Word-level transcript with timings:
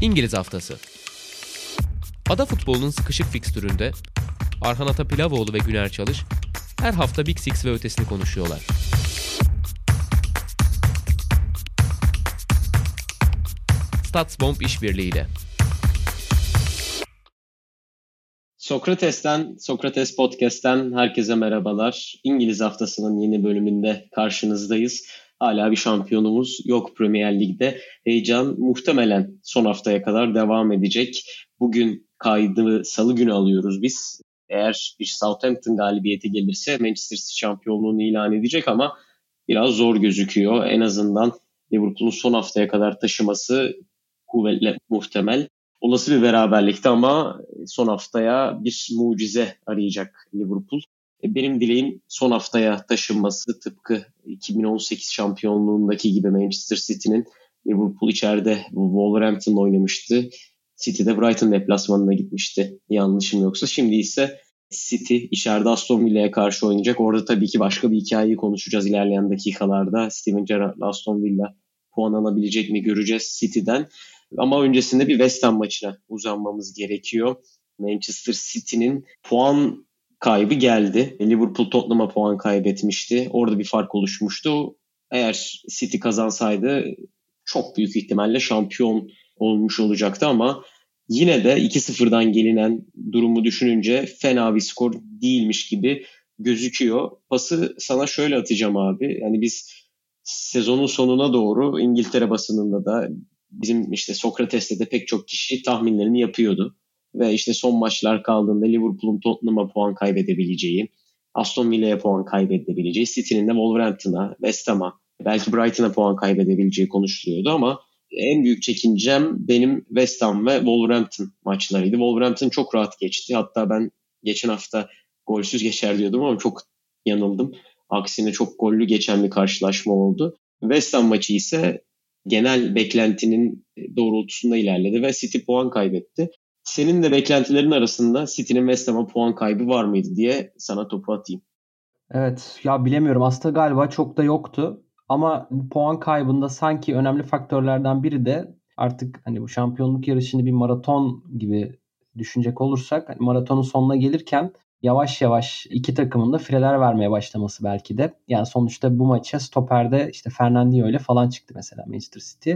İngiliz 0.00 0.34
Haftası 0.34 0.76
Ada 2.30 2.46
futbolunun 2.46 2.90
sıkışık 2.90 3.26
fikstüründe 3.26 3.92
Arhan 4.62 4.86
Atapilavoğlu 4.86 5.52
ve 5.52 5.58
Güner 5.58 5.88
Çalış 5.88 6.18
her 6.80 6.92
hafta 6.92 7.26
Big 7.26 7.38
Six 7.38 7.64
ve 7.64 7.70
ötesini 7.72 8.06
konuşuyorlar. 8.06 8.60
Statsbomb 14.04 14.60
işbirliğiyle. 14.60 15.26
Sokrates'ten, 18.58 19.56
Sokrates 19.60 20.16
Podcast'ten 20.16 20.92
herkese 20.92 21.34
merhabalar. 21.34 22.14
İngiliz 22.24 22.60
haftasının 22.60 23.18
yeni 23.18 23.44
bölümünde 23.44 24.08
karşınızdayız. 24.14 25.06
Hala 25.38 25.70
bir 25.70 25.76
şampiyonumuz 25.76 26.60
yok 26.64 26.96
Premier 26.96 27.40
Lig'de. 27.40 27.80
Heyecan 28.04 28.60
muhtemelen 28.60 29.40
son 29.42 29.64
haftaya 29.64 30.02
kadar 30.02 30.34
devam 30.34 30.72
edecek. 30.72 31.24
Bugün 31.60 32.08
kaydı 32.18 32.84
salı 32.84 33.14
günü 33.16 33.32
alıyoruz 33.32 33.82
biz. 33.82 34.20
Eğer 34.48 34.96
bir 35.00 35.04
Southampton 35.04 35.76
galibiyeti 35.76 36.30
gelirse 36.30 36.78
Manchester 36.78 37.16
City 37.16 37.34
şampiyonluğunu 37.34 38.02
ilan 38.02 38.32
edecek 38.32 38.68
ama 38.68 38.96
biraz 39.48 39.70
zor 39.70 39.96
gözüküyor. 39.96 40.66
En 40.66 40.80
azından 40.80 41.32
Liverpool'un 41.72 42.10
son 42.10 42.32
haftaya 42.32 42.68
kadar 42.68 43.00
taşıması 43.00 43.76
kuvvetle 44.26 44.78
muhtemel. 44.88 45.48
Olası 45.80 46.16
bir 46.16 46.22
beraberlikti 46.22 46.88
ama 46.88 47.40
son 47.66 47.88
haftaya 47.88 48.58
bir 48.64 48.88
mucize 48.96 49.56
arayacak 49.66 50.28
Liverpool. 50.34 50.80
E, 51.24 51.34
benim 51.34 51.60
dileğim 51.60 52.02
son 52.08 52.30
haftaya 52.30 52.86
taşınması 52.86 53.60
tıpkı 53.60 54.06
2018 54.26 55.12
şampiyonluğundaki 55.12 56.12
gibi 56.12 56.30
Manchester 56.30 56.76
City'nin 56.76 57.24
Liverpool 57.66 58.10
içeride 58.10 58.58
Wolverhampton'la 58.68 59.60
oynamıştı. 59.60 60.28
City'de 60.76 61.20
Brighton 61.20 61.52
deplasmanına 61.52 62.14
gitmişti 62.14 62.78
yanlışım 62.88 63.42
yoksa. 63.42 63.66
Şimdi 63.66 63.94
ise 63.96 64.40
City 64.70 65.16
içeride 65.30 65.68
Aston 65.68 66.06
Villa'ya 66.06 66.30
karşı 66.30 66.66
oynayacak. 66.66 67.00
Orada 67.00 67.24
tabii 67.24 67.46
ki 67.46 67.60
başka 67.60 67.90
bir 67.90 67.96
hikayeyi 67.96 68.36
konuşacağız 68.36 68.86
ilerleyen 68.86 69.30
dakikalarda. 69.30 70.10
Steven 70.10 70.44
Gerrard'la 70.44 70.88
Aston 70.88 71.22
Villa 71.22 71.54
puan 71.94 72.12
alabilecek 72.12 72.70
mi 72.70 72.82
göreceğiz 72.82 73.38
City'den. 73.40 73.88
Ama 74.38 74.62
öncesinde 74.62 75.08
bir 75.08 75.12
West 75.12 75.42
Ham 75.42 75.58
maçına 75.58 75.98
uzanmamız 76.08 76.74
gerekiyor. 76.74 77.36
Manchester 77.78 78.34
City'nin 78.52 79.04
puan 79.22 79.86
kaybı 80.18 80.54
geldi. 80.54 81.16
Liverpool 81.20 81.70
Tottenham'a 81.70 82.08
puan 82.08 82.38
kaybetmişti. 82.38 83.28
Orada 83.32 83.58
bir 83.58 83.64
fark 83.64 83.94
oluşmuştu. 83.94 84.76
Eğer 85.10 85.62
City 85.78 85.98
kazansaydı 85.98 86.84
çok 87.44 87.76
büyük 87.76 87.96
ihtimalle 87.96 88.40
şampiyon 88.40 89.08
olmuş 89.36 89.80
olacaktı 89.80 90.26
ama 90.26 90.64
yine 91.08 91.44
de 91.44 91.58
2-0'dan 91.58 92.32
gelinen 92.32 92.86
durumu 93.12 93.44
düşününce 93.44 94.06
fena 94.18 94.54
bir 94.54 94.60
skor 94.60 94.94
değilmiş 95.02 95.68
gibi 95.68 96.04
gözüküyor. 96.38 97.10
Pası 97.28 97.74
sana 97.78 98.06
şöyle 98.06 98.36
atacağım 98.36 98.76
abi. 98.76 99.18
Yani 99.22 99.40
biz 99.40 99.72
sezonun 100.22 100.86
sonuna 100.86 101.32
doğru 101.32 101.80
İngiltere 101.80 102.30
basınında 102.30 102.84
da 102.84 103.08
bizim 103.50 103.92
işte 103.92 104.14
Sokrates'te 104.14 104.78
de 104.78 104.84
pek 104.84 105.08
çok 105.08 105.28
kişi 105.28 105.62
tahminlerini 105.62 106.20
yapıyordu. 106.20 106.76
Ve 107.16 107.32
işte 107.32 107.54
son 107.54 107.78
maçlar 107.78 108.22
kaldığında 108.22 108.66
Liverpool'un 108.66 109.20
Tottenham'a 109.20 109.68
puan 109.68 109.94
kaybedebileceği, 109.94 110.88
Aston 111.34 111.70
Villa'ya 111.70 111.98
puan 111.98 112.24
kaybedebileceği, 112.24 113.06
City'nin 113.06 113.48
de 113.48 113.52
Wolverhampton'a, 113.52 114.34
West 114.40 114.68
Ham'a, 114.68 115.00
belki 115.24 115.52
Brighton'a 115.52 115.92
puan 115.92 116.16
kaybedebileceği 116.16 116.88
konuşuluyordu 116.88 117.50
ama 117.50 117.80
en 118.10 118.44
büyük 118.44 118.62
çekincem 118.62 119.36
benim 119.48 119.84
West 119.88 120.22
Ham 120.22 120.46
ve 120.46 120.56
Wolverhampton 120.56 121.32
maçlarıydı. 121.44 121.96
Wolverhampton 121.96 122.48
çok 122.48 122.74
rahat 122.74 122.98
geçti. 123.00 123.34
Hatta 123.34 123.70
ben 123.70 123.90
geçen 124.24 124.48
hafta 124.48 124.88
golsüz 125.26 125.62
geçer 125.62 125.98
diyordum 125.98 126.22
ama 126.22 126.38
çok 126.38 126.62
yanıldım. 127.06 127.52
Aksine 127.88 128.32
çok 128.32 128.58
gollü 128.58 128.84
geçen 128.84 129.24
bir 129.24 129.30
karşılaşma 129.30 129.94
oldu. 129.94 130.38
West 130.60 130.94
Ham 130.94 131.06
maçı 131.06 131.32
ise 131.32 131.82
genel 132.26 132.74
beklentinin 132.74 133.66
doğrultusunda 133.96 134.56
ilerledi 134.56 135.02
ve 135.02 135.12
City 135.12 135.38
puan 135.38 135.70
kaybetti. 135.70 136.30
Senin 136.66 137.02
de 137.02 137.12
beklentilerin 137.12 137.70
arasında 137.70 138.26
City'nin 138.26 138.60
West 138.60 138.88
Ham'a 138.88 139.06
puan 139.06 139.34
kaybı 139.34 139.68
var 139.68 139.84
mıydı 139.84 140.08
diye 140.16 140.52
sana 140.58 140.88
topu 140.88 141.12
atayım. 141.12 141.42
Evet 142.10 142.60
ya 142.64 142.84
bilemiyorum 142.84 143.22
aslında 143.22 143.52
galiba 143.52 143.90
çok 143.90 144.16
da 144.16 144.22
yoktu. 144.22 144.82
Ama 145.08 145.48
puan 145.70 146.00
kaybında 146.00 146.48
sanki 146.48 146.94
önemli 146.94 147.22
faktörlerden 147.22 148.02
biri 148.02 148.24
de 148.24 148.56
artık 148.76 149.20
hani 149.24 149.42
bu 149.42 149.48
şampiyonluk 149.48 150.08
yarışını 150.08 150.46
bir 150.46 150.52
maraton 150.52 151.24
gibi 151.38 151.78
düşünecek 152.18 152.60
olursak 152.60 153.08
hani 153.08 153.18
maratonun 153.20 153.62
sonuna 153.62 153.96
gelirken 153.96 154.52
yavaş 154.82 155.22
yavaş 155.22 155.66
iki 155.70 155.94
takımın 155.94 156.32
da 156.32 156.38
fireler 156.38 156.80
vermeye 156.80 157.10
başlaması 157.10 157.64
belki 157.64 157.98
de. 157.98 158.14
Yani 158.28 158.46
sonuçta 158.46 158.98
bu 158.98 159.04
maça 159.04 159.40
stoperde 159.40 160.10
işte 160.12 160.30
Fernandinho 160.30 160.88
ile 160.88 160.98
falan 160.98 161.28
çıktı 161.28 161.54
mesela 161.56 161.84
Manchester 161.86 162.20
City. 162.20 162.52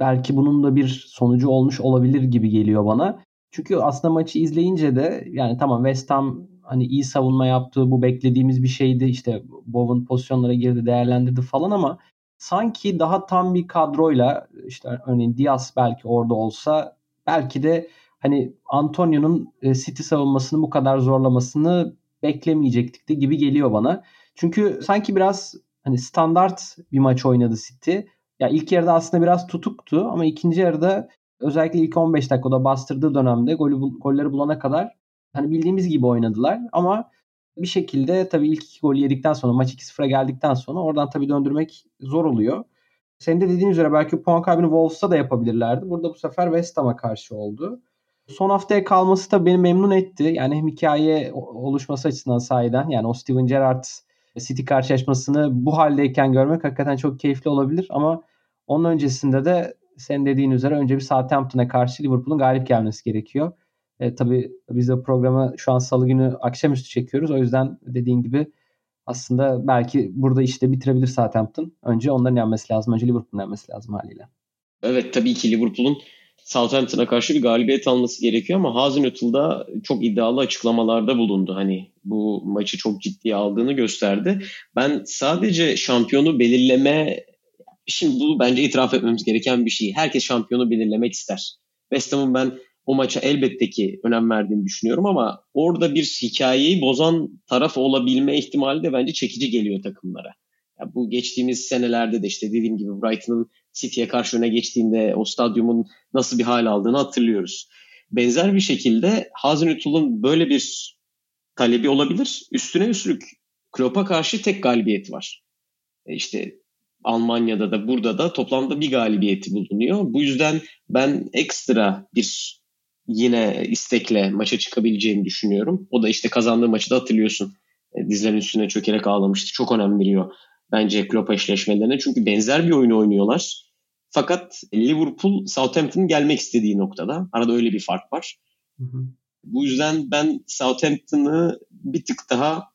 Belki 0.00 0.36
bunun 0.36 0.64
da 0.64 0.76
bir 0.76 1.06
sonucu 1.08 1.48
olmuş 1.48 1.80
olabilir 1.80 2.22
gibi 2.22 2.50
geliyor 2.50 2.86
bana. 2.86 3.23
Çünkü 3.54 3.76
aslında 3.76 4.14
maçı 4.14 4.38
izleyince 4.38 4.96
de 4.96 5.24
yani 5.30 5.58
tamam 5.58 5.84
West 5.84 6.10
Ham 6.10 6.46
hani 6.62 6.84
iyi 6.84 7.04
savunma 7.04 7.46
yaptı. 7.46 7.90
Bu 7.90 8.02
beklediğimiz 8.02 8.62
bir 8.62 8.68
şeydi. 8.68 9.04
İşte 9.04 9.42
Bowen 9.66 10.04
pozisyonlara 10.04 10.54
girdi, 10.54 10.86
değerlendirdi 10.86 11.42
falan 11.42 11.70
ama 11.70 11.98
sanki 12.38 12.98
daha 12.98 13.26
tam 13.26 13.54
bir 13.54 13.68
kadroyla 13.68 14.48
işte 14.66 14.98
örneğin 15.06 15.36
Diaz 15.36 15.72
belki 15.76 16.08
orada 16.08 16.34
olsa 16.34 16.96
belki 17.26 17.62
de 17.62 17.88
hani 18.18 18.52
Antonio'nun 18.66 19.52
e, 19.62 19.74
City 19.74 20.02
savunmasını 20.02 20.62
bu 20.62 20.70
kadar 20.70 20.98
zorlamasını 20.98 21.96
beklemeyecektik 22.22 23.08
de 23.08 23.14
gibi 23.14 23.36
geliyor 23.38 23.72
bana. 23.72 24.02
Çünkü 24.34 24.80
sanki 24.82 25.16
biraz 25.16 25.54
hani 25.84 25.98
standart 25.98 26.76
bir 26.92 26.98
maç 26.98 27.26
oynadı 27.26 27.54
City. 27.66 27.96
Ya 28.40 28.48
ilk 28.48 28.72
yarıda 28.72 28.94
aslında 28.94 29.22
biraz 29.22 29.46
tutuktu 29.46 30.08
ama 30.12 30.24
ikinci 30.24 30.60
yarıda 30.60 31.08
özellikle 31.40 31.78
ilk 31.78 31.96
15 31.96 32.30
dakikada 32.30 32.64
bastırdığı 32.64 33.14
dönemde 33.14 33.54
golü, 33.54 33.76
golleri 33.76 34.32
bulana 34.32 34.58
kadar 34.58 34.94
hani 35.32 35.50
bildiğimiz 35.50 35.88
gibi 35.88 36.06
oynadılar 36.06 36.60
ama 36.72 37.10
bir 37.56 37.66
şekilde 37.66 38.28
tabii 38.28 38.48
ilk 38.48 38.64
iki 38.64 38.80
golü 38.80 38.98
yedikten 38.98 39.32
sonra 39.32 39.52
maç 39.52 39.74
2-0'a 39.74 40.06
geldikten 40.06 40.54
sonra 40.54 40.80
oradan 40.80 41.10
tabii 41.10 41.28
döndürmek 41.28 41.84
zor 42.00 42.24
oluyor. 42.24 42.64
Senin 43.18 43.40
de 43.40 43.48
dediğin 43.48 43.68
üzere 43.68 43.92
belki 43.92 44.22
puan 44.22 44.42
kaybını 44.42 44.66
Wolves'a 44.66 45.10
da 45.10 45.16
yapabilirlerdi. 45.16 45.90
Burada 45.90 46.10
bu 46.10 46.14
sefer 46.14 46.46
West 46.46 46.76
Ham'a 46.76 46.96
karşı 46.96 47.36
oldu. 47.36 47.80
Son 48.28 48.50
haftaya 48.50 48.84
kalması 48.84 49.30
da 49.30 49.46
beni 49.46 49.58
memnun 49.58 49.90
etti. 49.90 50.22
Yani 50.36 50.56
hem 50.56 50.68
hikaye 50.68 51.32
oluşması 51.34 52.08
açısından 52.08 52.38
sahiden 52.38 52.88
yani 52.88 53.06
o 53.06 53.12
Steven 53.12 53.46
Gerrard 53.46 53.84
City 54.38 54.64
karşılaşmasını 54.64 55.64
bu 55.66 55.78
haldeyken 55.78 56.32
görmek 56.32 56.64
hakikaten 56.64 56.96
çok 56.96 57.20
keyifli 57.20 57.50
olabilir 57.50 57.86
ama 57.90 58.22
onun 58.66 58.84
öncesinde 58.84 59.44
de 59.44 59.74
sen 59.96 60.26
dediğin 60.26 60.50
üzere 60.50 60.74
önce 60.74 60.96
bir 60.96 61.00
Southampton'a 61.00 61.68
karşı 61.68 62.02
Liverpool'un 62.02 62.38
galip 62.38 62.66
gelmesi 62.66 63.04
gerekiyor. 63.04 63.52
E, 64.00 64.14
tabii 64.14 64.52
biz 64.70 64.88
de 64.88 65.02
programı 65.02 65.54
şu 65.56 65.72
an 65.72 65.78
salı 65.78 66.06
günü 66.06 66.36
akşamüstü 66.40 66.88
çekiyoruz. 66.88 67.30
O 67.30 67.36
yüzden 67.36 67.78
dediğin 67.82 68.22
gibi 68.22 68.46
aslında 69.06 69.66
belki 69.66 70.10
burada 70.14 70.42
işte 70.42 70.72
bitirebilir 70.72 71.06
Southampton. 71.06 71.72
Önce 71.82 72.10
onların 72.10 72.36
yenmesi 72.36 72.72
lazım. 72.72 72.94
Önce 72.94 73.06
Liverpool'un 73.06 73.42
yenmesi 73.42 73.72
lazım 73.72 73.94
haliyle. 73.94 74.28
Evet 74.82 75.14
tabii 75.14 75.34
ki 75.34 75.50
Liverpool'un 75.50 75.98
Southampton'a 76.44 77.06
karşı 77.06 77.34
bir 77.34 77.42
galibiyet 77.42 77.88
alması 77.88 78.22
gerekiyor 78.22 78.58
ama 78.58 78.74
Hazenhüttl'da 78.74 79.66
çok 79.82 80.04
iddialı 80.04 80.40
açıklamalarda 80.40 81.18
bulundu. 81.18 81.54
Hani 81.54 81.90
bu 82.04 82.42
maçı 82.44 82.78
çok 82.78 83.02
ciddiye 83.02 83.34
aldığını 83.34 83.72
gösterdi. 83.72 84.42
Ben 84.76 85.02
sadece 85.06 85.76
şampiyonu 85.76 86.38
belirleme 86.38 87.24
Şimdi 87.86 88.20
bu 88.20 88.38
bence 88.38 88.62
itiraf 88.62 88.94
etmemiz 88.94 89.24
gereken 89.24 89.64
bir 89.64 89.70
şey. 89.70 89.92
Herkes 89.92 90.24
şampiyonu 90.24 90.70
belirlemek 90.70 91.12
ister. 91.12 91.52
West 91.92 92.12
Ham'ın 92.12 92.34
ben 92.34 92.52
o 92.86 92.94
maça 92.94 93.20
elbette 93.20 93.70
ki 93.70 94.00
önem 94.04 94.30
verdiğini 94.30 94.64
düşünüyorum 94.64 95.06
ama 95.06 95.44
orada 95.54 95.94
bir 95.94 96.04
hikayeyi 96.22 96.80
bozan 96.80 97.42
taraf 97.46 97.78
olabilme 97.78 98.38
ihtimali 98.38 98.82
de 98.82 98.92
bence 98.92 99.12
çekici 99.12 99.50
geliyor 99.50 99.82
takımlara. 99.82 100.32
Ya 100.80 100.94
bu 100.94 101.10
geçtiğimiz 101.10 101.60
senelerde 101.60 102.22
de 102.22 102.26
işte 102.26 102.48
dediğim 102.48 102.78
gibi 102.78 102.90
Brighton'ın 103.02 103.50
City'ye 103.72 104.08
karşı 104.08 104.36
öne 104.36 104.48
geçtiğinde 104.48 105.14
o 105.16 105.24
stadyumun 105.24 105.86
nasıl 106.14 106.38
bir 106.38 106.44
hal 106.44 106.66
aldığını 106.66 106.96
hatırlıyoruz. 106.96 107.68
Benzer 108.10 108.54
bir 108.54 108.60
şekilde 108.60 109.30
Hazenhüttl'un 109.32 110.22
böyle 110.22 110.48
bir 110.48 110.94
talebi 111.56 111.88
olabilir. 111.88 112.42
Üstüne 112.52 112.84
üstlük 112.84 113.22
Klopp'a 113.72 114.04
karşı 114.04 114.42
tek 114.42 114.62
galibiyet 114.62 115.12
var. 115.12 115.44
E 116.06 116.14
işte 116.14 116.54
Almanya'da 117.04 117.72
da 117.72 117.88
burada 117.88 118.18
da 118.18 118.32
toplamda 118.32 118.80
bir 118.80 118.90
galibiyeti 118.90 119.52
bulunuyor. 119.52 120.04
Bu 120.12 120.22
yüzden 120.22 120.60
ben 120.88 121.28
ekstra 121.32 122.06
bir 122.14 122.60
yine 123.08 123.64
istekle 123.68 124.30
maça 124.30 124.58
çıkabileceğini 124.58 125.24
düşünüyorum. 125.24 125.88
O 125.90 126.02
da 126.02 126.08
işte 126.08 126.28
kazandığı 126.28 126.68
maçı 126.68 126.90
da 126.90 126.96
hatırlıyorsun. 126.96 127.54
E, 127.94 128.08
dizlerin 128.08 128.36
üstüne 128.36 128.68
çökerek 128.68 129.06
ağlamıştı. 129.06 129.52
Çok 129.52 129.72
önem 129.72 129.98
veriyor 129.98 130.32
bence 130.72 131.08
Klopp 131.08 131.30
eşleşmelerine. 131.30 131.98
Çünkü 131.98 132.26
benzer 132.26 132.66
bir 132.66 132.70
oyunu 132.72 132.98
oynuyorlar. 132.98 133.64
Fakat 134.10 134.62
Liverpool 134.74 135.46
Southampton'ın 135.46 136.08
gelmek 136.08 136.38
istediği 136.38 136.78
noktada. 136.78 137.28
Arada 137.32 137.52
öyle 137.52 137.72
bir 137.72 137.80
fark 137.80 138.12
var. 138.12 138.36
Hı 138.78 138.84
hı. 138.84 139.06
Bu 139.44 139.64
yüzden 139.64 140.10
ben 140.10 140.44
Southampton'ı 140.46 141.58
bir 141.70 142.04
tık 142.04 142.18
daha 142.30 142.73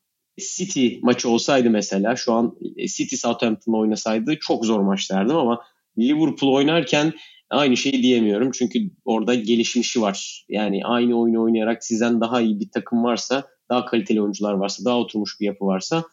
City 0.56 0.88
maçı 1.02 1.28
olsaydı 1.28 1.70
mesela 1.70 2.16
şu 2.16 2.32
an 2.32 2.56
City 2.96 3.16
Southampton 3.16 3.72
oynasaydı 3.72 4.38
çok 4.40 4.66
zor 4.66 4.80
maç 4.80 5.10
derdim 5.10 5.36
ama 5.36 5.60
Liverpool 5.98 6.52
oynarken 6.52 7.12
aynı 7.50 7.76
şeyi 7.76 8.02
diyemiyorum. 8.02 8.50
Çünkü 8.50 8.78
orada 9.04 9.34
gelişmişi 9.34 10.00
var. 10.02 10.44
Yani 10.48 10.84
aynı 10.84 11.20
oyunu 11.20 11.42
oynayarak 11.42 11.84
sizden 11.84 12.20
daha 12.20 12.40
iyi 12.40 12.60
bir 12.60 12.70
takım 12.70 13.04
varsa, 13.04 13.48
daha 13.68 13.84
kaliteli 13.84 14.22
oyuncular 14.22 14.52
varsa, 14.52 14.84
daha 14.84 14.98
oturmuş 14.98 15.40
bir 15.40 15.46
yapı 15.46 15.64
varsa 15.64 16.04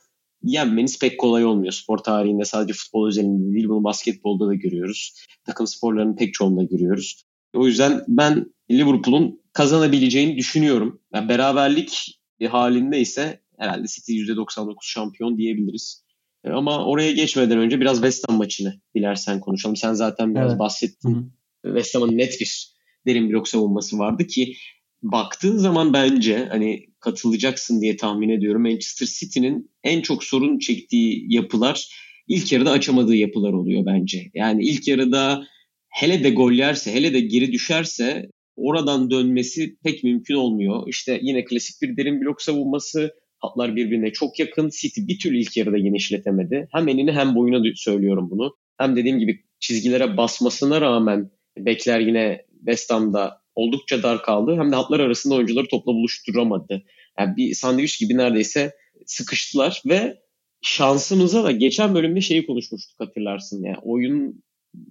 yenmeniz 0.43 0.99
pek 0.99 1.19
kolay 1.19 1.45
olmuyor. 1.45 1.71
Spor 1.71 1.97
tarihinde 1.97 2.45
sadece 2.45 2.73
futbol 2.73 3.07
özelinde 3.07 3.53
değil 3.53 3.69
bunu 3.69 3.83
basketbolda 3.83 4.47
da 4.47 4.53
görüyoruz. 4.53 5.13
Takım 5.45 5.67
sporlarının 5.67 6.15
pek 6.15 6.33
çoğunda 6.33 6.63
görüyoruz. 6.63 7.23
O 7.53 7.67
yüzden 7.67 8.03
ben 8.07 8.45
Liverpool'un 8.71 9.41
kazanabileceğini 9.53 10.37
düşünüyorum. 10.37 11.01
Yani 11.13 11.29
beraberlik 11.29 12.19
halinde 12.49 12.99
ise 12.99 13.41
herhalde 13.57 13.87
City 13.87 14.11
%99 14.11 14.75
şampiyon 14.81 15.37
diyebiliriz. 15.37 16.03
E, 16.43 16.49
ama 16.49 16.85
oraya 16.85 17.11
geçmeden 17.11 17.57
önce 17.57 17.79
biraz 17.79 17.95
West 17.95 18.29
Ham 18.29 18.37
maçını 18.37 18.81
dilersen 18.95 19.39
konuşalım. 19.39 19.75
Sen 19.75 19.93
zaten 19.93 20.35
biraz 20.35 20.51
evet. 20.51 20.59
bahsettin. 20.59 21.15
Hı-hı. 21.15 21.31
West 21.65 21.95
Ham'ın 21.95 22.17
net 22.17 22.41
bir 22.41 22.73
derin 23.05 23.29
blok 23.29 23.47
savunması 23.47 23.99
vardı 23.99 24.27
ki 24.27 24.53
baktığın 25.01 25.57
zaman 25.57 25.93
bence 25.93 26.47
hani 26.51 26.85
katılacaksın 26.99 27.81
diye 27.81 27.97
tahmin 27.97 28.29
ediyorum. 28.29 28.61
Manchester 28.61 29.07
City'nin 29.07 29.71
en 29.83 30.01
çok 30.01 30.23
sorun 30.23 30.59
çektiği 30.59 31.33
yapılar 31.33 31.87
ilk 32.27 32.51
yarıda 32.51 32.71
açamadığı 32.71 33.15
yapılar 33.15 33.53
oluyor 33.53 33.85
bence. 33.85 34.31
Yani 34.33 34.63
ilk 34.65 34.87
yarıda 34.87 35.47
hele 35.89 36.23
de 36.23 36.29
gol 36.29 36.51
yerse, 36.51 36.93
hele 36.93 37.13
de 37.13 37.19
geri 37.19 37.51
düşerse 37.51 38.29
oradan 38.55 39.11
dönmesi 39.11 39.77
pek 39.83 40.03
mümkün 40.03 40.35
olmuyor. 40.35 40.83
İşte 40.87 41.19
yine 41.23 41.45
klasik 41.45 41.81
bir 41.81 41.97
derin 41.97 42.21
blok 42.21 42.41
savunması, 42.41 43.13
hatlar 43.39 43.75
birbirine 43.75 44.13
çok 44.13 44.39
yakın. 44.39 44.69
City 44.69 45.01
bir 45.07 45.19
türlü 45.19 45.37
ilk 45.37 45.57
yarıda 45.57 45.77
genişletemedi. 45.77 46.67
Hem 46.71 46.87
enini 46.87 47.11
hem 47.11 47.35
boyuna 47.35 47.63
söylüyorum 47.75 48.27
bunu. 48.31 48.55
Hem 48.77 48.95
dediğim 48.95 49.19
gibi 49.19 49.43
çizgilere 49.59 50.17
basmasına 50.17 50.81
rağmen 50.81 51.31
bekler 51.57 51.99
yine 51.99 52.45
West 52.57 52.91
Ham'da 52.91 53.41
oldukça 53.55 54.03
dar 54.03 54.23
kaldı. 54.23 54.55
Hem 54.57 54.71
de 54.71 54.75
hatlar 54.75 54.99
arasında 54.99 55.35
oyuncuları 55.35 55.67
topla 55.67 55.93
buluşturamadı. 55.93 56.83
Yani 57.19 57.37
bir 57.37 57.53
sandviç 57.53 57.99
gibi 57.99 58.17
neredeyse 58.17 58.75
sıkıştılar 59.05 59.81
ve 59.85 60.17
şansımıza 60.61 61.43
da 61.43 61.51
geçen 61.51 61.95
bölümde 61.95 62.21
şeyi 62.21 62.45
konuşmuştuk 62.45 62.99
hatırlarsın. 62.99 63.63
Yani 63.63 63.77
oyun 63.83 64.43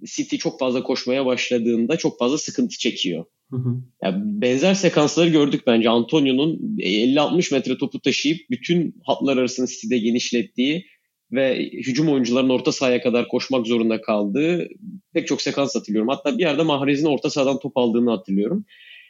City 0.05 0.35
çok 0.35 0.59
fazla 0.59 0.83
koşmaya 0.83 1.25
başladığında 1.25 1.97
çok 1.97 2.19
fazla 2.19 2.37
sıkıntı 2.37 2.77
çekiyor. 2.77 3.25
Hı 3.51 3.57
hı. 3.57 3.69
Yani 4.03 4.17
benzer 4.23 4.73
sekansları 4.73 5.29
gördük 5.29 5.61
bence. 5.67 5.89
Antonio'nun 5.89 6.77
50-60 6.77 7.53
metre 7.53 7.77
topu 7.77 7.99
taşıyıp 7.99 8.37
bütün 8.49 8.95
hatlar 9.05 9.37
arasını 9.37 9.67
City'de 9.67 9.97
genişlettiği 9.97 10.85
ve 11.31 11.69
hücum 11.73 12.09
oyuncularının 12.09 12.49
orta 12.49 12.71
sahaya 12.71 13.01
kadar 13.01 13.27
koşmak 13.27 13.67
zorunda 13.67 14.01
kaldığı 14.01 14.67
pek 15.13 15.27
çok 15.27 15.41
sekans 15.41 15.75
hatırlıyorum. 15.75 16.09
Hatta 16.09 16.37
bir 16.37 16.43
yerde 16.43 16.63
Mahrez'in 16.63 17.05
orta 17.05 17.29
sahadan 17.29 17.59
top 17.59 17.77
aldığını 17.77 18.09
hatırlıyorum. 18.09 18.65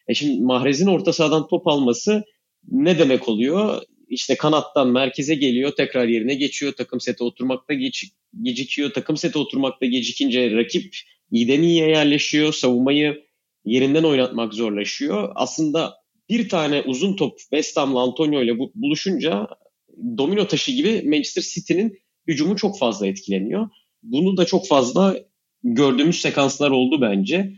E 0.07 0.13
şimdi 0.13 0.41
Mahrez'in 0.41 0.87
orta 0.87 1.13
sahadan 1.13 1.47
top 1.47 1.67
alması 1.67 2.23
ne 2.71 2.99
demek 2.99 3.29
oluyor? 3.29 3.81
İşte 4.09 4.35
kanattan 4.35 4.89
merkeze 4.89 5.35
geliyor, 5.35 5.71
tekrar 5.77 6.07
yerine 6.07 6.35
geçiyor, 6.35 6.73
takım 6.73 6.99
sete 6.99 7.23
oturmakta 7.23 7.73
geç, 7.73 8.11
gecikiyor. 8.41 8.93
Takım 8.93 9.17
sete 9.17 9.39
oturmakta 9.39 9.85
gecikince 9.85 10.51
rakip 10.51 10.95
iyiden 11.31 11.61
iyiye 11.61 11.89
yerleşiyor, 11.89 12.53
savunmayı 12.53 13.26
yerinden 13.67 14.03
oynatmak 14.03 14.53
zorlaşıyor. 14.53 15.31
Aslında 15.35 15.93
bir 16.29 16.49
tane 16.49 16.81
uzun 16.81 17.15
top 17.15 17.39
West 17.39 17.77
Ham'la 17.77 18.01
Antonio 18.01 18.41
ile 18.43 18.57
buluşunca 18.75 19.47
domino 20.17 20.47
taşı 20.47 20.71
gibi 20.71 21.01
Manchester 21.05 21.41
City'nin 21.41 21.99
hücumu 22.27 22.55
çok 22.55 22.79
fazla 22.79 23.07
etkileniyor. 23.07 23.69
Bunu 24.03 24.37
da 24.37 24.45
çok 24.45 24.67
fazla 24.67 25.17
gördüğümüz 25.63 26.21
sekanslar 26.21 26.71
oldu 26.71 27.01
bence. 27.01 27.53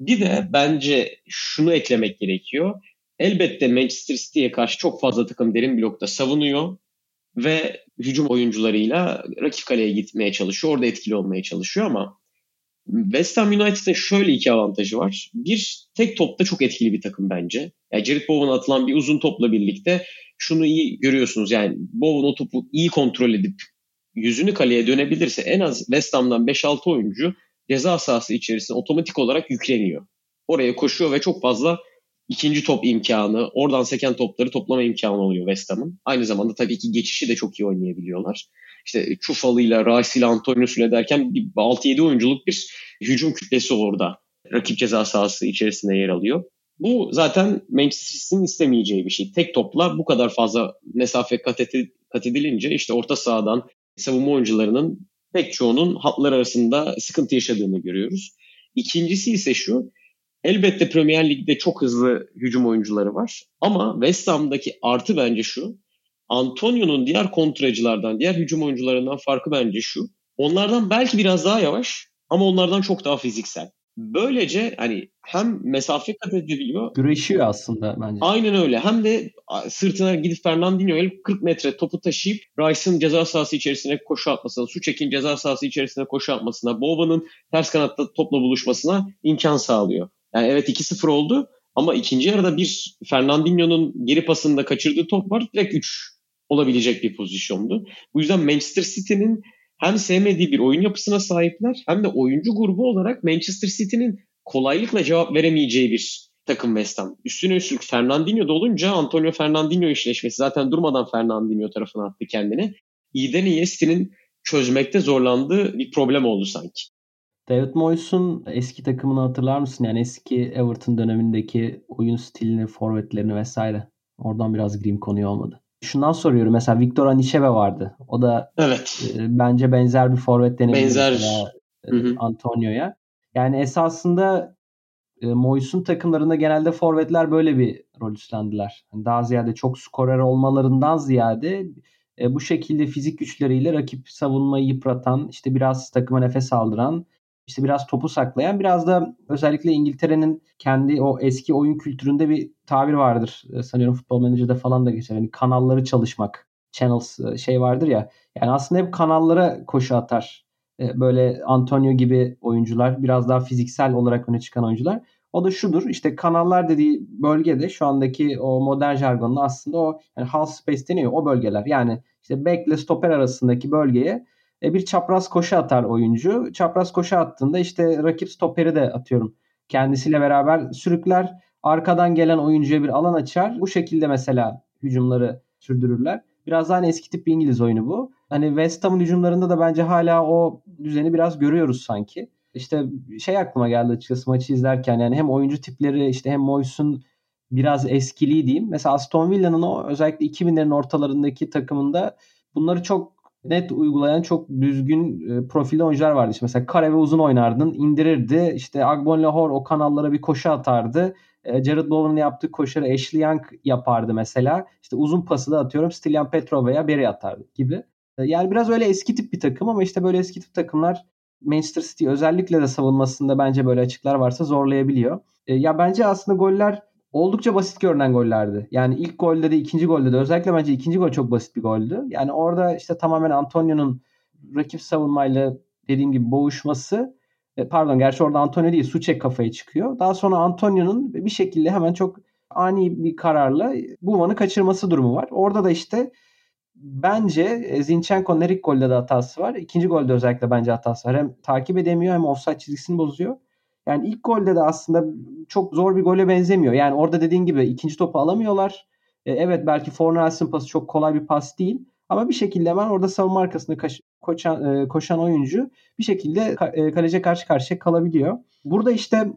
Bir 0.00 0.20
de 0.20 0.48
bence 0.52 1.16
şunu 1.28 1.74
eklemek 1.74 2.20
gerekiyor. 2.20 2.74
Elbette 3.18 3.68
Manchester 3.68 4.16
City'ye 4.16 4.52
karşı 4.52 4.78
çok 4.78 5.00
fazla 5.00 5.26
takım 5.26 5.54
derin 5.54 5.78
blokta 5.78 6.06
savunuyor 6.06 6.76
ve 7.36 7.80
hücum 7.98 8.26
oyuncularıyla 8.26 9.24
rakip 9.42 9.66
kaleye 9.66 9.92
gitmeye 9.92 10.32
çalışıyor. 10.32 10.74
Orada 10.74 10.86
etkili 10.86 11.14
olmaya 11.14 11.42
çalışıyor 11.42 11.86
ama 11.86 12.21
West 12.86 13.36
Ham 13.36 13.48
United'ın 13.48 13.92
şöyle 13.92 14.32
iki 14.32 14.52
avantajı 14.52 14.98
var. 14.98 15.30
Bir, 15.34 15.88
tek 15.94 16.16
topta 16.16 16.44
çok 16.44 16.62
etkili 16.62 16.92
bir 16.92 17.00
takım 17.00 17.30
bence. 17.30 17.72
Yani 17.92 18.04
Jared 18.04 18.28
Bowen'a 18.28 18.54
atılan 18.54 18.86
bir 18.86 18.94
uzun 18.94 19.18
topla 19.18 19.52
birlikte 19.52 20.04
şunu 20.38 20.66
iyi 20.66 20.98
görüyorsunuz. 20.98 21.50
Yani 21.50 21.74
Bowen 21.78 22.28
o 22.28 22.34
topu 22.34 22.68
iyi 22.72 22.88
kontrol 22.88 23.34
edip 23.34 23.54
yüzünü 24.14 24.54
kaleye 24.54 24.86
dönebilirse 24.86 25.42
en 25.42 25.60
az 25.60 25.78
West 25.78 26.14
Ham'dan 26.14 26.46
5-6 26.46 26.90
oyuncu 26.90 27.34
ceza 27.70 27.98
sahası 27.98 28.34
içerisinde 28.34 28.78
otomatik 28.78 29.18
olarak 29.18 29.50
yükleniyor. 29.50 30.06
Oraya 30.48 30.76
koşuyor 30.76 31.12
ve 31.12 31.20
çok 31.20 31.42
fazla 31.42 31.78
ikinci 32.28 32.64
top 32.64 32.84
imkanı, 32.84 33.48
oradan 33.54 33.82
seken 33.82 34.14
topları 34.14 34.50
toplama 34.50 34.82
imkanı 34.82 35.20
oluyor 35.22 35.46
West 35.46 35.70
Ham'ın. 35.70 36.00
Aynı 36.04 36.26
zamanda 36.26 36.54
tabii 36.54 36.78
ki 36.78 36.92
geçişi 36.92 37.28
de 37.28 37.34
çok 37.34 37.60
iyi 37.60 37.66
oynayabiliyorlar. 37.66 38.48
İşte 38.86 39.16
Çufalı'yla, 39.20 39.84
Rice'yle, 39.84 40.26
Antonio'suyla 40.26 40.90
derken 40.90 41.32
6-7 41.56 42.00
oyunculuk 42.02 42.46
bir 42.46 42.66
hücum 43.00 43.32
kütlesi 43.32 43.74
orada. 43.74 44.18
Rakip 44.52 44.78
ceza 44.78 45.04
sahası 45.04 45.46
içerisinde 45.46 45.96
yer 45.96 46.08
alıyor. 46.08 46.44
Bu 46.78 47.08
zaten 47.12 47.62
Manchester 47.68 48.18
City'nin 48.18 48.44
istemeyeceği 48.44 49.04
bir 49.04 49.10
şey. 49.10 49.32
Tek 49.32 49.54
topla 49.54 49.98
bu 49.98 50.04
kadar 50.04 50.34
fazla 50.34 50.74
mesafe 50.94 51.42
kat, 51.42 51.60
kat 52.12 52.26
edilince 52.26 52.70
işte 52.70 52.92
orta 52.92 53.16
sahadan 53.16 53.68
savunma 53.96 54.30
oyuncularının 54.30 55.08
pek 55.32 55.52
çoğunun 55.52 55.94
hatlar 55.94 56.32
arasında 56.32 56.94
sıkıntı 56.98 57.34
yaşadığını 57.34 57.78
görüyoruz. 57.78 58.36
İkincisi 58.74 59.32
ise 59.32 59.54
şu, 59.54 59.92
elbette 60.44 60.88
Premier 60.88 61.30
Lig'de 61.30 61.58
çok 61.58 61.82
hızlı 61.82 62.28
hücum 62.36 62.66
oyuncuları 62.66 63.14
var. 63.14 63.42
Ama 63.60 63.92
West 64.00 64.28
Ham'daki 64.28 64.78
artı 64.82 65.16
bence 65.16 65.42
şu, 65.42 65.78
Antonio'nun 66.32 67.06
diğer 67.06 67.30
kontracılardan, 67.30 68.20
diğer 68.20 68.34
hücum 68.34 68.62
oyuncularından 68.62 69.16
farkı 69.16 69.50
bence 69.50 69.80
şu. 69.80 70.00
Onlardan 70.36 70.90
belki 70.90 71.18
biraz 71.18 71.44
daha 71.44 71.60
yavaş 71.60 72.06
ama 72.28 72.44
onlardan 72.44 72.80
çok 72.80 73.04
daha 73.04 73.16
fiziksel. 73.16 73.70
Böylece 73.96 74.74
hani 74.78 75.08
hem 75.26 75.60
mesafe 75.62 76.16
kat 76.16 76.34
edebiliyor. 76.34 76.94
Güreşiyor 76.94 77.48
aslında 77.48 77.96
bence. 78.00 78.18
Aynen 78.20 78.54
öyle. 78.54 78.78
Hem 78.78 79.04
de 79.04 79.30
sırtına 79.68 80.14
gidip 80.14 80.42
Fernandinho'ya 80.42 81.10
40 81.24 81.42
metre 81.42 81.76
topu 81.76 82.00
taşıyıp 82.00 82.38
Rice'ın 82.60 82.98
ceza 82.98 83.24
sahası 83.24 83.56
içerisine 83.56 83.98
koşu 84.04 84.30
atmasına, 84.30 84.66
Suçek'in 84.66 85.10
ceza 85.10 85.36
sahası 85.36 85.66
içerisine 85.66 86.04
koşu 86.04 86.32
atmasına, 86.32 86.80
Boba'nın 86.80 87.26
ters 87.50 87.70
kanatta 87.70 88.12
topla 88.12 88.40
buluşmasına 88.40 89.06
imkan 89.22 89.56
sağlıyor. 89.56 90.08
Yani 90.34 90.46
evet 90.46 90.68
2-0 90.68 91.08
oldu 91.08 91.48
ama 91.74 91.94
ikinci 91.94 92.28
yarıda 92.28 92.56
bir 92.56 92.96
Fernandinho'nun 93.10 94.06
geri 94.06 94.24
pasında 94.24 94.64
kaçırdığı 94.64 95.06
top 95.06 95.30
var. 95.30 95.44
Direkt 95.54 95.74
3 95.74 96.12
olabilecek 96.52 97.02
bir 97.02 97.16
pozisyondu. 97.16 97.84
Bu 98.14 98.20
yüzden 98.20 98.40
Manchester 98.40 98.82
City'nin 98.82 99.42
hem 99.78 99.98
sevmediği 99.98 100.52
bir 100.52 100.58
oyun 100.58 100.82
yapısına 100.82 101.20
sahipler 101.20 101.76
hem 101.86 102.04
de 102.04 102.08
oyuncu 102.08 102.54
grubu 102.54 102.90
olarak 102.90 103.24
Manchester 103.24 103.68
City'nin 103.68 104.20
kolaylıkla 104.44 105.04
cevap 105.04 105.34
veremeyeceği 105.34 105.90
bir 105.90 106.30
takım 106.46 106.74
West 106.76 106.98
Ham. 106.98 107.16
Üstüne 107.24 107.56
üstlük 107.56 107.84
Fernandinho 107.84 108.48
da 108.48 108.52
olunca 108.52 108.92
Antonio 108.92 109.32
Fernandinho 109.32 109.88
işleşmesi 109.88 110.36
zaten 110.36 110.70
durmadan 110.70 111.06
Fernandinho 111.10 111.70
tarafına 111.70 112.04
attı 112.04 112.24
kendini. 112.30 112.74
İyiden 113.14 113.46
iyiye 113.46 113.66
City'nin 113.66 114.12
çözmekte 114.44 115.00
zorlandığı 115.00 115.78
bir 115.78 115.90
problem 115.90 116.24
oldu 116.24 116.44
sanki. 116.44 116.82
David 117.48 117.74
Moyes'un 117.74 118.44
eski 118.46 118.82
takımını 118.82 119.20
hatırlar 119.20 119.58
mısın? 119.58 119.84
Yani 119.84 120.00
eski 120.00 120.36
Everton 120.36 120.98
dönemindeki 120.98 121.84
oyun 121.88 122.16
stilini, 122.16 122.66
forvetlerini 122.66 123.36
vesaire. 123.36 123.88
Oradan 124.18 124.54
biraz 124.54 124.78
gireyim 124.78 125.00
konuya 125.00 125.30
olmadı 125.30 125.61
şundan 125.82 126.12
soruyorum. 126.12 126.52
Mesela 126.52 126.80
Victor 126.80 127.06
Anişebe 127.06 127.48
vardı. 127.48 127.96
O 128.08 128.22
da 128.22 128.52
evet. 128.58 129.02
e, 129.14 129.38
bence 129.38 129.72
benzer 129.72 130.12
bir 130.12 130.16
forvet 130.16 130.58
denebilir. 130.58 130.82
Benzer. 130.82 131.12
e, 131.84 132.16
Antonio'ya. 132.18 132.96
Yani 133.34 133.60
esasında 133.60 134.56
e, 135.20 135.26
Moyes'un 135.26 135.82
takımlarında 135.82 136.34
genelde 136.34 136.72
forvetler 136.72 137.30
böyle 137.30 137.58
bir 137.58 137.82
rol 138.00 138.12
üstlendiler. 138.12 138.84
Yani 138.92 139.04
daha 139.04 139.22
ziyade 139.22 139.54
çok 139.54 139.78
skorer 139.78 140.18
olmalarından 140.18 140.96
ziyade 140.96 141.66
e, 142.18 142.34
bu 142.34 142.40
şekilde 142.40 142.86
fizik 142.86 143.18
güçleriyle 143.18 143.72
rakip 143.72 144.08
savunmayı 144.08 144.64
yıpratan, 144.64 145.28
işte 145.28 145.54
biraz 145.54 145.90
takıma 145.90 146.20
nefes 146.20 146.52
aldıran 146.52 147.06
işte 147.52 147.64
biraz 147.64 147.86
topu 147.86 148.08
saklayan 148.08 148.60
biraz 148.60 148.86
da 148.86 149.16
özellikle 149.28 149.72
İngiltere'nin 149.72 150.42
kendi 150.58 151.02
o 151.02 151.18
eski 151.20 151.54
oyun 151.54 151.78
kültüründe 151.78 152.28
bir 152.28 152.50
tabir 152.66 152.92
vardır. 152.92 153.42
E, 153.52 153.62
sanıyorum 153.62 153.94
futbol 153.94 154.22
menajerde 154.22 154.54
falan 154.54 154.86
da 154.86 154.90
geçer. 154.90 155.14
Hani 155.14 155.30
kanalları 155.30 155.84
çalışmak. 155.84 156.48
Channels 156.72 157.20
e, 157.20 157.36
şey 157.38 157.60
vardır 157.60 157.86
ya. 157.86 158.08
Yani 158.36 158.50
aslında 158.50 158.82
hep 158.82 158.94
kanallara 158.94 159.66
koşu 159.66 159.96
atar 159.96 160.46
e, 160.80 161.00
böyle 161.00 161.42
Antonio 161.46 161.92
gibi 161.92 162.38
oyuncular 162.40 163.02
biraz 163.02 163.28
daha 163.28 163.40
fiziksel 163.40 163.94
olarak 163.94 164.28
öne 164.28 164.40
çıkan 164.40 164.64
oyuncular. 164.64 165.00
O 165.32 165.44
da 165.44 165.50
şudur 165.50 165.82
işte 165.88 166.16
kanallar 166.16 166.68
dediği 166.68 167.06
bölgede 167.08 167.68
şu 167.68 167.86
andaki 167.86 168.40
o 168.40 168.60
modern 168.60 168.96
jargonla 168.96 169.42
aslında 169.42 169.78
o 169.78 170.00
yani 170.18 170.26
half 170.28 170.50
space 170.50 170.88
deniyor 170.88 171.12
o 171.14 171.24
bölgeler. 171.24 171.66
Yani 171.66 172.02
işte 172.22 172.44
back 172.44 172.68
ile 172.68 172.76
stoper 172.76 173.10
arasındaki 173.10 173.70
bölgeye 173.70 174.26
e, 174.62 174.74
bir 174.74 174.84
çapraz 174.84 175.28
koşu 175.28 175.56
atar 175.56 175.82
oyuncu. 175.82 176.52
Çapraz 176.52 176.92
koşu 176.92 177.18
attığında 177.18 177.58
işte 177.58 178.02
rakip 178.02 178.30
stoperi 178.30 178.74
de 178.74 178.92
atıyorum 178.92 179.34
kendisiyle 179.68 180.20
beraber 180.20 180.72
sürükler. 180.72 181.34
Arkadan 181.62 182.14
gelen 182.14 182.38
oyuncuya 182.38 182.82
bir 182.82 182.88
alan 182.88 183.14
açar. 183.14 183.60
Bu 183.60 183.66
şekilde 183.66 184.06
mesela 184.06 184.62
hücumları 184.82 185.42
sürdürürler. 185.58 186.20
Biraz 186.46 186.68
daha 186.68 186.78
hani 186.78 186.88
eski 186.88 187.10
tip 187.10 187.26
bir 187.26 187.32
İngiliz 187.32 187.60
oyunu 187.60 187.86
bu. 187.86 188.12
Hani 188.28 188.48
West 188.48 188.84
Ham'ın 188.84 189.00
hücumlarında 189.00 189.50
da 189.50 189.60
bence 189.60 189.82
hala 189.82 190.26
o 190.26 190.62
düzeni 190.84 191.14
biraz 191.14 191.38
görüyoruz 191.38 191.82
sanki. 191.82 192.30
İşte 192.54 192.84
şey 193.20 193.38
aklıma 193.38 193.68
geldi 193.68 193.92
açıkçası 193.92 194.30
maçı 194.30 194.52
izlerken 194.52 194.98
yani 194.98 195.16
hem 195.16 195.30
oyuncu 195.30 195.60
tipleri 195.60 196.06
işte 196.06 196.30
hem 196.30 196.40
Moyes'un 196.40 197.02
biraz 197.50 197.90
eskiliği 197.90 198.46
diyeyim. 198.46 198.70
Mesela 198.70 198.94
Aston 198.94 199.30
Villa'nın 199.30 199.62
o 199.62 199.86
özellikle 199.86 200.26
2000'lerin 200.26 200.74
ortalarındaki 200.74 201.50
takımında 201.50 202.16
bunları 202.54 202.82
çok 202.82 203.21
net 203.44 203.72
uygulayan 203.72 204.22
çok 204.22 204.48
düzgün 204.48 205.30
e, 205.30 205.48
profilli 205.48 205.84
oyuncular 205.84 206.10
vardı. 206.10 206.32
İşte 206.32 206.44
mesela 206.44 206.66
kare 206.66 206.92
ve 206.92 206.96
uzun 206.96 207.18
oynardın, 207.18 207.72
indirirdi. 207.72 208.52
İşte 208.56 208.84
Agbon 208.86 209.22
Lahore 209.22 209.52
o 209.52 209.64
kanallara 209.64 210.12
bir 210.12 210.20
koşu 210.20 210.50
atardı. 210.50 211.14
E, 211.44 211.64
Jared 211.64 211.90
Bowen'ın 211.90 212.16
yaptığı 212.16 212.50
koşuları 212.50 212.92
Ashley 212.92 213.22
Young 213.22 213.42
yapardı 213.64 214.14
mesela. 214.14 214.66
İşte 214.82 214.96
uzun 214.96 215.22
pası 215.22 215.50
da 215.50 215.58
atıyorum 215.58 215.90
Stilian 215.92 216.30
Petrov 216.30 216.66
veya 216.66 216.88
Berry 216.88 217.08
atardı 217.08 217.48
gibi. 217.54 217.82
E, 218.18 218.24
yani 218.24 218.50
biraz 218.50 218.70
öyle 218.70 218.84
eski 218.84 219.14
tip 219.14 219.32
bir 219.32 219.40
takım 219.40 219.68
ama 219.68 219.82
işte 219.82 220.04
böyle 220.04 220.18
eski 220.18 220.40
tip 220.40 220.54
takımlar 220.54 221.04
Manchester 221.40 221.82
City 221.82 222.08
özellikle 222.08 222.62
de 222.62 222.66
savunmasında 222.66 223.38
bence 223.38 223.66
böyle 223.66 223.80
açıklar 223.80 224.14
varsa 224.14 224.44
zorlayabiliyor. 224.44 225.20
E, 225.46 225.54
ya 225.54 225.78
bence 225.78 226.06
aslında 226.06 226.38
goller 226.38 226.82
oldukça 227.12 227.54
basit 227.54 227.80
görünen 227.80 228.12
gollerdi. 228.12 228.68
Yani 228.70 228.94
ilk 228.94 229.18
golde 229.18 229.50
de 229.50 229.56
ikinci 229.56 229.86
golde 229.86 230.12
de 230.12 230.16
özellikle 230.16 230.54
bence 230.54 230.72
ikinci 230.72 230.98
gol 230.98 231.08
çok 231.10 231.30
basit 231.30 231.56
bir 231.56 231.62
goldü. 231.62 232.04
Yani 232.08 232.32
orada 232.32 232.76
işte 232.76 232.98
tamamen 232.98 233.30
Antonio'nun 233.30 234.02
rakip 234.56 234.82
savunmayla 234.82 235.56
dediğim 235.88 236.12
gibi 236.12 236.30
boğuşması 236.30 237.16
e, 237.56 237.68
pardon 237.68 237.98
gerçi 237.98 238.24
orada 238.24 238.38
Antonio 238.38 238.72
değil 238.72 238.84
Suçek 238.84 239.22
kafaya 239.22 239.52
çıkıyor. 239.52 239.98
Daha 239.98 240.14
sonra 240.14 240.36
Antonio'nun 240.36 241.14
bir 241.14 241.30
şekilde 241.30 241.70
hemen 241.70 241.92
çok 241.92 242.16
ani 242.50 243.04
bir 243.04 243.16
kararla 243.16 243.72
Buvan'ı 244.02 244.36
kaçırması 244.36 244.90
durumu 244.90 245.14
var. 245.14 245.28
Orada 245.30 245.64
da 245.64 245.70
işte 245.70 246.12
bence 246.74 247.42
e, 247.42 247.82
Zinchenko'nun 247.82 248.40
ilk 248.40 248.64
golde 248.64 248.90
de 248.90 248.94
hatası 248.94 249.40
var. 249.40 249.54
İkinci 249.54 249.86
golde 249.86 250.12
özellikle 250.12 250.50
bence 250.50 250.70
hatası 250.70 251.08
var. 251.08 251.16
Hem 251.16 251.34
takip 251.42 251.78
edemiyor 251.78 252.14
hem 252.14 252.24
offside 252.24 252.58
çizgisini 252.58 252.98
bozuyor. 252.98 253.36
Yani 253.86 254.08
ilk 254.08 254.24
golde 254.24 254.54
de 254.54 254.60
aslında 254.60 255.04
çok 255.48 255.74
zor 255.74 255.96
bir 255.96 256.02
gole 256.02 256.28
benzemiyor. 256.28 256.72
Yani 256.72 256.94
orada 256.94 257.20
dediğin 257.20 257.46
gibi 257.46 257.64
ikinci 257.64 257.96
topu 257.96 258.18
alamıyorlar. 258.18 258.86
E, 259.26 259.32
evet 259.32 259.66
belki 259.66 259.90
Fornals'ın 259.90 260.50
pası 260.50 260.66
çok 260.66 260.88
kolay 260.90 261.14
bir 261.14 261.26
pas 261.26 261.58
değil. 261.58 261.84
Ama 262.08 262.28
bir 262.28 262.34
şekilde 262.34 262.70
hemen 262.70 262.88
orada 262.88 263.08
savunma 263.08 263.40
arkasında 263.40 263.76
kaş, 263.76 264.00
koşan, 264.20 264.76
e, 264.76 264.88
koşan 264.88 265.18
oyuncu 265.20 265.70
bir 265.98 266.04
şekilde 266.04 266.54
ka, 266.54 266.66
e, 266.66 266.92
kalece 266.92 267.22
karşı 267.22 267.46
karşıya 267.46 267.78
kalabiliyor. 267.78 268.38
Burada 268.64 268.90
işte 268.90 269.32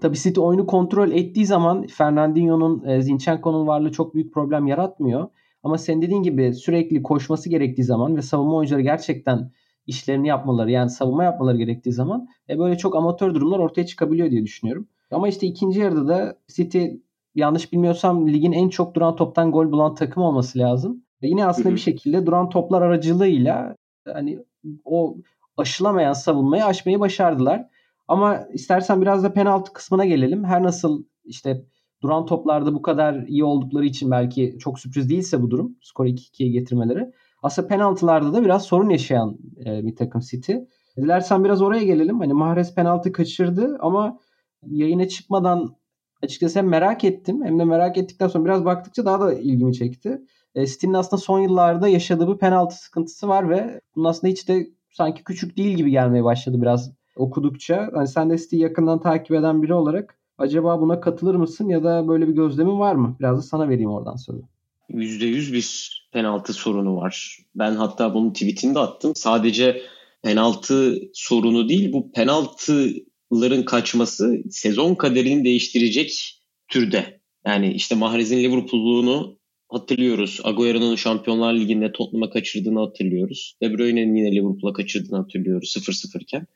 tabii 0.00 0.16
City 0.16 0.40
oyunu 0.40 0.66
kontrol 0.66 1.10
ettiği 1.10 1.46
zaman 1.46 1.86
Fernandinho'nun, 1.86 2.88
e, 2.88 3.02
Zinchenko'nun 3.02 3.66
varlığı 3.66 3.92
çok 3.92 4.14
büyük 4.14 4.34
problem 4.34 4.66
yaratmıyor. 4.66 5.28
Ama 5.62 5.78
sen 5.78 6.02
dediğin 6.02 6.22
gibi 6.22 6.54
sürekli 6.54 7.02
koşması 7.02 7.48
gerektiği 7.48 7.84
zaman 7.84 8.16
ve 8.16 8.22
savunma 8.22 8.54
oyuncuları 8.54 8.82
gerçekten 8.82 9.50
işlerini 9.86 10.28
yapmaları 10.28 10.70
yani 10.70 10.90
savunma 10.90 11.24
yapmaları 11.24 11.56
gerektiği 11.56 11.92
zaman 11.92 12.28
e, 12.48 12.58
böyle 12.58 12.78
çok 12.78 12.96
amatör 12.96 13.34
durumlar 13.34 13.58
ortaya 13.58 13.86
çıkabiliyor 13.86 14.30
diye 14.30 14.42
düşünüyorum. 14.42 14.88
Ama 15.10 15.28
işte 15.28 15.46
ikinci 15.46 15.80
yarıda 15.80 16.08
da 16.08 16.36
City 16.48 16.86
yanlış 17.34 17.72
bilmiyorsam 17.72 18.28
ligin 18.28 18.52
en 18.52 18.68
çok 18.68 18.94
duran 18.94 19.16
toptan 19.16 19.52
gol 19.52 19.72
bulan 19.72 19.94
takım 19.94 20.22
olması 20.22 20.58
lazım. 20.58 21.04
Ve 21.22 21.28
yine 21.28 21.46
aslında 21.46 21.70
bir 21.70 21.80
şekilde 21.80 22.26
duran 22.26 22.48
toplar 22.48 22.82
aracılığıyla 22.82 23.76
hani 24.12 24.38
o 24.84 25.16
aşılamayan 25.56 26.12
savunmayı 26.12 26.64
aşmayı 26.64 27.00
başardılar. 27.00 27.68
Ama 28.08 28.46
istersen 28.52 29.02
biraz 29.02 29.24
da 29.24 29.32
penaltı 29.32 29.72
kısmına 29.72 30.04
gelelim. 30.04 30.44
Her 30.44 30.62
nasıl 30.62 31.04
işte 31.24 31.64
duran 32.02 32.26
toplarda 32.26 32.74
bu 32.74 32.82
kadar 32.82 33.14
iyi 33.14 33.44
oldukları 33.44 33.84
için 33.84 34.10
belki 34.10 34.56
çok 34.58 34.80
sürpriz 34.80 35.10
değilse 35.10 35.42
bu 35.42 35.50
durum. 35.50 35.76
Skoru 35.82 36.08
2-2'ye 36.08 36.50
getirmeleri. 36.50 37.12
Aslında 37.42 37.68
penaltılarda 37.68 38.32
da 38.32 38.44
biraz 38.44 38.64
sorun 38.64 38.90
yaşayan 38.90 39.38
e, 39.66 39.86
bir 39.86 39.96
takım 39.96 40.20
City. 40.20 40.52
Dilersen 40.96 41.44
biraz 41.44 41.62
oraya 41.62 41.84
gelelim. 41.84 42.20
Hani 42.20 42.32
Mahrez 42.32 42.74
penaltı 42.74 43.12
kaçırdı 43.12 43.78
ama 43.80 44.18
yayına 44.66 45.08
çıkmadan 45.08 45.76
açıkçası 46.22 46.58
hem 46.58 46.68
merak 46.68 47.04
ettim 47.04 47.44
hem 47.44 47.58
de 47.58 47.64
merak 47.64 47.98
ettikten 47.98 48.28
sonra 48.28 48.44
biraz 48.44 48.64
baktıkça 48.64 49.04
daha 49.04 49.20
da 49.20 49.34
ilgimi 49.34 49.74
çekti. 49.74 50.22
E, 50.54 50.66
City'nin 50.66 50.94
aslında 50.94 51.20
son 51.22 51.40
yıllarda 51.40 51.88
yaşadığı 51.88 52.28
bir 52.34 52.38
penaltı 52.38 52.76
sıkıntısı 52.82 53.28
var 53.28 53.50
ve 53.50 53.80
bunun 53.96 54.08
aslında 54.08 54.30
hiç 54.30 54.48
de 54.48 54.66
sanki 54.90 55.24
küçük 55.24 55.56
değil 55.56 55.76
gibi 55.76 55.90
gelmeye 55.90 56.24
başladı 56.24 56.62
biraz 56.62 56.92
okudukça. 57.16 57.90
Hani 57.94 58.08
sen 58.08 58.30
de 58.30 58.38
City'yi 58.38 58.62
yakından 58.62 59.00
takip 59.00 59.36
eden 59.36 59.62
biri 59.62 59.74
olarak 59.74 60.18
acaba 60.38 60.80
buna 60.80 61.00
katılır 61.00 61.34
mısın 61.34 61.68
ya 61.68 61.84
da 61.84 62.08
böyle 62.08 62.28
bir 62.28 62.32
gözlemin 62.34 62.78
var 62.78 62.94
mı? 62.94 63.16
Biraz 63.20 63.38
da 63.38 63.42
sana 63.42 63.68
vereyim 63.68 63.90
oradan 63.90 64.16
sözü. 64.16 64.42
%100 64.90 65.52
bir 65.52 65.98
penaltı 66.12 66.52
sorunu 66.52 66.96
var. 66.96 67.38
Ben 67.54 67.74
hatta 67.74 68.14
bunun 68.14 68.32
tweetini 68.32 68.78
attım. 68.78 69.12
Sadece 69.16 69.82
penaltı 70.22 70.98
sorunu 71.14 71.68
değil 71.68 71.92
bu 71.92 72.12
penaltıların 72.12 73.64
kaçması 73.64 74.42
sezon 74.50 74.94
kaderini 74.94 75.44
değiştirecek 75.44 76.38
türde. 76.68 77.20
Yani 77.46 77.72
işte 77.72 77.94
Mahrez'in 77.94 78.38
Liverpool'luğunu 78.38 79.38
hatırlıyoruz. 79.68 80.40
Agüero'nun 80.44 80.96
Şampiyonlar 80.96 81.54
Ligi'nde 81.54 81.92
Tottenham'a 81.92 82.30
kaçırdığını 82.30 82.80
hatırlıyoruz. 82.80 83.56
De 83.62 83.72
Bruyne'nin 83.72 84.14
yine 84.14 84.32
Liverpool'a 84.32 84.72
kaçırdığını 84.72 85.16
hatırlıyoruz 85.16 85.74
0-0 85.76 86.22
iken. 86.22 86.46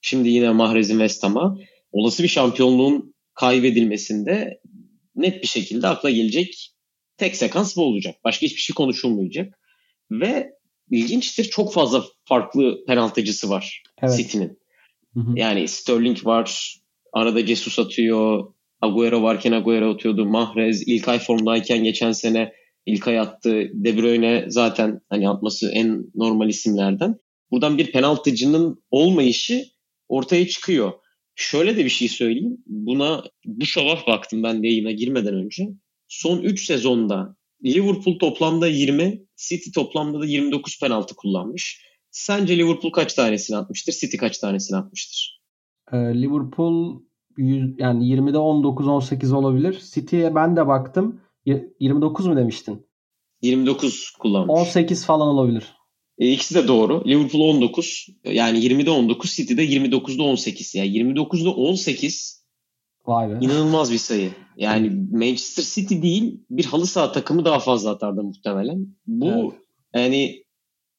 Şimdi 0.00 0.28
yine 0.28 0.50
Mahrez'in 0.50 0.94
West 0.94 1.22
Ham'a 1.22 1.56
olası 1.92 2.22
bir 2.22 2.28
şampiyonluğun 2.28 3.14
kaybedilmesinde 3.34 4.60
net 5.14 5.42
bir 5.42 5.48
şekilde 5.48 5.88
akla 5.88 6.10
gelecek 6.10 6.72
tek 7.20 7.36
sekans 7.36 7.76
bu 7.76 7.82
olacak. 7.82 8.16
Başka 8.24 8.46
hiçbir 8.46 8.60
şey 8.60 8.74
konuşulmayacak. 8.74 9.58
Ve 10.10 10.52
ilginçtir 10.90 11.44
çok 11.44 11.72
fazla 11.72 12.04
farklı 12.24 12.84
penaltıcısı 12.86 13.50
var 13.50 13.82
evet. 14.02 14.16
City'nin. 14.16 14.60
Yani 15.34 15.68
Sterling 15.68 16.26
var, 16.26 16.76
arada 17.12 17.46
Jesus 17.46 17.78
atıyor, 17.78 18.54
Agüero 18.80 19.22
varken 19.22 19.52
Agüero 19.52 19.94
atıyordu, 19.94 20.26
Mahrez 20.26 20.82
ilk 20.88 21.08
ay 21.08 21.18
formdayken 21.18 21.84
geçen 21.84 22.12
sene 22.12 22.52
ilk 22.86 23.08
ay 23.08 23.18
attı. 23.18 23.70
De 23.74 23.96
Bruyne 23.96 24.44
zaten 24.48 25.00
hani 25.08 25.28
atması 25.28 25.70
en 25.72 26.04
normal 26.14 26.48
isimlerden. 26.48 27.14
Buradan 27.50 27.78
bir 27.78 27.92
penaltıcının 27.92 28.82
olmayışı 28.90 29.64
ortaya 30.08 30.48
çıkıyor. 30.48 30.92
Şöyle 31.34 31.76
de 31.76 31.84
bir 31.84 31.90
şey 31.90 32.08
söyleyeyim. 32.08 32.56
Buna 32.66 33.24
bu 33.44 33.66
sabah 33.66 34.06
baktım 34.06 34.42
ben 34.42 34.62
de 34.62 34.68
yayına 34.68 34.90
girmeden 34.90 35.34
önce 35.34 35.68
son 36.10 36.42
3 36.42 36.66
sezonda 36.66 37.36
Liverpool 37.64 38.18
toplamda 38.18 38.66
20, 38.66 39.22
City 39.36 39.70
toplamda 39.70 40.20
da 40.20 40.26
29 40.26 40.80
penaltı 40.80 41.16
kullanmış. 41.16 41.82
Sence 42.10 42.58
Liverpool 42.58 42.92
kaç 42.92 43.14
tanesini 43.14 43.56
atmıştır? 43.56 43.92
City 43.92 44.16
kaç 44.16 44.38
tanesini 44.38 44.76
atmıştır? 44.78 45.40
Ee, 45.92 45.96
Liverpool 45.96 47.02
100, 47.36 47.74
yani 47.78 48.04
20'de 48.04 48.38
19 48.38 48.88
18 48.88 49.32
olabilir. 49.32 49.82
City'ye 49.94 50.34
ben 50.34 50.56
de 50.56 50.66
baktım. 50.66 51.20
29 51.80 52.26
mu 52.26 52.36
demiştin? 52.36 52.86
29 53.42 54.10
kullanmış. 54.10 54.60
18 54.60 55.04
falan 55.04 55.28
olabilir. 55.28 55.64
E, 56.18 56.32
ikisi 56.32 56.54
de 56.54 56.68
doğru. 56.68 57.04
Liverpool 57.06 57.40
19. 57.42 58.06
Yani 58.24 58.58
20'de 58.58 58.90
19, 58.90 59.30
City'de 59.30 59.64
29'da 59.64 60.22
18. 60.22 60.74
Yani 60.74 60.88
29'da 60.88 61.50
18 61.50 62.39
Vay 63.10 63.30
be. 63.30 63.38
İnanılmaz 63.40 63.92
bir 63.92 63.98
sayı. 63.98 64.30
Yani 64.56 64.90
Manchester 65.12 65.62
City 65.62 66.02
değil 66.02 66.40
bir 66.50 66.64
halı 66.64 66.86
saha 66.86 67.12
takımı 67.12 67.44
daha 67.44 67.58
fazla 67.58 67.90
atardı 67.90 68.22
muhtemelen. 68.22 68.86
Bu 69.06 69.26
evet. 69.28 69.62
yani 69.94 70.44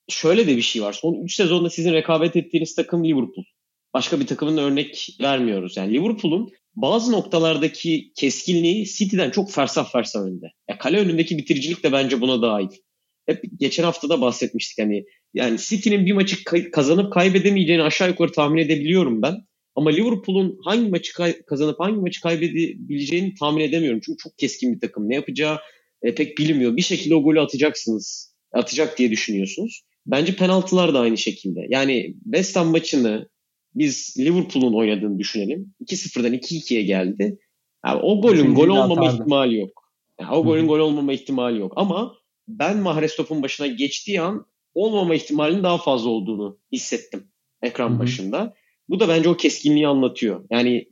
şöyle 0.09 0.47
de 0.47 0.57
bir 0.57 0.61
şey 0.61 0.81
var. 0.81 0.93
Son 0.93 1.23
3 1.23 1.35
sezonda 1.35 1.69
sizin 1.69 1.93
rekabet 1.93 2.35
ettiğiniz 2.35 2.75
takım 2.75 3.03
Liverpool. 3.03 3.45
Başka 3.93 4.19
bir 4.19 4.27
takımın 4.27 4.57
örnek 4.57 5.17
vermiyoruz. 5.21 5.77
Yani 5.77 5.93
Liverpool'un 5.93 6.49
bazı 6.75 7.11
noktalardaki 7.11 8.11
keskinliği 8.15 8.85
City'den 8.85 9.31
çok 9.31 9.51
fersah 9.51 9.91
fersah 9.91 10.21
önde. 10.21 10.45
Ya 10.69 10.77
kale 10.77 10.99
önündeki 10.99 11.37
bitiricilik 11.37 11.83
de 11.83 11.91
bence 11.91 12.21
buna 12.21 12.41
dahil. 12.41 12.69
Hep 13.25 13.43
geçen 13.59 13.83
hafta 13.83 14.09
da 14.09 14.21
bahsetmiştik 14.21 14.85
hani 14.85 15.05
yani 15.33 15.57
City'nin 15.59 16.05
bir 16.05 16.13
maçı 16.13 16.43
kazanıp 16.71 17.13
kaybedemeyeceğini 17.13 17.83
aşağı 17.83 18.09
yukarı 18.09 18.31
tahmin 18.31 18.61
edebiliyorum 18.61 19.21
ben. 19.21 19.50
Ama 19.75 19.89
Liverpool'un 19.89 20.59
hangi 20.65 20.89
maçı 20.89 21.13
kazanıp 21.47 21.79
hangi 21.79 21.99
maçı 21.99 22.21
kaybedebileceğini 22.21 23.35
tahmin 23.35 23.61
edemiyorum. 23.63 24.01
Çünkü 24.05 24.17
çok 24.17 24.37
keskin 24.37 24.73
bir 24.73 24.79
takım. 24.79 25.09
Ne 25.09 25.15
yapacağı 25.15 25.59
e, 26.01 26.15
pek 26.15 26.37
bilinmiyor. 26.37 26.77
Bir 26.77 26.81
şekilde 26.81 27.15
o 27.15 27.23
golü 27.23 27.41
atacaksınız. 27.41 28.35
Atacak 28.53 28.97
diye 28.97 29.11
düşünüyorsunuz. 29.11 29.81
Bence 30.05 30.35
penaltılar 30.35 30.93
da 30.93 30.99
aynı 30.99 31.17
şekilde. 31.17 31.65
Yani 31.69 32.15
West 32.23 32.55
Ham 32.55 32.67
maçını 32.67 33.29
biz 33.75 34.15
Liverpool'un 34.19 34.73
oynadığını 34.73 35.19
düşünelim. 35.19 35.73
2-0'dan 35.85 36.33
2-2'ye 36.33 36.83
geldi. 36.83 37.37
Yani 37.85 38.01
o 38.01 38.21
golün 38.21 38.55
gol 38.55 38.67
olmama 38.67 38.93
atardı. 38.93 39.15
ihtimali 39.15 39.59
yok. 39.59 39.91
Yani 40.19 40.31
o 40.31 40.43
golün 40.43 40.67
gol 40.67 40.79
olmama 40.79 41.13
ihtimali 41.13 41.59
yok. 41.59 41.73
Ama 41.75 42.15
ben 42.47 42.77
Mahrez 42.77 43.15
topun 43.15 43.43
başına 43.43 43.67
geçtiği 43.67 44.21
an 44.21 44.45
olmama 44.73 45.15
ihtimalinin 45.15 45.63
daha 45.63 45.77
fazla 45.77 46.09
olduğunu 46.09 46.59
hissettim 46.71 47.27
ekran 47.61 47.99
başında. 47.99 48.53
Bu 48.91 48.99
da 48.99 49.07
bence 49.07 49.29
o 49.29 49.37
keskinliği 49.37 49.87
anlatıyor. 49.87 50.45
Yani 50.51 50.87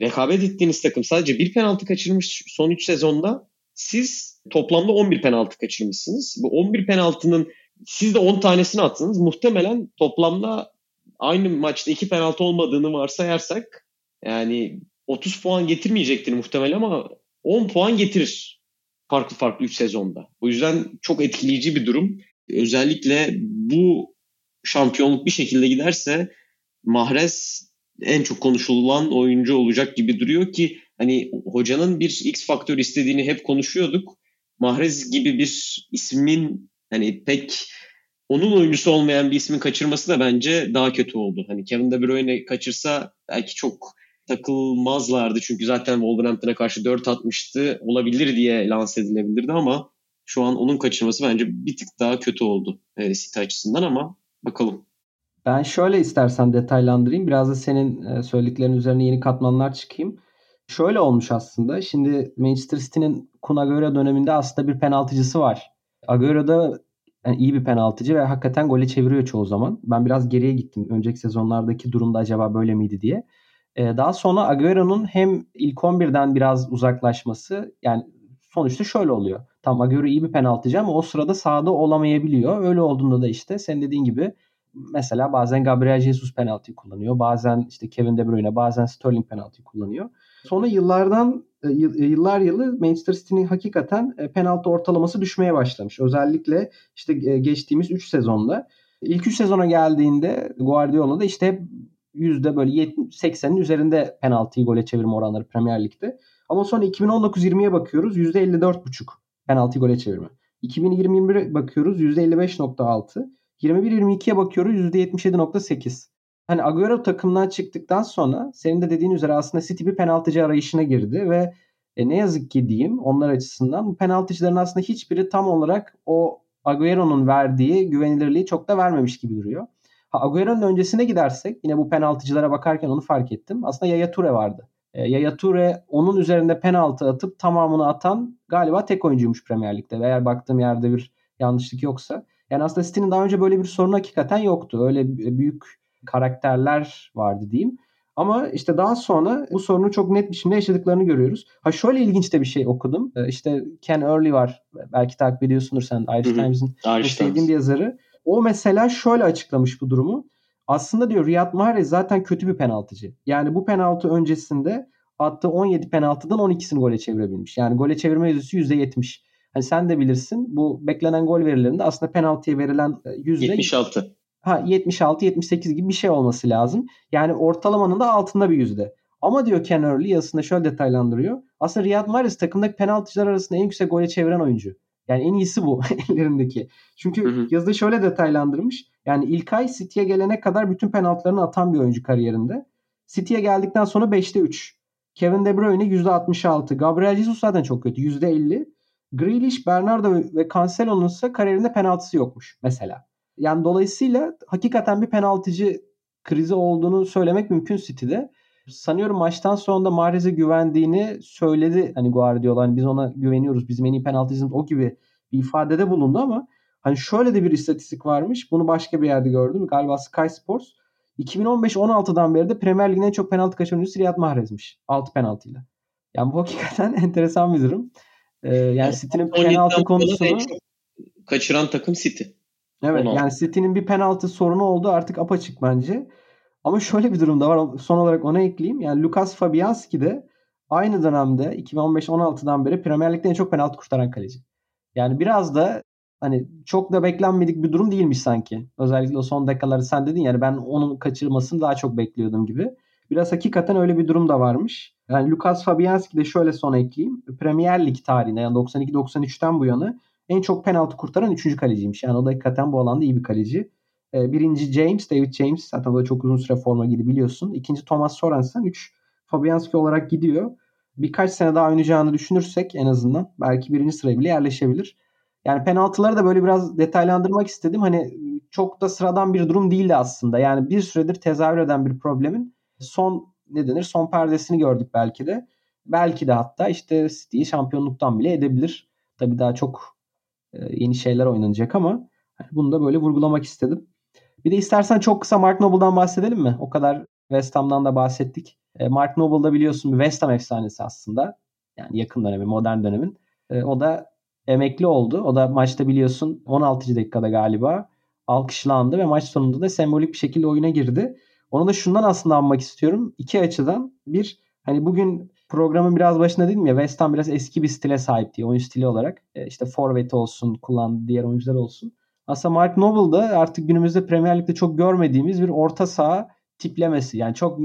rekabet 0.00 0.42
ettiğiniz 0.42 0.82
takım 0.82 1.04
sadece 1.04 1.38
bir 1.38 1.52
penaltı 1.52 1.86
kaçırmış 1.86 2.42
son 2.46 2.70
3 2.70 2.84
sezonda. 2.84 3.48
Siz 3.74 4.40
toplamda 4.50 4.92
11 4.92 5.22
penaltı 5.22 5.58
kaçırmışsınız. 5.58 6.36
Bu 6.42 6.48
11 6.48 6.86
penaltının 6.86 7.48
siz 7.86 8.14
de 8.14 8.18
10 8.18 8.40
tanesini 8.40 8.82
attınız. 8.82 9.18
Muhtemelen 9.18 9.88
toplamda 9.96 10.72
aynı 11.18 11.50
maçta 11.50 11.90
2 11.90 12.08
penaltı 12.08 12.44
olmadığını 12.44 12.92
varsayarsak 12.92 13.86
yani 14.24 14.80
30 15.06 15.40
puan 15.40 15.66
getirmeyecektir 15.66 16.32
muhtemelen 16.32 16.76
ama 16.76 17.08
10 17.42 17.68
puan 17.68 17.96
getirir. 17.96 18.60
Farklı 19.08 19.36
farklı 19.36 19.64
3 19.64 19.74
sezonda. 19.74 20.28
O 20.40 20.48
yüzden 20.48 20.84
çok 21.02 21.22
etkileyici 21.22 21.76
bir 21.76 21.86
durum. 21.86 22.18
Özellikle 22.50 23.34
bu 23.42 24.14
şampiyonluk 24.64 25.26
bir 25.26 25.30
şekilde 25.30 25.68
giderse 25.68 26.30
Mahrez 26.84 27.66
en 28.02 28.22
çok 28.22 28.40
konuşulan 28.40 29.12
oyuncu 29.12 29.56
olacak 29.56 29.96
gibi 29.96 30.20
duruyor 30.20 30.52
ki 30.52 30.78
hani 30.98 31.30
hocanın 31.44 32.00
bir 32.00 32.20
X 32.24 32.46
faktör 32.46 32.78
istediğini 32.78 33.24
hep 33.24 33.44
konuşuyorduk. 33.44 34.18
Mahrez 34.58 35.10
gibi 35.10 35.38
bir 35.38 35.86
ismin 35.92 36.70
hani 36.90 37.24
pek 37.24 37.66
onun 38.28 38.52
oyuncusu 38.52 38.90
olmayan 38.90 39.30
bir 39.30 39.36
ismin 39.36 39.58
kaçırması 39.58 40.08
da 40.08 40.20
bence 40.20 40.70
daha 40.74 40.92
kötü 40.92 41.18
oldu. 41.18 41.44
Hani 41.48 41.64
Kevin 41.64 41.90
De 41.90 42.02
Bruyne 42.02 42.44
kaçırsa 42.44 43.12
belki 43.28 43.54
çok 43.54 43.92
takılmazlardı. 44.26 45.40
Çünkü 45.40 45.66
zaten 45.66 45.94
Wolverhampton'a 45.94 46.54
karşı 46.54 46.84
4 46.84 47.08
atmıştı. 47.08 47.78
Olabilir 47.80 48.36
diye 48.36 48.68
lanse 48.68 49.00
edilebilirdi 49.00 49.52
ama 49.52 49.90
şu 50.24 50.42
an 50.42 50.56
onun 50.56 50.78
kaçırması 50.78 51.24
bence 51.24 51.44
bir 51.48 51.76
tık 51.76 51.88
daha 51.98 52.20
kötü 52.20 52.44
oldu 52.44 52.80
e, 52.96 53.14
City 53.14 53.40
açısından 53.40 53.82
ama 53.82 54.16
bakalım. 54.42 54.86
Ben 55.46 55.62
şöyle 55.62 56.00
istersen 56.00 56.52
detaylandırayım. 56.52 57.26
Biraz 57.26 57.50
da 57.50 57.54
senin 57.54 58.02
e, 58.02 58.22
söylediklerin 58.22 58.72
üzerine 58.72 59.04
yeni 59.04 59.20
katmanlar 59.20 59.74
çıkayım. 59.74 60.16
Şöyle 60.66 61.00
olmuş 61.00 61.32
aslında. 61.32 61.82
Şimdi 61.82 62.34
Manchester 62.36 62.78
City'nin 62.78 63.30
Kun 63.42 63.56
Agüero 63.56 63.94
döneminde 63.94 64.32
aslında 64.32 64.68
bir 64.68 64.78
penaltıcısı 64.78 65.40
var. 65.40 65.70
Agüero 66.08 66.48
da 66.48 66.80
yani 67.26 67.36
iyi 67.36 67.54
bir 67.54 67.64
penaltıcı 67.64 68.14
ve 68.14 68.20
hakikaten 68.20 68.68
gole 68.68 68.86
çeviriyor 68.86 69.24
çoğu 69.24 69.44
zaman. 69.44 69.80
Ben 69.82 70.06
biraz 70.06 70.28
geriye 70.28 70.52
gittim. 70.52 70.86
Önceki 70.90 71.18
sezonlardaki 71.18 71.92
durumda 71.92 72.18
acaba 72.18 72.54
böyle 72.54 72.74
miydi 72.74 73.00
diye. 73.00 73.26
Ee, 73.76 73.96
daha 73.96 74.12
sonra 74.12 74.48
Agüero'nun 74.48 75.04
hem 75.04 75.44
ilk 75.54 75.78
11'den 75.78 76.34
biraz 76.34 76.72
uzaklaşması 76.72 77.74
yani 77.82 78.04
sonuçta 78.54 78.84
şöyle 78.84 79.12
oluyor. 79.12 79.40
Tam 79.62 79.80
Agüero 79.80 80.06
iyi 80.06 80.22
bir 80.22 80.32
penaltıcı 80.32 80.80
ama 80.80 80.92
o 80.92 81.02
sırada 81.02 81.34
sahada 81.34 81.70
olamayabiliyor. 81.70 82.64
Öyle 82.64 82.80
olduğunda 82.80 83.22
da 83.22 83.28
işte 83.28 83.58
senin 83.58 83.82
dediğin 83.82 84.04
gibi 84.04 84.32
mesela 84.74 85.32
bazen 85.32 85.64
Gabriel 85.64 86.00
Jesus 86.00 86.34
penaltıyı 86.34 86.74
kullanıyor. 86.74 87.18
Bazen 87.18 87.66
işte 87.68 87.88
Kevin 87.88 88.16
De 88.16 88.28
Bruyne, 88.28 88.56
bazen 88.56 88.86
Sterling 88.86 89.28
penaltıyı 89.28 89.64
kullanıyor. 89.64 90.10
Sonra 90.44 90.66
yıllardan 90.66 91.44
e, 91.62 91.68
yıllar 92.06 92.40
yılı 92.40 92.78
Manchester 92.78 93.12
City'nin 93.12 93.46
hakikaten 93.46 94.14
e, 94.18 94.32
penaltı 94.32 94.70
ortalaması 94.70 95.20
düşmeye 95.20 95.54
başlamış. 95.54 96.00
Özellikle 96.00 96.70
işte 96.96 97.30
e, 97.30 97.38
geçtiğimiz 97.38 97.90
3 97.90 98.08
sezonda. 98.08 98.68
İlk 99.02 99.26
3 99.26 99.36
sezona 99.36 99.66
geldiğinde 99.66 100.52
Guardiola 100.58 101.20
da 101.20 101.24
işte 101.24 101.46
hep 101.46 101.62
yüzde 102.14 102.56
böyle 102.56 102.84
80'in 102.84 103.56
üzerinde 103.56 104.18
penaltıyı 104.22 104.66
gole 104.66 104.84
çevirme 104.84 105.12
oranları 105.12 105.44
Premier 105.44 105.84
Lig'de. 105.84 106.18
Ama 106.48 106.64
sonra 106.64 106.84
2019-20'ye 106.84 107.72
bakıyoruz 107.72 108.16
yüzde 108.16 108.44
54,5 108.44 109.04
penaltıyı 109.46 109.80
gole 109.80 109.98
çevirme. 109.98 110.28
2020-21'e 110.62 111.54
bakıyoruz 111.54 112.00
yüzde 112.00 112.24
55,6. 112.24 113.30
21-22'ye 113.62 114.36
bakıyoruz 114.36 114.74
%77,8. 114.74 116.08
Hani 116.46 116.64
Agüero 116.64 117.02
takımdan 117.02 117.48
çıktıktan 117.48 118.02
sonra 118.02 118.50
senin 118.54 118.82
de 118.82 118.90
dediğin 118.90 119.10
üzere 119.10 119.32
aslında 119.32 119.64
City 119.64 119.86
bir 119.86 119.96
penaltıcı 119.96 120.44
arayışına 120.44 120.82
girdi 120.82 121.30
ve 121.30 121.54
e, 121.96 122.08
ne 122.08 122.16
yazık 122.16 122.50
ki 122.50 122.68
diyeyim 122.68 122.98
onlar 122.98 123.30
açısından 123.30 123.86
bu 123.86 123.96
penaltıcıların 123.96 124.56
aslında 124.56 124.84
hiçbiri 124.84 125.28
tam 125.28 125.48
olarak 125.48 125.94
o 126.06 126.42
Agüero'nun 126.64 127.26
verdiği 127.26 127.90
güvenilirliği 127.90 128.46
çok 128.46 128.68
da 128.68 128.78
vermemiş 128.78 129.18
gibi 129.18 129.36
duruyor. 129.36 129.66
Ha, 130.10 130.20
Agüero'nun 130.22 130.62
öncesine 130.62 131.04
gidersek 131.04 131.64
yine 131.64 131.78
bu 131.78 131.88
penaltıcılara 131.88 132.50
bakarken 132.50 132.88
onu 132.88 133.00
fark 133.00 133.32
ettim. 133.32 133.64
Aslında 133.64 133.92
Yaya 133.92 134.10
Toure 134.10 134.32
vardı. 134.32 134.68
E, 134.94 135.10
Yaya 135.10 135.36
Toure 135.36 135.84
onun 135.88 136.16
üzerinde 136.16 136.60
penaltı 136.60 137.08
atıp 137.08 137.38
tamamını 137.38 137.88
atan 137.88 138.38
galiba 138.48 138.84
tek 138.84 139.04
oyuncuymuş 139.04 139.44
Premier 139.44 139.78
Lig'de. 139.78 139.96
Eğer 139.96 140.24
baktığım 140.24 140.58
yerde 140.58 140.92
bir 140.92 141.12
yanlışlık 141.38 141.82
yoksa. 141.82 142.24
Yani 142.50 142.62
aslında 142.62 142.86
City'nin 142.86 143.10
daha 143.10 143.24
önce 143.24 143.40
böyle 143.40 143.58
bir 143.58 143.64
sorunu 143.64 143.94
hakikaten 143.94 144.38
yoktu. 144.38 144.84
Öyle 144.86 145.08
büyük 145.38 145.64
karakterler 146.06 147.12
vardı 147.14 147.50
diyeyim. 147.50 147.76
Ama 148.16 148.48
işte 148.48 148.76
daha 148.76 148.96
sonra 148.96 149.46
bu 149.50 149.58
sorunu 149.58 149.90
çok 149.90 150.10
net 150.10 150.30
biçimde 150.30 150.54
yaşadıklarını 150.54 151.04
görüyoruz. 151.04 151.46
Ha 151.62 151.72
şöyle 151.72 152.00
ilginç 152.00 152.32
de 152.32 152.40
bir 152.40 152.46
şey 152.46 152.66
okudum. 152.66 153.12
İşte 153.28 153.64
Ken 153.82 154.00
Early 154.00 154.32
var. 154.32 154.62
Belki 154.92 155.16
takip 155.16 155.42
ediyorsundur 155.42 155.82
sen 155.82 156.06
Irish 156.18 156.32
Times'ın 156.32 156.76
sevdiğim 157.16 157.48
bir 157.48 157.52
yazarı. 157.52 157.98
O 158.24 158.42
mesela 158.42 158.88
şöyle 158.88 159.24
açıklamış 159.24 159.82
bu 159.82 159.90
durumu. 159.90 160.26
Aslında 160.66 161.10
diyor 161.10 161.26
Riyad 161.26 161.54
Mahrez 161.54 161.88
zaten 161.88 162.22
kötü 162.22 162.48
bir 162.48 162.56
penaltıcı. 162.56 163.14
Yani 163.26 163.54
bu 163.54 163.64
penaltı 163.64 164.08
öncesinde 164.08 164.90
attığı 165.18 165.48
17 165.48 165.90
penaltıdan 165.90 166.38
12'sini 166.38 166.78
gole 166.78 166.98
çevirebilmiş. 166.98 167.58
Yani 167.58 167.76
gole 167.76 167.96
çevirme 167.96 168.30
yüzdesi 168.30 168.56
%70. 168.56 169.29
Hani 169.52 169.62
sen 169.62 169.88
de 169.88 169.98
bilirsin 169.98 170.56
bu 170.56 170.86
beklenen 170.86 171.26
gol 171.26 171.40
verilerinde 171.40 171.84
aslında 171.84 172.12
penaltıya 172.12 172.58
verilen 172.58 172.96
yüzde 173.16 173.46
76. 173.46 174.16
Ha 174.40 174.62
76 174.66 175.24
78 175.24 175.74
gibi 175.74 175.88
bir 175.88 175.94
şey 175.94 176.10
olması 176.10 176.48
lazım. 176.48 176.86
Yani 177.12 177.34
ortalamanın 177.34 178.00
da 178.00 178.12
altında 178.12 178.50
bir 178.50 178.56
yüzde. 178.56 178.94
Ama 179.22 179.46
diyor 179.46 179.64
Ken 179.64 179.82
Early 179.82 180.08
yazısında 180.08 180.42
şöyle 180.42 180.64
detaylandırıyor. 180.64 181.42
Aslında 181.60 181.86
Riyad 181.86 182.08
Mahrez 182.08 182.36
takımdaki 182.38 182.76
penaltıcılar 182.76 183.26
arasında 183.26 183.58
en 183.58 183.62
yüksek 183.62 183.90
gole 183.90 184.08
çeviren 184.08 184.40
oyuncu. 184.40 184.74
Yani 185.08 185.22
en 185.22 185.34
iyisi 185.34 185.62
bu 185.62 185.80
ellerindeki. 186.10 186.68
Çünkü 186.96 187.24
hı 187.24 187.28
hı. 187.28 187.46
yazıda 187.50 187.72
şöyle 187.72 188.02
detaylandırmış. 188.02 188.86
Yani 189.06 189.24
İlkay 189.24 189.68
City'ye 189.68 190.06
gelene 190.06 190.40
kadar 190.40 190.70
bütün 190.70 190.90
penaltılarını 190.90 191.42
atan 191.42 191.74
bir 191.74 191.78
oyuncu 191.78 192.02
kariyerinde. 192.02 192.66
City'ye 193.06 193.40
geldikten 193.40 193.84
sonra 193.84 194.04
5'te 194.04 194.40
3. 194.40 194.76
Kevin 195.14 195.44
De 195.44 195.56
Bruyne 195.56 195.84
%66. 195.84 196.76
Gabriel 196.76 197.16
Jesus 197.16 197.40
zaten 197.40 197.62
çok 197.62 197.82
kötü. 197.82 198.02
%50. 198.02 198.66
Grealish, 199.12 199.66
Bernardo 199.66 200.14
ve 200.14 200.48
Cancelo'nun 200.54 201.06
ise 201.06 201.32
kariyerinde 201.32 201.72
penaltısı 201.72 202.16
yokmuş 202.16 202.58
mesela. 202.62 203.06
Yani 203.36 203.64
dolayısıyla 203.64 204.32
hakikaten 204.46 205.02
bir 205.02 205.06
penaltıcı 205.06 205.80
krizi 206.24 206.54
olduğunu 206.54 207.06
söylemek 207.06 207.50
mümkün 207.50 207.76
City'de. 207.76 208.30
Sanıyorum 208.68 209.16
maçtan 209.16 209.54
sonra 209.54 209.84
da 209.84 209.90
Mahrez'e 209.90 210.30
güvendiğini 210.30 211.18
söyledi. 211.22 211.92
Hani 211.94 212.10
Guardiola 212.10 212.62
hani 212.62 212.76
biz 212.76 212.86
ona 212.86 213.12
güveniyoruz. 213.16 213.68
Bizim 213.68 213.86
en 213.86 213.92
iyi 213.92 214.02
penaltıcımız 214.02 214.52
o 214.52 214.66
gibi 214.66 214.96
bir 215.32 215.38
ifadede 215.38 215.90
bulundu 215.90 216.18
ama 216.18 216.46
hani 216.80 216.96
şöyle 216.96 217.34
de 217.34 217.44
bir 217.44 217.50
istatistik 217.50 218.06
varmış. 218.06 218.52
Bunu 218.52 218.68
başka 218.68 219.02
bir 219.02 219.06
yerde 219.06 219.28
gördüm. 219.28 219.66
Galiba 219.66 219.98
Sky 219.98 220.26
Sports. 220.28 220.66
2015-16'dan 221.18 222.34
beri 222.34 222.48
de 222.48 222.58
Premier 222.58 222.92
Lig'in 222.92 223.02
en 223.02 223.12
çok 223.12 223.30
penaltı 223.30 223.56
kaçıran 223.56 223.78
oyuncusu 223.78 223.98
Riyad 223.98 224.16
Mahrez'miş. 224.16 224.78
6 224.88 225.12
penaltıyla. 225.12 225.64
Yani 226.14 226.32
bu 226.32 226.40
hakikaten 226.40 226.92
enteresan 227.02 227.54
bir 227.54 227.62
durum. 227.62 227.90
Ee, 228.42 228.56
yani 228.56 228.94
City'nin 228.96 229.30
penaltı 229.30 229.84
konusunu 229.84 230.38
kaçıran 231.26 231.70
takım 231.70 231.94
City. 231.94 232.24
Evet 232.82 233.06
16. 233.06 233.16
yani 233.16 233.32
City'nin 233.38 233.74
bir 233.74 233.86
penaltı 233.86 234.28
sorunu 234.28 234.64
oldu 234.64 234.88
artık 234.88 235.18
apaçık 235.18 235.62
bence. 235.62 236.08
Ama 236.64 236.80
şöyle 236.80 237.12
bir 237.12 237.20
durum 237.20 237.40
da 237.40 237.48
var. 237.48 237.78
Son 237.78 237.98
olarak 237.98 238.24
ona 238.24 238.40
ekleyeyim. 238.40 238.80
Yani 238.80 239.02
Lucas 239.02 239.34
Fabianski 239.34 240.00
de 240.00 240.28
aynı 240.70 241.02
dönemde 241.02 241.44
2015-16'dan 241.44 242.64
beri 242.64 242.82
Premier 242.82 243.12
Lig'de 243.12 243.28
en 243.28 243.34
çok 243.34 243.50
penaltı 243.50 243.78
kurtaran 243.78 244.10
kaleci. 244.10 244.38
Yani 244.94 245.20
biraz 245.20 245.54
da 245.54 245.82
hani 246.20 246.48
çok 246.66 246.92
da 246.92 247.02
beklenmedik 247.02 247.62
bir 247.62 247.72
durum 247.72 247.90
değilmiş 247.92 248.22
sanki. 248.22 248.66
Özellikle 248.78 249.18
o 249.18 249.22
son 249.22 249.46
dakikaları 249.46 249.82
sen 249.82 250.06
dedin 250.06 250.20
yani 250.20 250.40
ben 250.40 250.52
onun 250.52 250.96
kaçırmasını 250.96 251.60
daha 251.60 251.74
çok 251.74 251.96
bekliyordum 251.96 252.46
gibi. 252.46 252.70
Biraz 253.10 253.32
hakikaten 253.32 253.76
öyle 253.76 253.98
bir 253.98 254.08
durum 254.08 254.28
da 254.28 254.40
varmış. 254.40 254.94
Yani 255.08 255.30
Lucas 255.30 255.64
Fabianski 255.64 256.16
de 256.16 256.24
şöyle 256.24 256.52
son 256.52 256.72
ekleyeyim. 256.72 257.22
Premier 257.40 257.86
Lig 257.86 257.96
tarihinde 258.06 258.40
yani 258.40 258.54
92-93'ten 258.54 259.60
bu 259.60 259.66
yana 259.66 259.98
en 260.28 260.40
çok 260.40 260.64
penaltı 260.64 260.96
kurtaran 260.96 261.32
3. 261.32 261.56
kaleciymiş. 261.56 262.02
Yani 262.02 262.16
o 262.16 262.26
da 262.26 262.30
hakikaten 262.30 262.72
bu 262.72 262.80
alanda 262.80 263.04
iyi 263.04 263.16
bir 263.16 263.22
kaleci. 263.22 263.70
Birinci 264.14 264.72
James, 264.72 265.10
David 265.10 265.32
James. 265.32 265.68
Zaten 265.68 265.90
o 265.90 265.98
da 265.98 266.04
çok 266.04 266.24
uzun 266.24 266.36
süre 266.36 266.56
forma 266.56 266.86
giydi 266.86 267.08
biliyorsun. 267.08 267.52
İkinci 267.52 267.84
Thomas 267.84 268.16
Sorensen. 268.16 268.62
Üç 268.62 268.92
Fabianski 269.26 269.76
olarak 269.76 270.10
gidiyor. 270.10 270.50
Birkaç 270.96 271.30
sene 271.30 271.54
daha 271.54 271.68
oynayacağını 271.68 272.12
düşünürsek 272.12 272.74
en 272.74 272.86
azından 272.86 273.32
belki 273.40 273.72
birinci 273.72 273.92
sıraya 273.92 274.18
bile 274.18 274.28
yerleşebilir. 274.28 274.96
Yani 275.44 275.64
penaltıları 275.64 276.16
da 276.16 276.24
böyle 276.24 276.42
biraz 276.42 276.78
detaylandırmak 276.78 277.46
istedim. 277.46 277.80
Hani 277.80 278.14
çok 278.50 278.80
da 278.80 278.88
sıradan 278.88 279.34
bir 279.34 279.48
durum 279.48 279.70
değildi 279.70 279.96
aslında. 279.96 280.38
Yani 280.38 280.70
bir 280.70 280.80
süredir 280.80 281.14
tezahür 281.14 281.58
eden 281.58 281.86
bir 281.86 281.98
problemin 281.98 282.54
son 282.80 283.34
ne 283.50 283.68
denir 283.68 283.82
son 283.82 284.10
perdesini 284.10 284.58
gördük 284.58 284.90
belki 284.94 285.26
de. 285.26 285.48
Belki 285.86 286.26
de 286.26 286.32
hatta 286.32 286.68
işte 286.68 287.08
City'yi 287.08 287.46
şampiyonluktan 287.46 288.18
bile 288.18 288.32
edebilir. 288.32 288.90
Tabii 289.18 289.38
daha 289.38 289.54
çok 289.54 289.96
e, 290.52 290.58
yeni 290.70 290.94
şeyler 290.94 291.26
oynanacak 291.26 291.74
ama 291.74 292.08
bunu 292.52 292.72
da 292.72 292.82
böyle 292.82 292.98
vurgulamak 292.98 293.44
istedim. 293.44 293.86
Bir 294.44 294.50
de 294.50 294.56
istersen 294.56 295.00
çok 295.00 295.22
kısa 295.22 295.38
Mark 295.38 295.60
Noble'dan 295.60 295.96
bahsedelim 295.96 296.38
mi? 296.38 296.56
O 296.60 296.70
kadar 296.70 297.06
West 297.28 297.56
Ham'dan 297.56 297.84
da 297.84 297.94
bahsettik. 297.94 298.58
E, 298.78 298.88
Mark 298.88 299.16
Noble 299.16 299.44
da 299.44 299.52
biliyorsun 299.52 299.92
bir 299.92 299.98
West 299.98 300.22
Ham 300.22 300.30
efsanesi 300.30 300.82
aslında. 300.82 301.38
Yani 301.76 301.98
yakın 301.98 302.24
dönemi, 302.24 302.44
modern 302.44 302.84
dönemin. 302.84 303.18
E, 303.50 303.62
o 303.62 303.80
da 303.80 304.10
emekli 304.46 304.86
oldu. 304.86 305.22
O 305.22 305.36
da 305.36 305.48
maçta 305.48 305.88
biliyorsun 305.88 306.42
16. 306.46 306.96
dakikada 306.96 307.28
galiba 307.28 307.88
alkışlandı 308.26 308.98
ve 308.98 309.04
maç 309.04 309.24
sonunda 309.24 309.60
da 309.60 309.68
sembolik 309.68 310.12
bir 310.12 310.18
şekilde 310.18 310.46
oyuna 310.46 310.68
girdi. 310.68 311.16
Onu 311.50 311.66
da 311.66 311.72
şundan 311.72 312.02
aslında 312.02 312.36
anmak 312.36 312.60
istiyorum. 312.60 313.14
İki 313.18 313.40
açıdan. 313.40 313.92
Bir, 314.06 314.40
hani 314.62 314.84
bugün 314.84 315.32
programın 315.48 315.96
biraz 315.96 316.18
başında 316.18 316.48
dedim 316.48 316.66
ya 316.66 316.74
West 316.74 317.00
Ham 317.00 317.14
biraz 317.14 317.28
eski 317.28 317.62
bir 317.62 317.68
stile 317.68 317.98
sahip 317.98 318.34
diye 318.34 318.46
oyun 318.46 318.58
stili 318.58 318.86
olarak. 318.86 319.22
E, 319.34 319.46
işte 319.46 319.66
forvet 319.66 320.14
olsun, 320.14 320.54
kullandığı 320.54 321.08
diğer 321.08 321.24
oyuncular 321.24 321.54
olsun. 321.54 321.92
Aslında 322.26 322.54
Mark 322.54 322.76
Noble 322.76 323.18
da 323.18 323.38
artık 323.38 323.68
günümüzde 323.68 324.06
Premier 324.06 324.38
Lig'de 324.38 324.54
çok 324.54 324.78
görmediğimiz 324.78 325.42
bir 325.42 325.48
orta 325.48 325.86
saha 325.86 326.28
tiplemesi. 326.58 327.18
Yani 327.18 327.34
çok 327.34 327.58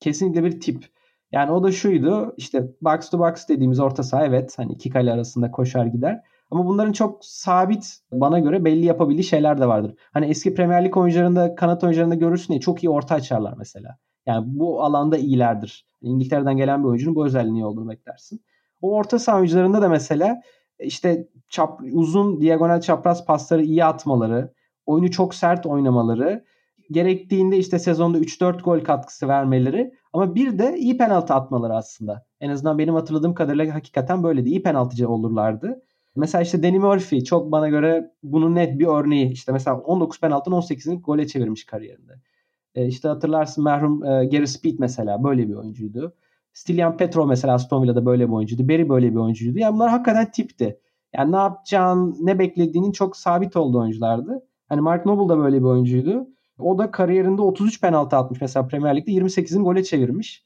kesinlikle 0.00 0.44
bir 0.44 0.60
tip. 0.60 0.84
Yani 1.32 1.52
o 1.52 1.62
da 1.62 1.72
şuydu 1.72 2.34
işte 2.36 2.68
box 2.82 3.10
to 3.10 3.18
box 3.18 3.48
dediğimiz 3.48 3.80
orta 3.80 4.02
saha 4.02 4.26
evet 4.26 4.54
hani 4.58 4.72
iki 4.72 4.90
kale 4.90 5.12
arasında 5.12 5.50
koşar 5.50 5.86
gider. 5.86 6.22
Ama 6.50 6.66
bunların 6.66 6.92
çok 6.92 7.24
sabit 7.24 7.98
bana 8.12 8.38
göre 8.38 8.64
belli 8.64 8.84
yapabildiği 8.84 9.24
şeyler 9.24 9.60
de 9.60 9.68
vardır. 9.68 9.94
Hani 10.12 10.26
eski 10.26 10.54
Premier 10.54 10.84
Lig 10.84 10.96
oyuncularında 10.96 11.54
kanat 11.54 11.84
oyuncularında 11.84 12.14
görürsün 12.14 12.54
ya 12.54 12.60
çok 12.60 12.84
iyi 12.84 12.90
orta 12.90 13.14
açarlar 13.14 13.54
mesela. 13.58 13.98
Yani 14.26 14.44
bu 14.46 14.82
alanda 14.82 15.16
iyilerdir. 15.16 15.86
İngiltere'den 16.02 16.56
gelen 16.56 16.82
bir 16.82 16.88
oyuncunun 16.88 17.14
bu 17.14 17.26
özelliği 17.26 17.64
olduğunu 17.64 17.90
beklersin. 17.90 18.44
O 18.82 18.94
orta 18.94 19.18
saha 19.18 19.36
oyuncularında 19.36 19.82
da 19.82 19.88
mesela 19.88 20.40
işte 20.78 21.28
çap, 21.50 21.80
uzun 21.92 22.40
diagonal 22.40 22.80
çapraz 22.80 23.26
pasları 23.26 23.62
iyi 23.62 23.84
atmaları, 23.84 24.52
oyunu 24.86 25.10
çok 25.10 25.34
sert 25.34 25.66
oynamaları, 25.66 26.44
gerektiğinde 26.90 27.56
işte 27.56 27.78
sezonda 27.78 28.18
3-4 28.18 28.62
gol 28.62 28.80
katkısı 28.80 29.28
vermeleri 29.28 29.92
ama 30.12 30.34
bir 30.34 30.58
de 30.58 30.78
iyi 30.78 30.98
penaltı 30.98 31.34
atmaları 31.34 31.74
aslında. 31.74 32.26
En 32.40 32.50
azından 32.50 32.78
benim 32.78 32.94
hatırladığım 32.94 33.34
kadarıyla 33.34 33.74
hakikaten 33.74 34.22
böyleydi. 34.22 34.48
İyi 34.48 34.62
penaltıcı 34.62 35.08
olurlardı. 35.08 35.82
Mesela 36.16 36.42
işte 36.42 36.62
Danny 36.62 36.78
Murphy 36.78 37.24
çok 37.24 37.52
bana 37.52 37.68
göre 37.68 38.10
bunun 38.22 38.54
net 38.54 38.78
bir 38.78 38.86
örneği. 38.86 39.32
İşte 39.32 39.52
mesela 39.52 39.76
19 39.76 40.20
penaltıdan 40.20 40.58
18'ini 40.58 41.00
gole 41.00 41.26
çevirmiş 41.26 41.64
kariyerinde. 41.64 42.12
E 42.74 42.86
işte 42.86 43.08
hatırlarsın 43.08 43.64
merhum 43.64 44.04
e, 44.04 44.26
Gary 44.26 44.46
Speed 44.46 44.78
mesela 44.78 45.24
böyle 45.24 45.48
bir 45.48 45.54
oyuncuydu. 45.54 46.14
Stilian 46.52 46.96
Petro 46.96 47.26
mesela 47.26 47.54
Aston 47.54 47.82
Villa'da 47.82 48.06
böyle 48.06 48.28
bir 48.28 48.32
oyuncuydu. 48.32 48.68
Berry 48.68 48.88
böyle 48.88 49.10
bir 49.10 49.16
oyuncuydu. 49.16 49.58
Yani 49.58 49.74
bunlar 49.74 49.90
hakikaten 49.90 50.30
tipti. 50.30 50.80
Yani 51.14 51.32
ne 51.32 51.36
yapacağın, 51.36 52.16
ne 52.20 52.38
beklediğinin 52.38 52.92
çok 52.92 53.16
sabit 53.16 53.56
olduğu 53.56 53.80
oyunculardı. 53.80 54.42
Hani 54.68 54.80
Mark 54.80 55.06
Noble 55.06 55.28
da 55.28 55.38
böyle 55.38 55.58
bir 55.58 55.64
oyuncuydu. 55.64 56.28
O 56.58 56.78
da 56.78 56.90
kariyerinde 56.90 57.42
33 57.42 57.80
penaltı 57.80 58.16
atmış 58.16 58.40
mesela 58.40 58.66
Premier 58.66 58.96
Lig'de 58.96 59.10
28'ini 59.10 59.62
gole 59.62 59.84
çevirmiş. 59.84 60.44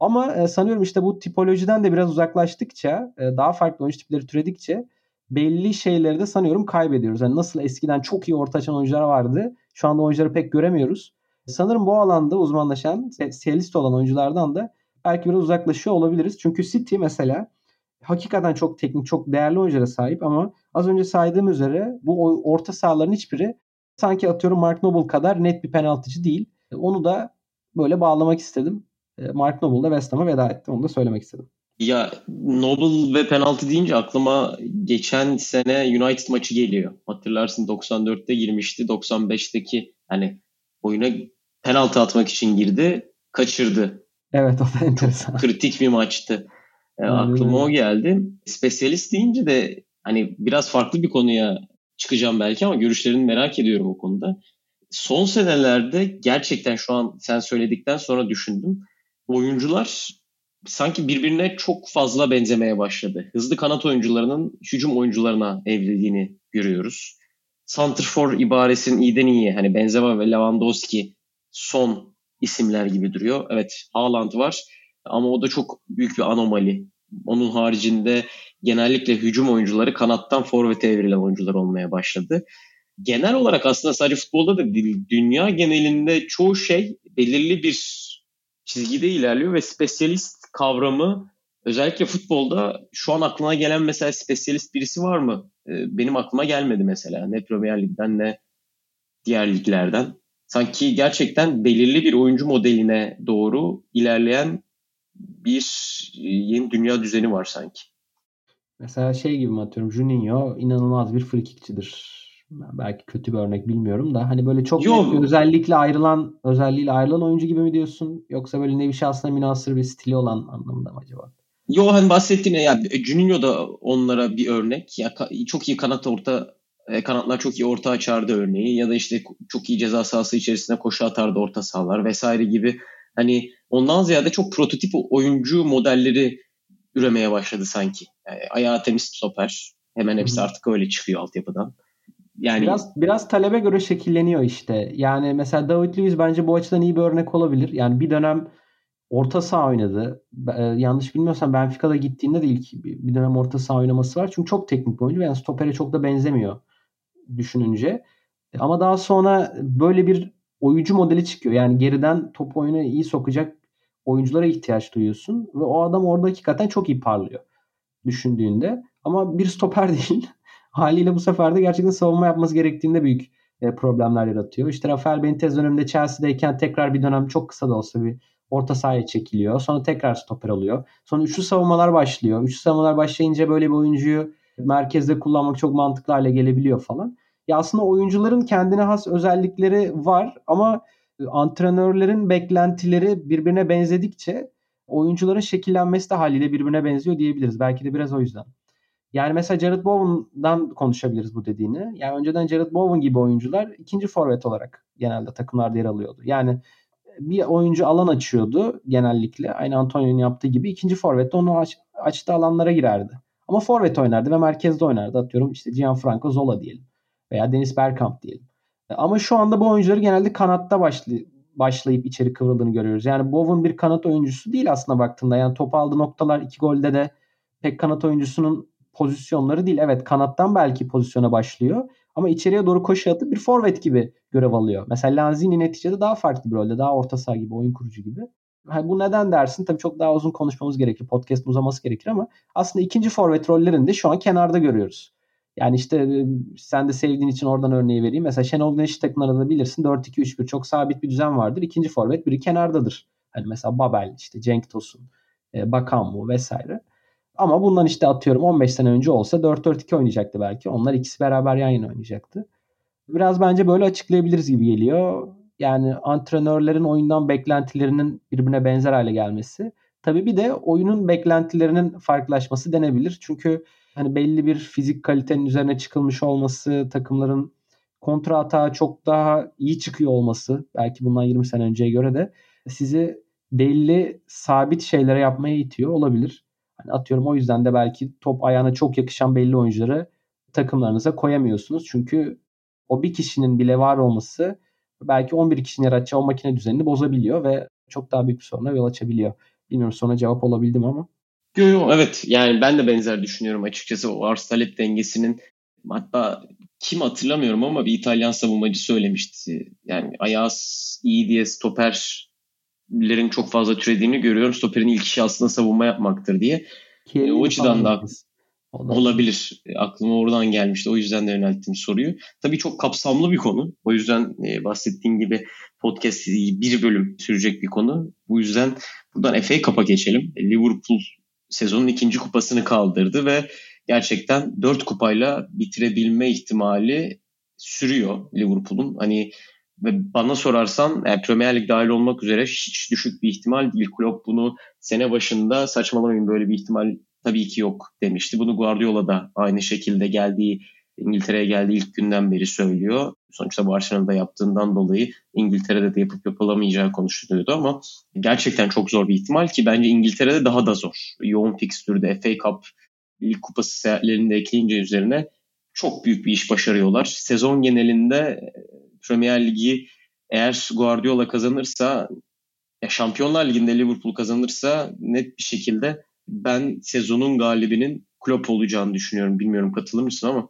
Ama 0.00 0.34
e, 0.34 0.48
sanıyorum 0.48 0.82
işte 0.82 1.02
bu 1.02 1.18
tipolojiden 1.18 1.84
de 1.84 1.92
biraz 1.92 2.10
uzaklaştıkça, 2.10 3.14
e, 3.18 3.36
daha 3.36 3.52
farklı 3.52 3.84
oyuncu 3.84 3.98
tipleri 3.98 4.26
türedikçe 4.26 4.88
belli 5.36 5.74
şeyleri 5.74 6.18
de 6.18 6.26
sanıyorum 6.26 6.66
kaybediyoruz. 6.66 7.20
Yani 7.20 7.36
nasıl 7.36 7.60
eskiden 7.60 8.00
çok 8.00 8.28
iyi 8.28 8.34
orta 8.34 8.58
açan 8.58 8.74
oyuncular 8.74 9.02
vardı. 9.02 9.56
Şu 9.74 9.88
anda 9.88 10.02
oyuncuları 10.02 10.32
pek 10.32 10.52
göremiyoruz. 10.52 11.14
Sanırım 11.46 11.86
bu 11.86 12.00
alanda 12.00 12.38
uzmanlaşan, 12.38 13.08
spesiyalist 13.08 13.76
olan 13.76 13.94
oyunculardan 13.94 14.54
da 14.54 14.74
belki 15.04 15.30
biraz 15.30 15.42
uzaklaşıyor 15.42 15.96
olabiliriz. 15.96 16.38
Çünkü 16.38 16.64
City 16.64 16.96
mesela 16.96 17.50
hakikaten 18.02 18.54
çok 18.54 18.78
teknik, 18.78 19.06
çok 19.06 19.32
değerli 19.32 19.58
oyunculara 19.58 19.86
sahip 19.86 20.22
ama 20.22 20.52
az 20.74 20.88
önce 20.88 21.04
saydığım 21.04 21.48
üzere 21.48 21.98
bu 22.02 22.42
orta 22.52 22.72
sahaların 22.72 23.12
hiçbiri 23.12 23.58
sanki 23.96 24.30
atıyorum 24.30 24.58
Mark 24.58 24.82
Noble 24.82 25.06
kadar 25.06 25.44
net 25.44 25.64
bir 25.64 25.72
penaltıcı 25.72 26.24
değil. 26.24 26.50
Onu 26.74 27.04
da 27.04 27.34
böyle 27.76 28.00
bağlamak 28.00 28.38
istedim. 28.38 28.86
E, 29.18 29.32
Mark 29.32 29.62
Noble 29.62 29.82
da 29.82 29.94
West 29.94 30.12
Ham'a 30.12 30.26
veda 30.26 30.48
etti. 30.48 30.70
Onu 30.70 30.82
da 30.82 30.88
söylemek 30.88 31.22
istedim. 31.22 31.50
Ya 31.82 32.10
Noble 32.44 33.18
ve 33.18 33.28
penaltı 33.28 33.68
deyince 33.68 33.96
aklıma 33.96 34.58
geçen 34.84 35.36
sene 35.36 36.02
United 36.02 36.28
maçı 36.28 36.54
geliyor. 36.54 36.94
Hatırlarsın 37.06 37.66
94'te 37.66 38.34
girmişti. 38.34 38.82
95'teki 38.82 39.94
hani 40.08 40.40
oyuna 40.82 41.06
penaltı 41.62 42.00
atmak 42.00 42.28
için 42.28 42.56
girdi. 42.56 43.12
Kaçırdı. 43.32 44.06
Evet 44.32 44.60
o 44.60 44.64
da 44.64 44.84
enteresan. 44.86 45.36
Kritik 45.36 45.80
bir 45.80 45.88
maçtı. 45.88 46.46
Yani 47.00 47.10
aklıma 47.10 47.64
o 47.64 47.70
geldi. 47.70 48.22
Spesyalist 48.46 49.12
deyince 49.12 49.46
de 49.46 49.84
hani 50.02 50.36
biraz 50.38 50.70
farklı 50.70 51.02
bir 51.02 51.08
konuya 51.08 51.58
çıkacağım 51.96 52.40
belki 52.40 52.66
ama 52.66 52.74
görüşlerini 52.74 53.24
merak 53.24 53.58
ediyorum 53.58 53.86
o 53.86 53.98
konuda. 53.98 54.40
Son 54.90 55.24
senelerde 55.24 56.04
gerçekten 56.04 56.76
şu 56.76 56.92
an 56.92 57.16
sen 57.20 57.40
söyledikten 57.40 57.96
sonra 57.96 58.28
düşündüm. 58.28 58.80
Oyuncular 59.26 60.08
sanki 60.66 61.08
birbirine 61.08 61.56
çok 61.58 61.88
fazla 61.88 62.30
benzemeye 62.30 62.78
başladı. 62.78 63.30
Hızlı 63.32 63.56
kanat 63.56 63.86
oyuncularının 63.86 64.58
hücum 64.72 64.96
oyuncularına 64.96 65.62
evrildiğini 65.66 66.36
görüyoruz. 66.52 67.18
Santrfor 67.66 68.40
ibaresinin 68.40 69.00
iyiden 69.00 69.26
iyiye 69.26 69.52
hani 69.54 69.74
Benzema 69.74 70.18
ve 70.18 70.30
Lewandowski 70.30 71.14
son 71.50 72.16
isimler 72.40 72.86
gibi 72.86 73.12
duruyor. 73.12 73.46
Evet 73.50 73.72
Haaland 73.92 74.34
var 74.34 74.62
ama 75.04 75.28
o 75.28 75.42
da 75.42 75.48
çok 75.48 75.80
büyük 75.88 76.18
bir 76.18 76.32
anomali. 76.32 76.86
Onun 77.26 77.50
haricinde 77.50 78.24
genellikle 78.62 79.14
hücum 79.14 79.50
oyuncuları 79.50 79.94
kanattan 79.94 80.42
forvete 80.42 80.88
evrilen 80.88 81.16
oyuncular 81.16 81.54
olmaya 81.54 81.90
başladı. 81.90 82.44
Genel 83.02 83.34
olarak 83.34 83.66
aslında 83.66 83.94
sadece 83.94 84.16
futbolda 84.16 84.58
da 84.58 84.74
değil, 84.74 85.04
dünya 85.08 85.50
genelinde 85.50 86.26
çoğu 86.26 86.56
şey 86.56 86.98
belirli 87.16 87.62
bir 87.62 88.02
çizgide 88.64 89.08
ilerliyor 89.08 89.54
ve 89.54 89.60
spesyalist 89.60 90.41
kavramı 90.52 91.30
özellikle 91.64 92.04
futbolda 92.04 92.80
şu 92.92 93.12
an 93.12 93.20
aklına 93.20 93.54
gelen 93.54 93.82
mesela 93.82 94.12
spesyalist 94.12 94.74
birisi 94.74 95.02
var 95.02 95.18
mı? 95.18 95.50
Ee, 95.66 95.72
benim 95.98 96.16
aklıma 96.16 96.44
gelmedi 96.44 96.84
mesela. 96.84 97.26
Ne 97.26 97.44
Premier 97.44 97.82
Lig'den 97.82 98.18
ne 98.18 98.38
diğer 99.24 99.54
liglerden. 99.54 100.14
Sanki 100.46 100.94
gerçekten 100.94 101.64
belirli 101.64 102.02
bir 102.02 102.12
oyuncu 102.12 102.46
modeline 102.46 103.18
doğru 103.26 103.82
ilerleyen 103.94 104.62
bir 105.14 105.62
e, 106.18 106.28
yeni 106.28 106.70
dünya 106.70 107.02
düzeni 107.02 107.32
var 107.32 107.44
sanki. 107.44 107.82
Mesela 108.78 109.14
şey 109.14 109.38
gibi 109.38 109.52
mi 109.52 109.60
atıyorum 109.60 109.92
Juninho 109.92 110.56
inanılmaz 110.58 111.14
bir 111.14 111.24
frikikçidir. 111.24 112.21
Belki 112.72 113.04
kötü 113.06 113.32
bir 113.32 113.38
örnek 113.38 113.68
bilmiyorum 113.68 114.14
da 114.14 114.28
hani 114.28 114.46
böyle 114.46 114.64
çok 114.64 114.84
Yo. 114.84 115.22
özellikle 115.22 115.76
ayrılan 115.76 116.40
özelliğiyle 116.44 116.92
ayrılan 116.92 117.22
oyuncu 117.22 117.46
gibi 117.46 117.60
mi 117.60 117.72
diyorsun 117.72 118.26
yoksa 118.30 118.60
böyle 118.60 118.78
nevi 118.78 118.92
şahsına 118.92 119.30
münasır 119.30 119.76
bir 119.76 119.82
stili 119.82 120.16
olan 120.16 120.48
anlamında 120.50 120.92
mı 120.92 121.00
acaba? 121.02 121.32
Yo 121.68 121.92
hani 121.92 122.08
bahsettiğin 122.08 122.56
ya 122.56 122.80
Juninho 123.04 123.42
da 123.42 123.66
onlara 123.66 124.36
bir 124.36 124.48
örnek. 124.48 124.98
Ya 124.98 125.14
çok 125.46 125.68
iyi 125.68 125.76
kanat 125.76 126.06
orta 126.06 126.54
e, 126.88 127.02
kanatlar 127.02 127.38
çok 127.38 127.58
iyi 127.58 127.66
orta 127.66 127.90
açardı 127.90 128.32
örneği 128.32 128.76
ya 128.76 128.88
da 128.88 128.94
işte 128.94 129.22
çok 129.48 129.70
iyi 129.70 129.78
ceza 129.78 130.04
sahası 130.04 130.36
içerisinde 130.36 130.78
koşu 130.78 131.04
atardı 131.04 131.38
orta 131.38 131.62
sahalar 131.62 132.04
vesaire 132.04 132.44
gibi 132.44 132.78
hani 133.16 133.50
ondan 133.70 134.02
ziyade 134.02 134.30
çok 134.30 134.52
prototip 134.52 134.90
oyuncu 135.10 135.64
modelleri 135.64 136.38
üremeye 136.94 137.30
başladı 137.30 137.64
sanki. 137.64 138.04
Yani 138.28 138.40
ayağı 138.50 138.82
temiz 138.82 139.02
stoper. 139.02 139.72
Hemen 139.96 140.18
hepsi 140.18 140.40
artık 140.40 140.66
öyle 140.66 140.88
çıkıyor 140.88 141.20
altyapıdan. 141.20 141.74
Yani 142.38 142.62
biraz 142.62 142.96
biraz 142.96 143.28
talebe 143.28 143.58
göre 143.58 143.80
şekilleniyor 143.80 144.42
işte. 144.42 144.92
Yani 144.94 145.34
mesela 145.34 145.68
David 145.68 145.98
Luiz 145.98 146.18
bence 146.18 146.46
bu 146.46 146.54
açıdan 146.54 146.82
iyi 146.82 146.96
bir 146.96 147.00
örnek 147.00 147.34
olabilir. 147.34 147.68
Yani 147.68 148.00
bir 148.00 148.10
dönem 148.10 148.48
orta 149.10 149.40
saha 149.40 149.68
oynadı. 149.68 150.24
E, 150.56 150.62
yanlış 150.62 151.14
bilmiyorsam 151.14 151.52
Benfica'da 151.52 151.96
gittiğinde 151.96 152.42
de 152.42 152.46
ilk 152.46 152.72
bir 152.84 153.14
dönem 153.14 153.36
orta 153.36 153.58
saha 153.58 153.78
oynaması 153.78 154.20
var. 154.20 154.30
Çünkü 154.34 154.50
çok 154.50 154.68
teknik 154.68 155.00
bir 155.00 155.04
oyuncu 155.04 155.22
yani 155.22 155.36
stopere 155.36 155.72
çok 155.72 155.92
da 155.92 156.02
benzemiyor 156.02 156.60
düşününce. 157.36 158.04
Ama 158.58 158.80
daha 158.80 158.96
sonra 158.96 159.52
böyle 159.62 160.06
bir 160.06 160.32
oyuncu 160.60 160.94
modeli 160.94 161.24
çıkıyor. 161.24 161.54
Yani 161.54 161.78
geriden 161.78 162.32
top 162.32 162.56
oyunu 162.56 162.82
iyi 162.82 163.04
sokacak 163.04 163.56
oyunculara 164.04 164.46
ihtiyaç 164.46 164.94
duyuyorsun 164.94 165.48
ve 165.54 165.64
o 165.64 165.82
adam 165.82 166.06
orada 166.06 166.26
hakikaten 166.26 166.68
çok 166.68 166.88
iyi 166.88 167.00
parlıyor 167.00 167.40
düşündüğünde. 168.06 168.82
Ama 169.04 169.38
bir 169.38 169.46
stoper 169.46 169.88
değil. 170.08 170.30
Haliyle 170.72 171.14
bu 171.14 171.20
sefer 171.20 171.54
de 171.54 171.60
gerçekten 171.60 171.90
savunma 171.90 172.26
yapması 172.26 172.54
gerektiğinde 172.54 173.02
büyük 173.02 173.30
e, 173.60 173.74
problemler 173.74 174.26
yaratıyor. 174.26 174.68
İşte 174.68 174.88
Rafael 174.88 175.22
Benitez 175.22 175.56
döneminde 175.56 175.86
Chelsea'deyken 175.86 176.58
tekrar 176.58 176.94
bir 176.94 177.02
dönem 177.02 177.26
çok 177.28 177.48
kısa 177.48 177.68
da 177.68 177.74
olsa 177.74 178.04
bir 178.04 178.16
orta 178.50 178.74
sahaya 178.74 179.06
çekiliyor. 179.06 179.60
Sonra 179.60 179.82
tekrar 179.82 180.14
stoper 180.14 180.48
alıyor. 180.48 180.88
Sonra 181.04 181.22
üçlü 181.22 181.42
savunmalar 181.42 181.92
başlıyor. 181.92 182.42
Üçlü 182.42 182.58
savunmalar 182.58 182.96
başlayınca 182.96 183.48
böyle 183.48 183.66
bir 183.66 183.74
oyuncuyu 183.74 184.34
merkezde 184.58 185.18
kullanmak 185.18 185.58
çok 185.58 185.74
mantıklı 185.74 186.12
hale 186.12 186.30
gelebiliyor 186.30 186.80
falan. 186.80 187.16
Ya 187.48 187.58
aslında 187.58 187.84
oyuncuların 187.84 188.40
kendine 188.40 188.82
has 188.82 189.06
özellikleri 189.06 189.92
var 189.94 190.34
ama 190.46 190.80
antrenörlerin 191.30 192.30
beklentileri 192.30 193.28
birbirine 193.30 193.68
benzedikçe 193.68 194.50
oyuncuların 194.86 195.40
şekillenmesi 195.40 196.10
de 196.10 196.14
haliyle 196.14 196.52
birbirine 196.52 196.84
benziyor 196.84 197.18
diyebiliriz. 197.18 197.60
Belki 197.60 197.84
de 197.84 197.94
biraz 197.94 198.12
o 198.12 198.20
yüzden. 198.20 198.44
Yani 199.12 199.32
mesela 199.32 199.58
Jared 199.58 199.84
Bowen'dan 199.84 200.70
konuşabiliriz 200.70 201.34
bu 201.34 201.44
dediğini. 201.44 201.92
Yani 201.94 202.18
önceden 202.18 202.46
Jared 202.46 202.72
Bowen 202.72 203.00
gibi 203.00 203.18
oyuncular 203.18 203.68
ikinci 203.78 204.06
forvet 204.06 204.46
olarak 204.46 204.86
genelde 204.98 205.34
takımlarda 205.34 205.78
yer 205.78 205.84
alıyordu. 205.84 206.20
Yani 206.24 206.60
bir 207.20 207.42
oyuncu 207.42 207.86
alan 207.86 208.06
açıyordu 208.06 208.80
genellikle. 208.88 209.52
Aynı 209.52 209.78
Antonio'nun 209.78 210.18
yaptığı 210.18 210.48
gibi 210.48 210.70
ikinci 210.70 210.94
forvette 210.94 211.36
onu 211.36 211.58
aç, 211.58 211.78
açtığı 211.94 212.34
alanlara 212.34 212.72
girerdi. 212.72 213.18
Ama 213.48 213.60
forvet 213.60 213.98
oynardı 213.98 214.30
ve 214.30 214.38
merkezde 214.38 214.84
oynardı. 214.84 215.18
Atıyorum 215.18 215.52
işte 215.52 215.70
Gianfranco 215.70 216.30
Zola 216.30 216.60
diyelim. 216.60 216.84
Veya 217.32 217.52
Dennis 217.52 217.76
Bergkamp 217.76 218.22
diyelim. 218.22 218.46
Ama 218.88 219.18
şu 219.18 219.36
anda 219.36 219.60
bu 219.60 219.70
oyuncuları 219.70 220.00
genelde 220.00 220.32
kanatta 220.32 220.80
başlay 220.80 221.26
başlayıp 221.56 222.06
içeri 222.06 222.32
kıvrıldığını 222.32 222.72
görüyoruz. 222.72 223.04
Yani 223.04 223.32
Bowen 223.32 223.64
bir 223.64 223.76
kanat 223.76 224.06
oyuncusu 224.06 224.52
değil 224.52 224.72
aslında 224.72 224.98
baktığında. 224.98 225.36
Yani 225.36 225.54
top 225.54 225.74
aldığı 225.74 225.98
noktalar 225.98 226.40
iki 226.40 226.58
golde 226.58 226.94
de 226.94 227.10
pek 227.60 227.80
kanat 227.80 228.04
oyuncusunun 228.04 228.71
pozisyonları 228.92 229.66
değil. 229.66 229.78
Evet 229.78 230.04
kanattan 230.04 230.54
belki 230.54 230.88
pozisyona 230.88 231.32
başlıyor. 231.32 231.88
Ama 232.14 232.28
içeriye 232.28 232.66
doğru 232.66 232.82
koşu 232.82 233.10
atıp 233.10 233.30
bir 233.30 233.38
forvet 233.38 233.82
gibi 233.82 234.12
görev 234.30 234.52
alıyor. 234.52 234.84
Mesela 234.88 235.16
Lanzini 235.16 235.58
neticede 235.58 236.00
daha 236.00 236.14
farklı 236.14 236.50
bir 236.50 236.56
rolde. 236.56 236.78
Daha 236.78 236.96
orta 236.96 237.16
saha 237.16 237.36
gibi, 237.36 237.54
oyun 237.54 237.72
kurucu 237.72 238.02
gibi. 238.02 238.20
Ha, 238.68 238.88
bu 238.88 238.98
neden 238.98 239.32
dersin? 239.32 239.64
Tabii 239.64 239.78
çok 239.78 239.98
daha 239.98 240.14
uzun 240.14 240.30
konuşmamız 240.30 240.78
gerekir. 240.78 241.06
Podcast 241.06 241.46
uzaması 241.46 241.82
gerekir 241.82 242.10
ama 242.10 242.28
aslında 242.54 242.84
ikinci 242.84 243.08
forvet 243.08 243.50
rollerinde 243.50 243.92
şu 243.92 244.10
an 244.10 244.18
kenarda 244.18 244.58
görüyoruz. 244.58 245.14
Yani 245.56 245.76
işte 245.76 246.26
sen 246.58 246.88
de 246.88 246.92
sevdiğin 246.92 247.28
için 247.28 247.46
oradan 247.46 247.72
örneği 247.72 248.02
vereyim. 248.02 248.24
Mesela 248.24 248.44
Şenol 248.44 248.76
Güneş 248.76 248.98
takımlarında 248.98 249.48
bilirsin 249.48 249.82
4-2-3-1 249.82 250.46
çok 250.46 250.66
sabit 250.66 251.02
bir 251.02 251.10
düzen 251.10 251.38
vardır. 251.38 251.62
İkinci 251.62 251.88
forvet 251.88 252.26
biri 252.26 252.40
kenardadır. 252.40 253.08
Hani 253.30 253.46
mesela 253.46 253.78
Babel, 253.78 254.14
işte 254.18 254.40
Cenk 254.40 254.70
Tosun, 254.70 255.00
Bakan 255.54 256.28
vesaire. 256.28 256.80
Ama 257.42 257.62
bundan 257.62 257.86
işte 257.86 258.06
atıyorum 258.06 258.42
15 258.42 258.74
sene 258.74 258.90
önce 258.90 259.10
olsa 259.10 259.36
4-4-2 259.42 259.96
oynayacaktı 259.96 260.40
belki. 260.40 260.68
Onlar 260.68 260.94
ikisi 260.94 261.20
beraber 261.20 261.56
yan 261.56 261.68
yana 261.68 261.86
oynayacaktı. 261.86 262.48
Biraz 263.08 263.40
bence 263.40 263.68
böyle 263.68 263.84
açıklayabiliriz 263.84 264.50
gibi 264.50 264.66
geliyor. 264.66 265.28
Yani 265.58 265.94
antrenörlerin 265.94 266.84
oyundan 266.84 267.28
beklentilerinin 267.28 268.22
birbirine 268.32 268.64
benzer 268.64 268.92
hale 268.92 269.12
gelmesi. 269.12 269.72
Tabii 270.02 270.26
bir 270.26 270.36
de 270.36 270.54
oyunun 270.54 271.08
beklentilerinin 271.08 271.90
farklılaşması 271.98 272.72
denebilir. 272.72 273.18
Çünkü 273.20 273.64
hani 273.94 274.14
belli 274.14 274.46
bir 274.46 274.54
fizik 274.54 275.02
kalitenin 275.02 275.46
üzerine 275.46 275.78
çıkılmış 275.78 276.22
olması, 276.22 276.88
takımların 276.92 277.52
kontra 278.00 278.38
atağa 278.38 278.72
çok 278.72 279.06
daha 279.06 279.52
iyi 279.58 279.78
çıkıyor 279.78 280.10
olması 280.10 280.66
belki 280.76 281.04
bundan 281.04 281.22
20 281.22 281.46
sene 281.46 281.64
önceye 281.64 281.90
göre 281.90 282.14
de 282.14 282.32
sizi 282.68 283.22
belli 283.52 284.20
sabit 284.26 284.82
şeylere 284.82 285.20
yapmaya 285.20 285.56
itiyor 285.56 285.90
olabilir. 285.90 286.44
Hani 286.82 286.92
atıyorum 286.92 287.26
o 287.26 287.34
yüzden 287.34 287.64
de 287.64 287.74
belki 287.74 288.12
top 288.20 288.44
ayağına 288.44 288.74
çok 288.74 288.98
yakışan 288.98 289.36
belli 289.36 289.56
oyuncuları 289.56 290.06
takımlarınıza 290.52 291.14
koyamıyorsunuz. 291.14 291.84
Çünkü 291.86 292.38
o 292.88 293.02
bir 293.02 293.12
kişinin 293.14 293.58
bile 293.58 293.78
var 293.78 293.96
olması 293.96 294.58
belki 295.02 295.36
11 295.36 295.64
kişinin 295.64 295.84
yaratacağı 295.84 296.20
o 296.20 296.26
makine 296.26 296.56
düzenini 296.56 296.86
bozabiliyor 296.86 297.44
ve 297.44 297.68
çok 297.88 298.12
daha 298.12 298.26
büyük 298.26 298.40
bir 298.40 298.44
soruna 298.44 298.70
yol 298.70 298.84
açabiliyor. 298.84 299.32
Bilmiyorum 299.70 299.92
sonra 299.92 300.16
cevap 300.16 300.44
olabildim 300.44 300.84
ama. 300.84 301.08
Yok 301.56 301.70
yok 301.72 301.90
evet 301.94 302.24
yani 302.26 302.60
ben 302.60 302.78
de 302.78 302.86
benzer 302.86 303.22
düşünüyorum 303.22 303.62
açıkçası 303.62 304.14
o 304.14 304.24
arz 304.24 304.48
talep 304.48 304.78
dengesinin 304.78 305.40
hatta 305.88 306.42
kim 306.78 307.00
hatırlamıyorum 307.00 307.64
ama 307.64 307.86
bir 307.86 307.92
İtalyan 307.92 308.32
savunmacı 308.32 308.80
söylemişti. 308.80 309.72
Yani 309.84 310.12
ayağı 310.18 310.48
iyi 311.02 311.28
diye 311.28 311.44
stoperlerin 312.92 313.28
çok 313.28 313.50
fazla 313.50 313.76
türediğini 313.76 314.20
görüyorum. 314.20 314.54
Stoperin 314.54 314.88
ilk 314.88 315.02
işi 315.02 315.22
aslında 315.22 315.48
savunma 315.48 315.86
yapmaktır 315.86 316.40
diye. 316.40 316.66
E, 317.14 317.32
o 317.32 317.44
açıdan 317.44 317.84
da 317.84 318.02
olabilir. 318.72 319.62
E, 319.66 319.78
aklıma 319.78 320.18
oradan 320.18 320.46
gelmişti. 320.46 320.90
O 320.90 320.96
yüzden 320.96 321.26
de 321.26 321.30
yönelttim 321.30 321.74
soruyu. 321.74 322.14
Tabii 322.42 322.58
çok 322.58 322.80
kapsamlı 322.80 323.30
bir 323.30 323.36
konu. 323.36 323.74
O 323.84 323.92
yüzden 323.92 324.34
e, 324.46 324.64
bahsettiğim 324.64 325.18
gibi 325.18 325.44
podcast 325.80 326.26
bir 326.28 326.82
bölüm 326.82 327.16
sürecek 327.18 327.62
bir 327.62 327.66
konu. 327.66 328.12
Bu 328.28 328.40
yüzden 328.40 328.76
buradan 329.14 329.40
FA 329.40 329.62
Cup'a 329.62 329.82
geçelim. 329.82 330.32
Liverpool 330.38 331.00
sezonun 331.48 331.86
ikinci 331.86 332.18
kupasını 332.18 332.64
kaldırdı 332.64 333.26
ve 333.26 333.48
gerçekten 333.86 334.62
dört 334.62 334.84
kupayla 334.84 335.46
bitirebilme 335.50 336.30
ihtimali 336.30 337.20
sürüyor 337.56 338.30
Liverpool'un. 338.34 338.96
Hani 338.98 339.30
bana 339.82 340.34
sorarsan 340.34 341.02
yani 341.06 341.22
Premier 341.22 341.56
Lig 341.56 341.68
dahil 341.68 341.88
olmak 341.88 342.22
üzere 342.22 342.42
hiç 342.42 342.90
düşük 342.90 343.22
bir 343.22 343.28
ihtimal 343.28 343.72
değil. 343.72 343.88
Klopp 343.98 344.26
bunu 344.26 344.56
sene 344.80 345.10
başında 345.10 345.66
saçmalamayın 345.66 346.26
böyle 346.26 346.48
bir 346.48 346.54
ihtimal 346.54 346.96
tabii 347.24 347.48
ki 347.48 347.60
yok 347.60 347.86
demişti. 348.02 348.38
Bunu 348.38 348.56
Guardiola 348.56 349.06
da 349.06 349.30
aynı 349.34 349.62
şekilde 349.62 350.06
geldiği 350.06 350.60
İngiltere'ye 350.98 351.46
geldiği 351.46 351.76
ilk 351.76 351.94
günden 351.94 352.32
beri 352.32 352.46
söylüyor. 352.46 353.12
Sonuçta 353.30 353.66
Barcelona'da 353.66 354.12
yaptığından 354.12 354.76
dolayı 354.76 355.10
İngiltere'de 355.34 355.94
de 355.94 356.00
yapıp 356.00 356.26
yapılamayacağı 356.26 356.92
konuşuluyordu 356.92 357.52
ama 357.52 357.80
gerçekten 358.20 358.68
çok 358.68 358.90
zor 358.90 359.08
bir 359.08 359.14
ihtimal 359.14 359.48
ki 359.48 359.66
bence 359.66 359.88
İngiltere'de 359.88 360.44
daha 360.44 360.66
da 360.66 360.74
zor. 360.74 361.14
Yoğun 361.20 361.56
fikstürde 361.56 362.20
FA 362.20 362.30
Cup 362.30 362.66
ilk 363.20 363.42
kupası 363.42 363.80
seyahatlerini 363.80 364.30
de 364.30 364.36
ekleyince 364.36 364.80
üzerine 364.80 365.28
çok 365.72 366.04
büyük 366.04 366.26
bir 366.26 366.32
iş 366.32 366.50
başarıyorlar. 366.50 367.04
Sezon 367.04 367.62
genelinde 367.62 368.52
Premier 369.08 369.46
Ligi 369.46 369.86
eğer 370.30 370.68
Guardiola 370.76 371.28
kazanırsa 371.28 372.08
ya 372.82 372.88
Şampiyonlar 372.88 373.44
Ligi'nde 373.44 373.78
Liverpool 373.78 374.14
kazanırsa 374.14 374.90
net 374.98 375.38
bir 375.38 375.42
şekilde 375.42 376.04
ben 376.28 376.78
sezonun 376.82 377.38
galibinin 377.38 378.06
Klopp 378.24 378.50
olacağını 378.50 378.94
düşünüyorum. 378.94 379.38
Bilmiyorum 379.38 379.72
katılır 379.72 380.02
mısın 380.02 380.28
ama. 380.28 380.48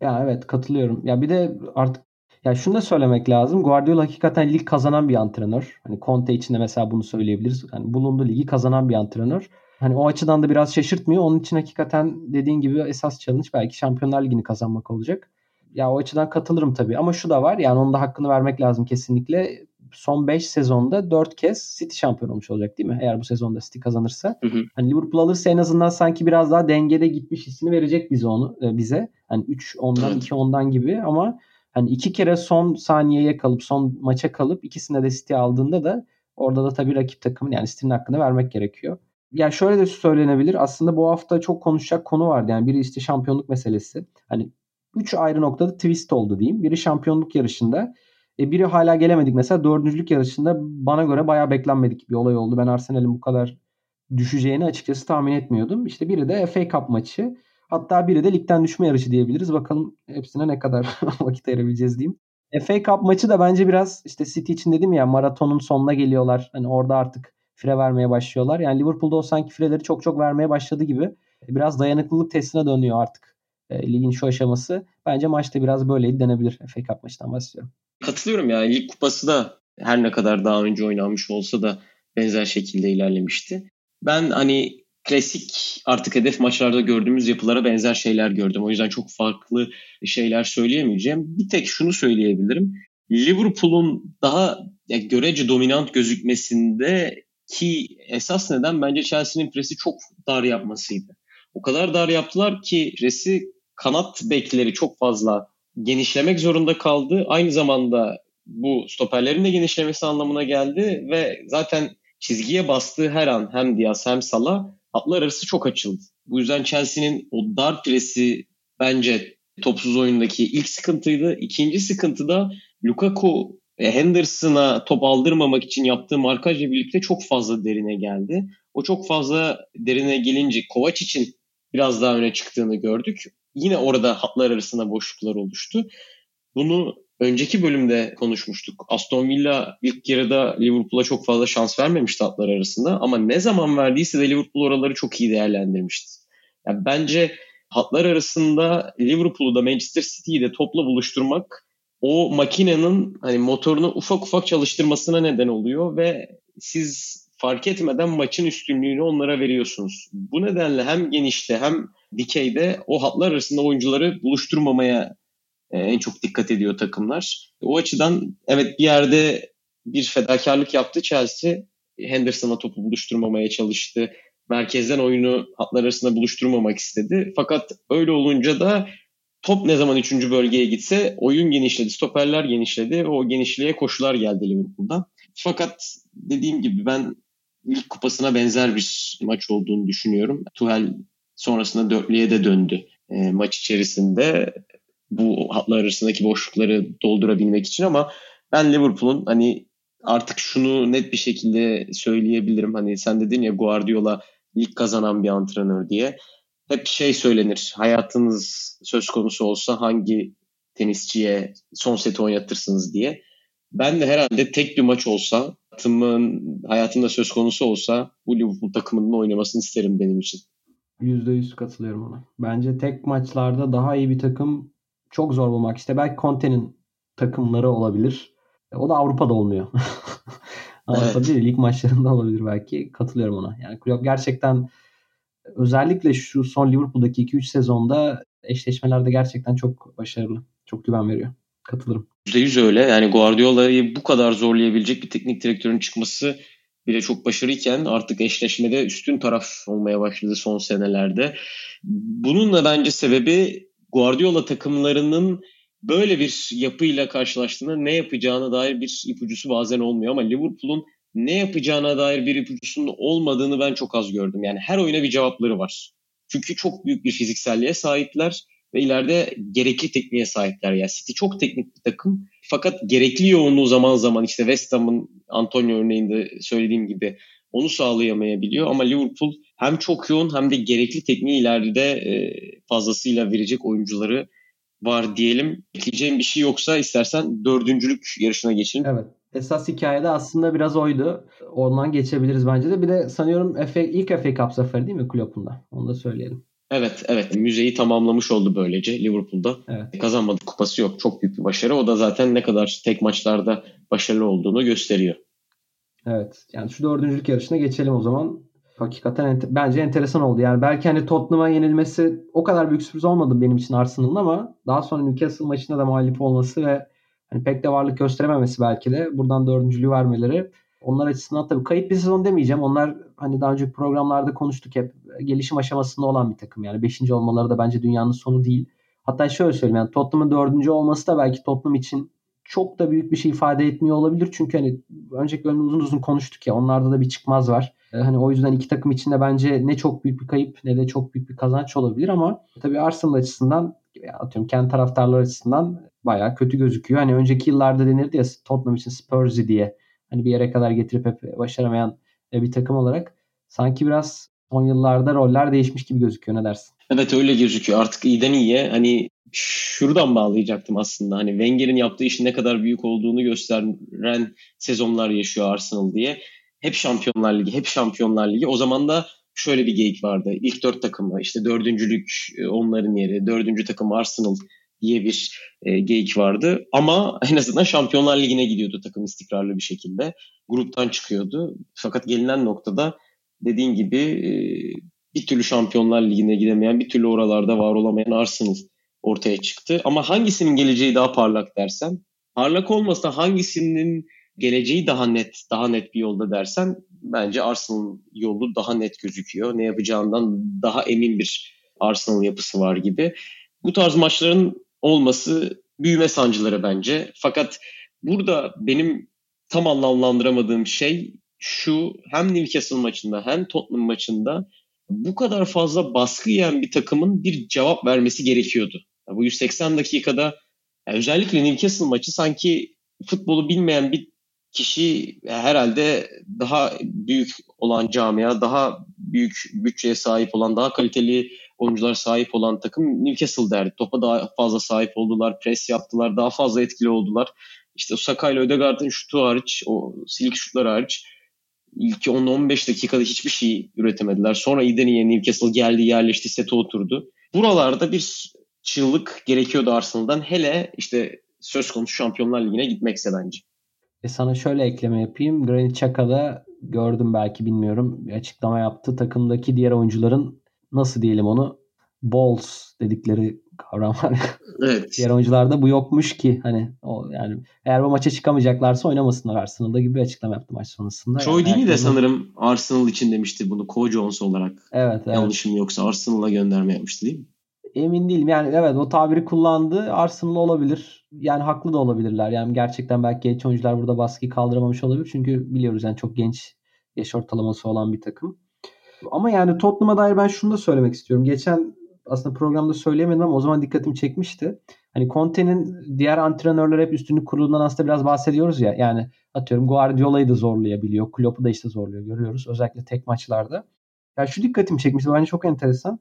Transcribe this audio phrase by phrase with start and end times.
[0.00, 1.06] Ya evet katılıyorum.
[1.06, 2.02] Ya bir de artık
[2.44, 3.62] ya şunu da söylemek lazım.
[3.62, 5.80] Guardiola hakikaten lig kazanan bir antrenör.
[5.84, 7.66] Hani Conte için de mesela bunu söyleyebiliriz.
[7.70, 9.50] Hani bulunduğu ligi kazanan bir antrenör.
[9.80, 11.22] Hani o açıdan da biraz şaşırtmıyor.
[11.22, 15.30] Onun için hakikaten dediğin gibi esas challenge belki Şampiyonlar Ligi'ni kazanmak olacak.
[15.74, 16.98] Ya o açıdan katılırım tabii.
[16.98, 17.58] Ama şu da var.
[17.58, 19.66] Yani onun da hakkını vermek lazım kesinlikle.
[19.92, 22.98] Son 5 sezonda 4 kez City şampiyon olmuş olacak değil mi?
[23.02, 24.38] Eğer bu sezonda City kazanırsa.
[24.42, 24.62] Hı hı.
[24.74, 28.76] Hani Liverpool alırsa en azından sanki biraz daha dengede gitmiş hissini verecek bize onu e,
[28.76, 29.08] bize.
[29.28, 30.22] Hani 3 ondan evet.
[30.22, 31.38] 2 ondan gibi ama
[31.72, 36.64] hani iki kere son saniyeye kalıp son maça kalıp ikisinde de City aldığında da orada
[36.64, 38.98] da tabii rakip takımın yani City'nin hakkını vermek gerekiyor.
[39.32, 40.62] Ya şöyle de söylenebilir.
[40.62, 42.50] Aslında bu hafta çok konuşacak konu vardı.
[42.50, 44.06] Yani biri işte şampiyonluk meselesi.
[44.28, 44.50] Hani
[45.00, 46.62] üç ayrı noktada twist oldu diyeyim.
[46.62, 47.94] Biri şampiyonluk yarışında.
[48.38, 49.64] E biri hala gelemedik mesela.
[49.64, 52.56] Dördüncülük yarışında bana göre bayağı beklenmedik bir olay oldu.
[52.56, 53.58] Ben Arsenal'in bu kadar
[54.16, 55.86] düşeceğini açıkçası tahmin etmiyordum.
[55.86, 57.36] İşte biri de FA Cup maçı.
[57.68, 59.52] Hatta biri de ligden düşme yarışı diyebiliriz.
[59.52, 62.18] Bakalım hepsine ne kadar vakit ayırabileceğiz diyeyim.
[62.66, 66.50] FA Cup maçı da bence biraz işte City için dedim ya maratonun sonuna geliyorlar.
[66.52, 68.60] Hani orada artık fire vermeye başlıyorlar.
[68.60, 71.14] Yani Liverpool'da o sanki fireleri çok çok vermeye başladı gibi.
[71.48, 73.37] Biraz dayanıklılık testine dönüyor artık
[73.70, 74.86] e, ligin şu aşaması.
[75.06, 76.58] Bence maçta biraz böyleydi denebilir.
[76.66, 77.72] FA Cup maçtan bahsediyorum.
[78.04, 78.58] Katılıyorum ya.
[78.58, 81.78] Lig kupası da her ne kadar daha önce oynanmış olsa da
[82.16, 83.70] benzer şekilde ilerlemişti.
[84.02, 88.64] Ben hani klasik artık hedef maçlarda gördüğümüz yapılara benzer şeyler gördüm.
[88.64, 89.70] O yüzden çok farklı
[90.04, 91.38] şeyler söyleyemeyeceğim.
[91.38, 92.74] Bir tek şunu söyleyebilirim.
[93.10, 99.94] Liverpool'un daha görece dominant gözükmesinde ki esas neden bence Chelsea'nin presi çok
[100.26, 101.16] dar yapmasıydı.
[101.54, 105.48] O kadar dar yaptılar ki presi kanat bekleri çok fazla
[105.82, 107.24] genişlemek zorunda kaldı.
[107.28, 113.78] Aynı zamanda bu stoperlerin de genişlemesi anlamına geldi ve zaten çizgiye bastığı her an hem
[113.78, 116.02] Diaz hem Salah hatlar arası çok açıldı.
[116.26, 118.46] Bu yüzden Chelsea'nin o dar presi
[118.80, 121.36] bence topsuz oyundaki ilk sıkıntıydı.
[121.40, 122.50] İkinci sıkıntı da
[122.84, 128.44] Lukaku e, Henderson'a top aldırmamak için yaptığı markajla birlikte çok fazla derine geldi.
[128.74, 131.34] O çok fazla derine gelince Kovac için
[131.72, 133.22] biraz daha öne çıktığını gördük.
[133.58, 135.84] Yine orada hatlar arasında boşluklar oluştu.
[136.54, 138.84] Bunu önceki bölümde konuşmuştuk.
[138.88, 144.18] Aston Villa ilk yarıda Liverpool'a çok fazla şans vermemişti hatlar arasında ama ne zaman verdiyse
[144.18, 146.12] de Liverpool oraları çok iyi değerlendirmişti.
[146.66, 147.32] Yani bence
[147.68, 151.64] hatlar arasında Liverpool'u da Manchester City'yi de topla buluşturmak
[152.00, 159.02] o makinenin hani motorunu ufak ufak çalıştırmasına neden oluyor ve siz fark etmeden maçın üstünlüğünü
[159.02, 160.08] onlara veriyorsunuz.
[160.12, 165.16] Bu nedenle hem genişte hem dikeyde o hatlar arasında oyuncuları buluşturmamaya
[165.70, 167.52] e, en çok dikkat ediyor takımlar.
[167.60, 169.52] O açıdan evet bir yerde
[169.86, 171.56] bir fedakarlık yaptı Chelsea.
[172.00, 174.10] Henderson'a topu buluşturmamaya çalıştı.
[174.50, 177.32] Merkezden oyunu hatlar arasında buluşturmamak istedi.
[177.36, 178.88] Fakat öyle olunca da
[179.42, 180.12] top ne zaman 3.
[180.12, 185.04] bölgeye gitse oyun genişledi, stoperler genişledi ve o genişliğe koşular geldi Liverpool'dan.
[185.34, 187.16] Fakat dediğim gibi ben
[187.64, 190.44] ilk kupasına benzer bir maç olduğunu düşünüyorum.
[190.54, 190.94] Tuhel
[191.38, 194.54] sonrasında dörtlüye de döndü e, maç içerisinde
[195.10, 198.12] bu hatlar arasındaki boşlukları doldurabilmek için ama
[198.52, 199.66] ben Liverpool'un hani
[200.02, 202.74] artık şunu net bir şekilde söyleyebilirim.
[202.74, 204.22] Hani sen dedin ya Guardiola
[204.56, 206.16] lig kazanan bir antrenör diye.
[206.68, 207.72] Hep şey söylenir.
[207.76, 210.34] Hayatınız söz konusu olsa hangi
[210.74, 213.22] tenisçiye son seti oynatırsınız diye.
[213.72, 219.18] Ben de herhalde tek bir maç olsa, hayatımın, hayatımda söz konusu olsa bu Liverpool takımının
[219.18, 220.40] oynamasını isterim benim için.
[221.00, 222.24] %100 katılıyorum ona.
[222.38, 224.70] Bence tek maçlarda daha iyi bir takım
[225.10, 225.78] çok zor bulmak.
[225.78, 226.76] İşte belki Conte'nin
[227.16, 228.32] takımları olabilir.
[228.74, 229.66] O da Avrupa'da olmuyor.
[230.86, 231.28] Avrupa evet.
[231.28, 232.92] değil, lig maçlarında olabilir belki.
[232.92, 233.56] Katılıyorum ona.
[233.62, 234.68] Yani Klopp gerçekten
[235.44, 240.42] özellikle şu son Liverpool'daki 2-3 sezonda eşleşmelerde gerçekten çok başarılı.
[240.66, 241.32] Çok güven veriyor.
[241.62, 242.06] Katılırım.
[242.26, 242.80] %100 öyle.
[242.80, 246.36] Yani Guardiola'yı bu kadar zorlayabilecek bir teknik direktörün çıkması
[246.88, 251.34] bile çok başarıyken artık eşleşmede üstün taraf olmaya başladı son senelerde.
[251.82, 255.40] Bunun da bence sebebi Guardiola takımlarının
[255.82, 261.98] böyle bir yapıyla karşılaştığında ne yapacağına dair bir ipucusu bazen olmuyor ama Liverpool'un ne yapacağına
[261.98, 264.44] dair bir ipucusunun olmadığını ben çok az gördüm.
[264.44, 265.92] Yani her oyuna bir cevapları var.
[266.28, 268.42] Çünkü çok büyük bir fizikselliğe sahipler
[268.74, 270.72] ve ileride gerekli tekniğe sahipler.
[270.72, 275.76] Yani City çok teknik bir takım fakat gerekli yoğunluğu zaman zaman işte West Ham'ın Antonio
[275.78, 277.18] örneğinde söylediğim gibi
[277.52, 282.12] onu sağlayamayabiliyor ama Liverpool hem çok yoğun hem de gerekli tekniği ileride e,
[282.68, 284.28] fazlasıyla verecek oyuncuları
[284.82, 285.64] var diyelim.
[285.74, 288.86] Ekleyeceğim bir şey yoksa istersen dördüncülük yarışına geçelim.
[288.86, 289.06] Evet.
[289.34, 291.24] Esas hikayede aslında biraz oydu.
[291.52, 292.82] Ondan geçebiliriz bence de.
[292.82, 295.64] Bir de sanıyorum FA, ilk FA Cup zaferi değil mi Klopp'un da?
[295.70, 296.44] Onu da söyleyelim.
[296.70, 297.34] Evet, evet.
[297.34, 299.56] Müzeyi tamamlamış oldu böylece Liverpool'da.
[299.68, 299.98] Evet.
[300.00, 301.00] Kazanmadı kupası yok.
[301.00, 301.74] Çok büyük bir başarı.
[301.74, 305.14] O da zaten ne kadar tek maçlarda başarılı olduğunu gösteriyor.
[306.06, 306.46] Evet.
[306.52, 308.40] Yani şu dördüncülük yarışına geçelim o zaman.
[308.78, 310.40] Hakikaten ente- bence enteresan oldu.
[310.40, 314.82] Yani belki hani Tottenham'a yenilmesi o kadar büyük sürpriz olmadı benim için Arsenal'ın ama daha
[314.82, 316.86] sonra Newcastle maçında da mağlup olması ve
[317.30, 321.96] hani pek de varlık gösterememesi belki de buradan dördüncülüğü vermeleri onlar açısından tabii kayıp bir
[321.96, 322.62] sezon demeyeceğim.
[322.62, 326.64] Onlar hani daha önceki programlarda konuştuk hep gelişim aşamasında olan bir takım.
[326.64, 328.66] Yani beşinci olmaları da bence dünyanın sonu değil.
[329.02, 332.10] Hatta şöyle söyleyeyim yani Tottenham'ın dördüncü olması da belki Tottenham için
[332.44, 334.28] çok da büyük bir şey ifade etmiyor olabilir.
[334.32, 334.80] Çünkü hani
[335.12, 337.74] önceki bölümde uzun uzun konuştuk ya onlarda da bir çıkmaz var.
[337.92, 341.14] Hani o yüzden iki takım içinde bence ne çok büyük bir kayıp ne de çok
[341.14, 343.74] büyük bir kazanç olabilir ama tabii Arsenal açısından
[344.18, 347.00] atıyorum kendi taraftarlar açısından bayağı kötü gözüküyor.
[347.00, 349.77] Hani önceki yıllarda denirdi ya Tottenham için Spursy diye
[350.10, 351.98] hani bir yere kadar getirip hep başaramayan
[352.32, 353.14] e, bir takım olarak
[353.48, 356.38] sanki biraz son yıllarda roller değişmiş gibi gözüküyor.
[356.38, 356.74] Ne dersin?
[356.90, 357.80] Evet öyle gözüküyor.
[357.80, 361.16] Artık iyiden iyiye hani şuradan bağlayacaktım aslında.
[361.16, 363.78] Hani Wenger'in yaptığı işin ne kadar büyük olduğunu gösteren
[364.58, 366.18] sezonlar yaşıyor Arsenal diye.
[366.60, 368.46] Hep Şampiyonlar Ligi, hep Şampiyonlar Ligi.
[368.46, 370.30] O zaman da şöyle bir geyik vardı.
[370.40, 374.36] İlk dört takımı işte dördüncülük e, onların yeri, dördüncü takım Arsenal
[374.80, 376.64] diye bir e, geyik vardı.
[376.72, 380.14] Ama en azından Şampiyonlar Ligi'ne gidiyordu takım istikrarlı bir şekilde.
[380.48, 381.56] Gruptan çıkıyordu.
[381.74, 382.98] Fakat gelinen noktada
[383.40, 384.30] dediğin gibi e,
[385.14, 388.54] bir türlü Şampiyonlar Ligi'ne gidemeyen, bir türlü oralarda var olamayan Arsenal
[389.02, 389.80] ortaya çıktı.
[389.84, 391.98] Ama hangisinin geleceği daha parlak dersen,
[392.34, 394.06] parlak olmasa hangisinin
[394.38, 399.58] geleceği daha net, daha net bir yolda dersen bence Arsenal yolu daha net gözüküyor.
[399.58, 403.14] Ne yapacağından daha emin bir Arsenal yapısı var gibi.
[403.62, 407.12] Bu tarz maçların olması büyüme sancıları bence.
[407.14, 407.60] Fakat
[408.02, 409.08] burada benim
[409.48, 414.48] tam anlamlandıramadığım şey şu hem Newcastle maçında hem Tottenham maçında
[414.90, 418.84] bu kadar fazla baskı yiyen bir takımın bir cevap vermesi gerekiyordu.
[419.10, 420.36] bu 180 dakikada
[420.86, 422.74] özellikle Newcastle maçı sanki
[423.06, 424.08] futbolu bilmeyen bir
[424.52, 426.10] kişi herhalde
[426.40, 433.04] daha büyük olan camia, daha büyük bütçeye sahip olan, daha kaliteli oyuncular sahip olan takım
[433.04, 433.72] Newcastle derdi.
[433.76, 437.28] Topa daha fazla sahip oldular, pres yaptılar, daha fazla etkili oldular.
[437.74, 441.04] İşte Saka ile Ödegaard'ın şutu hariç, o silik şutlar hariç
[441.76, 444.34] ilk 10-15 dakikada hiçbir şey üretemediler.
[444.34, 447.10] Sonra iyiden iyiye Newcastle geldi, yerleşti, sete oturdu.
[447.34, 448.32] Buralarda bir
[448.62, 450.20] çığlık gerekiyordu Arsenal'dan.
[450.20, 453.38] Hele işte söz konusu Şampiyonlar Ligi'ne gitmekse bence.
[454.02, 455.46] E sana şöyle ekleme yapayım.
[455.46, 457.98] Granit Xhaka'da gördüm belki bilmiyorum.
[458.06, 458.96] Bir açıklama yaptı.
[458.96, 460.42] Takımdaki diğer oyuncuların
[460.72, 461.58] nasıl diyelim onu
[462.02, 464.18] balls dedikleri kavram var.
[464.62, 464.94] Evet.
[464.96, 469.94] Diğer oyuncularda bu yokmuş ki hani o yani eğer bu maça çıkamayacaklarsa oynamasınlar Arsenal'da gibi
[469.94, 471.18] bir açıklama yaptı maç sonrasında.
[471.18, 474.52] Troy yani Deeney de sanırım Arsenal için demişti bunu Cole Jones olarak.
[474.72, 475.16] Evet, evet.
[475.16, 477.26] Yanlışım yoksa Arsenal'a gönderme yapmıştı değil mi?
[477.74, 478.28] Emin değilim.
[478.28, 479.92] Yani evet o tabiri kullandı.
[479.92, 481.06] Arsenal olabilir.
[481.12, 482.30] Yani haklı da olabilirler.
[482.30, 485.08] Yani gerçekten belki genç oyuncular burada baskıyı kaldıramamış olabilir.
[485.12, 486.56] Çünkü biliyoruz yani çok genç
[486.96, 488.38] yaş ortalaması olan bir takım.
[489.10, 491.24] Ama yani Tottenham'a dair ben şunu da söylemek istiyorum.
[491.24, 491.76] Geçen
[492.06, 494.58] aslında programda söyleyemedim ama o zaman dikkatimi çekmişti.
[494.94, 498.74] Hani Conte'nin diğer antrenörler hep üstünlük kurulundan aslında biraz bahsediyoruz ya.
[498.74, 501.12] Yani atıyorum Guardiola'yı da zorlayabiliyor.
[501.12, 502.46] Klopp'u da işte zorluyor görüyoruz.
[502.48, 503.64] Özellikle tek maçlarda.
[504.18, 505.12] Ya şu dikkatimi çekmişti.
[505.12, 505.98] Bence çok enteresan.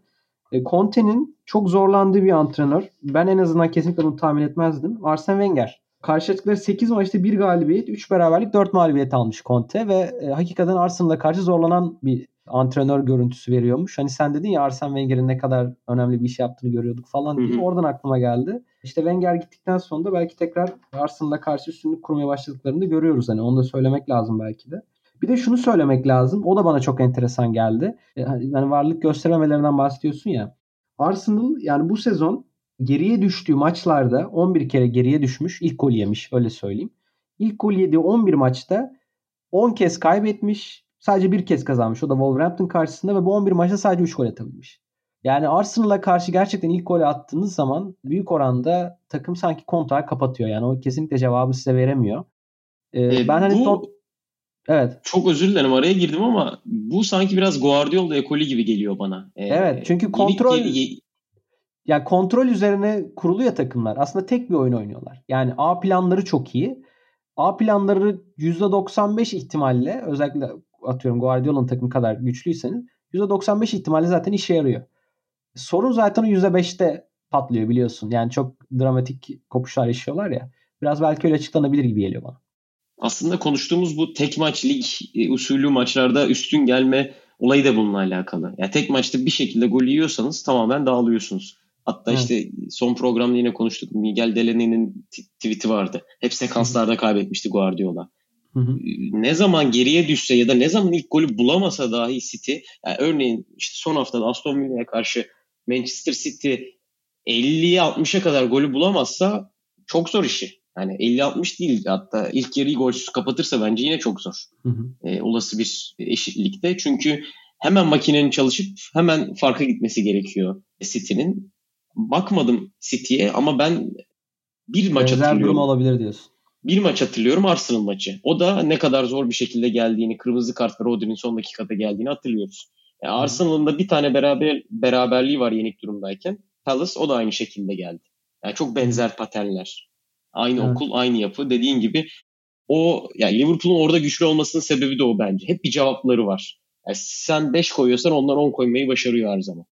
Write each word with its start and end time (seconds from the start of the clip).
E, 0.52 0.64
Conte'nin 0.64 1.38
çok 1.46 1.70
zorlandığı 1.70 2.24
bir 2.24 2.32
antrenör. 2.32 2.84
Ben 3.04 3.28
en 3.28 3.38
azından 3.38 3.72
kesinlikle 3.72 4.04
bunu 4.04 4.16
tahmin 4.16 4.42
etmezdim. 4.42 5.06
Arsene 5.06 5.44
Wenger. 5.44 5.82
Karşılaştıkları 6.02 6.58
8 6.58 6.92
maçta 6.92 7.24
1 7.24 7.38
galibiyet, 7.38 7.90
3 7.90 8.12
beraberlik, 8.12 8.54
4 8.54 8.74
mağlubiyet 8.74 9.14
almış 9.14 9.44
Conte 9.44 9.88
ve 9.88 10.12
e, 10.22 10.28
hakikaten 10.28 10.76
Arsenal'a 10.76 11.20
karşı 11.20 11.42
zorlanan 11.42 12.00
bir 12.04 12.28
antrenör 12.48 13.00
görüntüsü 13.00 13.52
veriyormuş. 13.52 13.98
Hani 13.98 14.10
sen 14.10 14.34
dedin 14.34 14.50
ya 14.50 14.62
Arsene 14.62 14.90
Wenger'in 14.90 15.28
ne 15.28 15.38
kadar 15.38 15.74
önemli 15.88 16.20
bir 16.20 16.26
iş 16.26 16.40
yaptığını 16.40 16.72
görüyorduk 16.72 17.08
falan 17.08 17.38
diye. 17.38 17.62
Oradan 17.62 17.84
aklıma 17.84 18.20
geldi. 18.20 18.64
İşte 18.84 19.02
Wenger 19.02 19.36
gittikten 19.36 19.78
sonra 19.78 20.04
da 20.04 20.14
belki 20.14 20.36
tekrar 20.36 20.74
Arsenal'a 20.94 21.40
karşı 21.40 21.72
üstünlük 21.72 22.04
kurmaya 22.04 22.28
başladıklarını 22.28 22.82
da 22.82 22.86
görüyoruz. 22.86 23.30
Hani 23.30 23.42
onu 23.42 23.58
da 23.58 23.64
söylemek 23.64 24.10
lazım 24.10 24.40
belki 24.40 24.72
de. 24.72 24.82
Bir 25.22 25.28
de 25.28 25.38
şunu 25.38 25.58
söylemek 25.58 26.08
lazım. 26.08 26.46
O 26.46 26.58
da 26.58 26.66
bana 26.66 26.80
çok 26.80 27.02
enteresan 27.02 27.54
geldi. 27.54 27.98
E, 28.16 28.24
hani 28.24 28.48
yani 28.48 28.70
varlık 28.70 29.02
gösteremelerinden 29.02 29.78
bahsediyorsun 29.78 30.30
ya. 30.30 30.56
Arsenal 30.98 31.56
yani 31.60 31.90
bu 31.90 31.98
sezon 31.98 32.46
geriye 32.84 33.22
düştüğü 33.22 33.56
maçlarda 33.56 34.28
11 34.28 34.70
kere 34.70 34.88
geriye 34.88 35.22
düşmüş. 35.22 35.62
İlk 35.62 35.80
gol 35.80 35.92
yemiş 35.92 36.34
öyle 36.34 36.50
söyleyeyim. 36.50 36.90
İlk 37.40 37.60
gol 37.60 37.74
yediği 37.74 38.00
11 38.00 38.34
maçta 38.34 38.94
10 39.52 39.72
kez 39.72 40.00
kaybetmiş. 40.00 40.87
Sadece 41.00 41.32
bir 41.32 41.46
kez 41.46 41.64
kazanmış. 41.64 42.04
O 42.04 42.10
da 42.10 42.14
Wolverhampton 42.14 42.68
karşısında 42.68 43.16
ve 43.16 43.26
bu 43.26 43.34
11 43.34 43.52
maçta 43.52 43.78
sadece 43.78 44.04
3 44.04 44.16
gol 44.16 44.26
atabilmiş. 44.26 44.82
Yani 45.24 45.48
Arsenal'a 45.48 46.02
karşı 46.02 46.32
gerçekten 46.32 46.70
ilk 46.70 46.88
golü 46.88 47.06
attığınız 47.06 47.56
zaman 47.56 47.96
büyük 48.06 48.32
oranda 48.32 49.00
takım 49.10 49.36
sanki 49.36 49.66
kontrağı 49.66 50.06
kapatıyor. 50.06 50.50
Yani 50.50 50.66
o 50.66 50.80
kesinlikle 50.80 51.18
cevabı 51.18 51.54
size 51.54 51.76
veremiyor. 51.76 52.26
Ee, 52.94 53.04
e, 53.04 53.28
ben 53.28 53.40
hani 53.40 53.60
bu, 53.60 53.64
tot... 53.64 53.86
Evet. 54.68 55.00
Çok 55.04 55.28
özür 55.28 55.48
dilerim 55.48 55.74
araya 55.74 55.94
girdim 55.94 56.24
ama 56.24 56.60
bu 56.66 57.04
sanki 57.04 57.38
biraz 57.38 57.62
Guardiola 57.62 58.16
ekolü 58.16 58.44
gibi 58.44 58.66
geliyor 58.66 59.00
bana. 59.00 59.32
Ee, 59.36 59.46
evet 59.46 59.86
çünkü 59.86 60.12
kontrol 60.12 60.58
yeni, 60.58 60.78
yeni... 60.78 61.00
yani 61.86 62.04
kontrol 62.04 62.48
üzerine 62.48 63.06
kuruluyor 63.16 63.56
takımlar. 63.56 63.98
Aslında 64.00 64.26
tek 64.26 64.50
bir 64.50 64.56
oyun 64.56 64.74
oynuyorlar. 64.74 65.24
Yani 65.30 65.54
A 65.58 65.80
planları 65.80 66.26
çok 66.26 66.56
iyi. 66.56 66.84
A 67.36 67.58
planları 67.58 68.22
%95 68.38 69.36
ihtimalle 69.36 70.02
özellikle 70.06 70.50
atıyorum 70.88 71.20
Guardiola'nın 71.20 71.68
takımı 71.68 71.90
kadar 71.90 72.16
güçlüyseniz 72.16 72.86
%95 73.14 73.76
ihtimalle 73.76 74.08
zaten 74.08 74.32
işe 74.32 74.54
yarıyor. 74.54 74.82
Sorun 75.56 75.92
zaten 75.92 76.24
o 76.24 76.26
%5'te 76.26 77.08
patlıyor 77.30 77.70
biliyorsun. 77.70 78.12
Yani 78.12 78.32
çok 78.32 78.56
dramatik 78.80 79.50
kopuşlar 79.50 79.88
yaşıyorlar 79.88 80.32
ya. 80.32 80.52
Biraz 80.82 81.02
belki 81.02 81.28
öyle 81.28 81.36
açıklanabilir 81.36 81.84
gibi 81.84 82.02
geliyor 82.02 82.24
bana. 82.24 82.42
Aslında 83.00 83.40
konuştuğumuz 83.40 83.98
bu 83.98 84.14
tek 84.14 84.38
maç 84.38 84.66
lig 84.66 84.86
e, 85.16 85.32
usulü 85.32 85.70
maçlarda 85.70 86.28
üstün 86.28 86.66
gelme 86.66 87.14
olayı 87.40 87.66
da 87.66 87.76
bununla 87.76 87.98
alakalı. 87.98 88.56
Yani 88.58 88.72
tek 88.72 88.90
maçta 88.90 89.26
bir 89.26 89.32
şekilde 89.32 89.68
gol 89.68 89.84
yiyorsanız 89.84 90.44
tamamen 90.44 90.86
dağılıyorsunuz. 90.86 91.58
Hatta 91.86 92.12
evet. 92.12 92.22
işte 92.22 92.50
son 92.70 92.96
programda 92.96 93.38
yine 93.38 93.54
konuştuk. 93.54 93.92
Miguel 93.92 94.36
Delaney'nin 94.36 95.08
tweet'i 95.40 95.70
vardı. 95.70 96.02
Hep 96.20 96.34
sekanslarda 96.34 96.98
kaybetmişti 96.98 97.50
Guardiola. 97.50 98.10
Hı 98.58 98.62
hı. 98.62 98.78
Ne 99.12 99.36
zaman 99.36 99.72
geriye 99.72 100.08
düşse 100.08 100.36
ya 100.36 100.48
da 100.48 100.54
ne 100.54 100.70
zaman 100.70 100.94
ilk 100.94 101.12
golü 101.12 101.38
bulamasa 101.38 101.92
dahi 101.92 102.20
City, 102.20 102.52
yani 102.86 102.98
örneğin 103.00 103.48
işte 103.58 103.74
son 103.76 103.96
haftada 103.96 104.26
Aston 104.26 104.62
Villa'ya 104.62 104.86
karşı 104.86 105.28
Manchester 105.68 106.14
City 106.14 106.54
50'ye 107.28 107.80
60'a 107.80 108.22
kadar 108.22 108.46
golü 108.46 108.74
bulamazsa 108.74 109.52
çok 109.88 110.10
zor 110.10 110.24
işi. 110.24 110.62
Yani 110.78 110.94
50-60 110.94 111.60
değil 111.60 111.86
hatta 111.86 112.30
ilk 112.30 112.58
yarıyı 112.58 112.76
golsüz 112.76 113.10
kapatırsa 113.10 113.62
bence 113.62 113.84
yine 113.84 114.00
çok 114.00 114.22
zor. 114.22 114.34
Hı 114.64 114.70
hı. 114.70 115.10
E, 115.10 115.22
olası 115.22 115.60
bir 115.60 115.96
eşitlikte. 116.00 116.78
Çünkü 116.78 117.24
hemen 117.60 117.88
makinenin 117.88 118.30
çalışıp 118.30 118.66
hemen 118.94 119.34
farka 119.34 119.64
gitmesi 119.64 120.04
gerekiyor 120.04 120.62
City'nin. 120.82 121.54
Bakmadım 121.96 122.74
City'ye 122.80 123.32
ama 123.32 123.60
ben 123.60 123.92
bir 124.68 124.92
maç 124.92 125.12
Benzer 125.12 125.18
hatırlıyorum. 125.18 125.44
durum 125.44 125.58
olabilir 125.58 126.00
diyorsun 126.00 126.37
bir 126.68 126.80
maç 126.80 127.02
hatırlıyorum 127.02 127.46
Arsenal 127.46 127.82
maçı. 127.82 128.20
O 128.24 128.40
da 128.40 128.64
ne 128.64 128.78
kadar 128.78 129.04
zor 129.04 129.30
bir 129.30 129.36
şekilde 129.36 129.70
geldiğini, 129.70 130.18
kırmızı 130.18 130.54
kart 130.54 130.82
ve 130.82 130.86
Rodri'nin 130.86 131.16
son 131.16 131.38
dakikada 131.38 131.74
geldiğini 131.74 132.10
hatırlıyoruz. 132.10 132.68
Yani 133.04 133.14
Arsenal'ın 133.14 133.66
da 133.66 133.78
bir 133.78 133.88
tane 133.88 134.14
beraber 134.14 134.64
beraberliği 134.70 135.40
var 135.40 135.52
yenik 135.52 135.82
durumdayken. 135.82 136.38
Palace 136.66 137.00
o 137.00 137.10
da 137.10 137.16
aynı 137.16 137.32
şekilde 137.32 137.76
geldi. 137.76 138.04
Yani 138.44 138.56
çok 138.56 138.76
benzer 138.76 139.16
paternler. 139.16 139.90
Aynı 140.34 140.60
evet. 140.60 140.72
okul, 140.72 140.92
aynı 140.92 141.18
yapı. 141.18 141.50
Dediğin 141.50 141.80
gibi 141.80 142.08
o 142.68 143.10
yani 143.16 143.40
Liverpool'un 143.40 143.80
orada 143.80 143.98
güçlü 143.98 144.26
olmasının 144.26 144.62
sebebi 144.62 145.00
de 145.00 145.04
o 145.04 145.20
bence. 145.20 145.48
Hep 145.48 145.64
bir 145.64 145.72
cevapları 145.72 146.28
var. 146.28 146.60
Yani 146.88 146.96
sen 147.00 147.54
5 147.54 147.72
koyuyorsan 147.72 148.12
onlar 148.12 148.36
10 148.36 148.52
koymayı 148.52 148.88
başarıyor 148.88 149.36
her 149.36 149.42
zaman. 149.42 149.66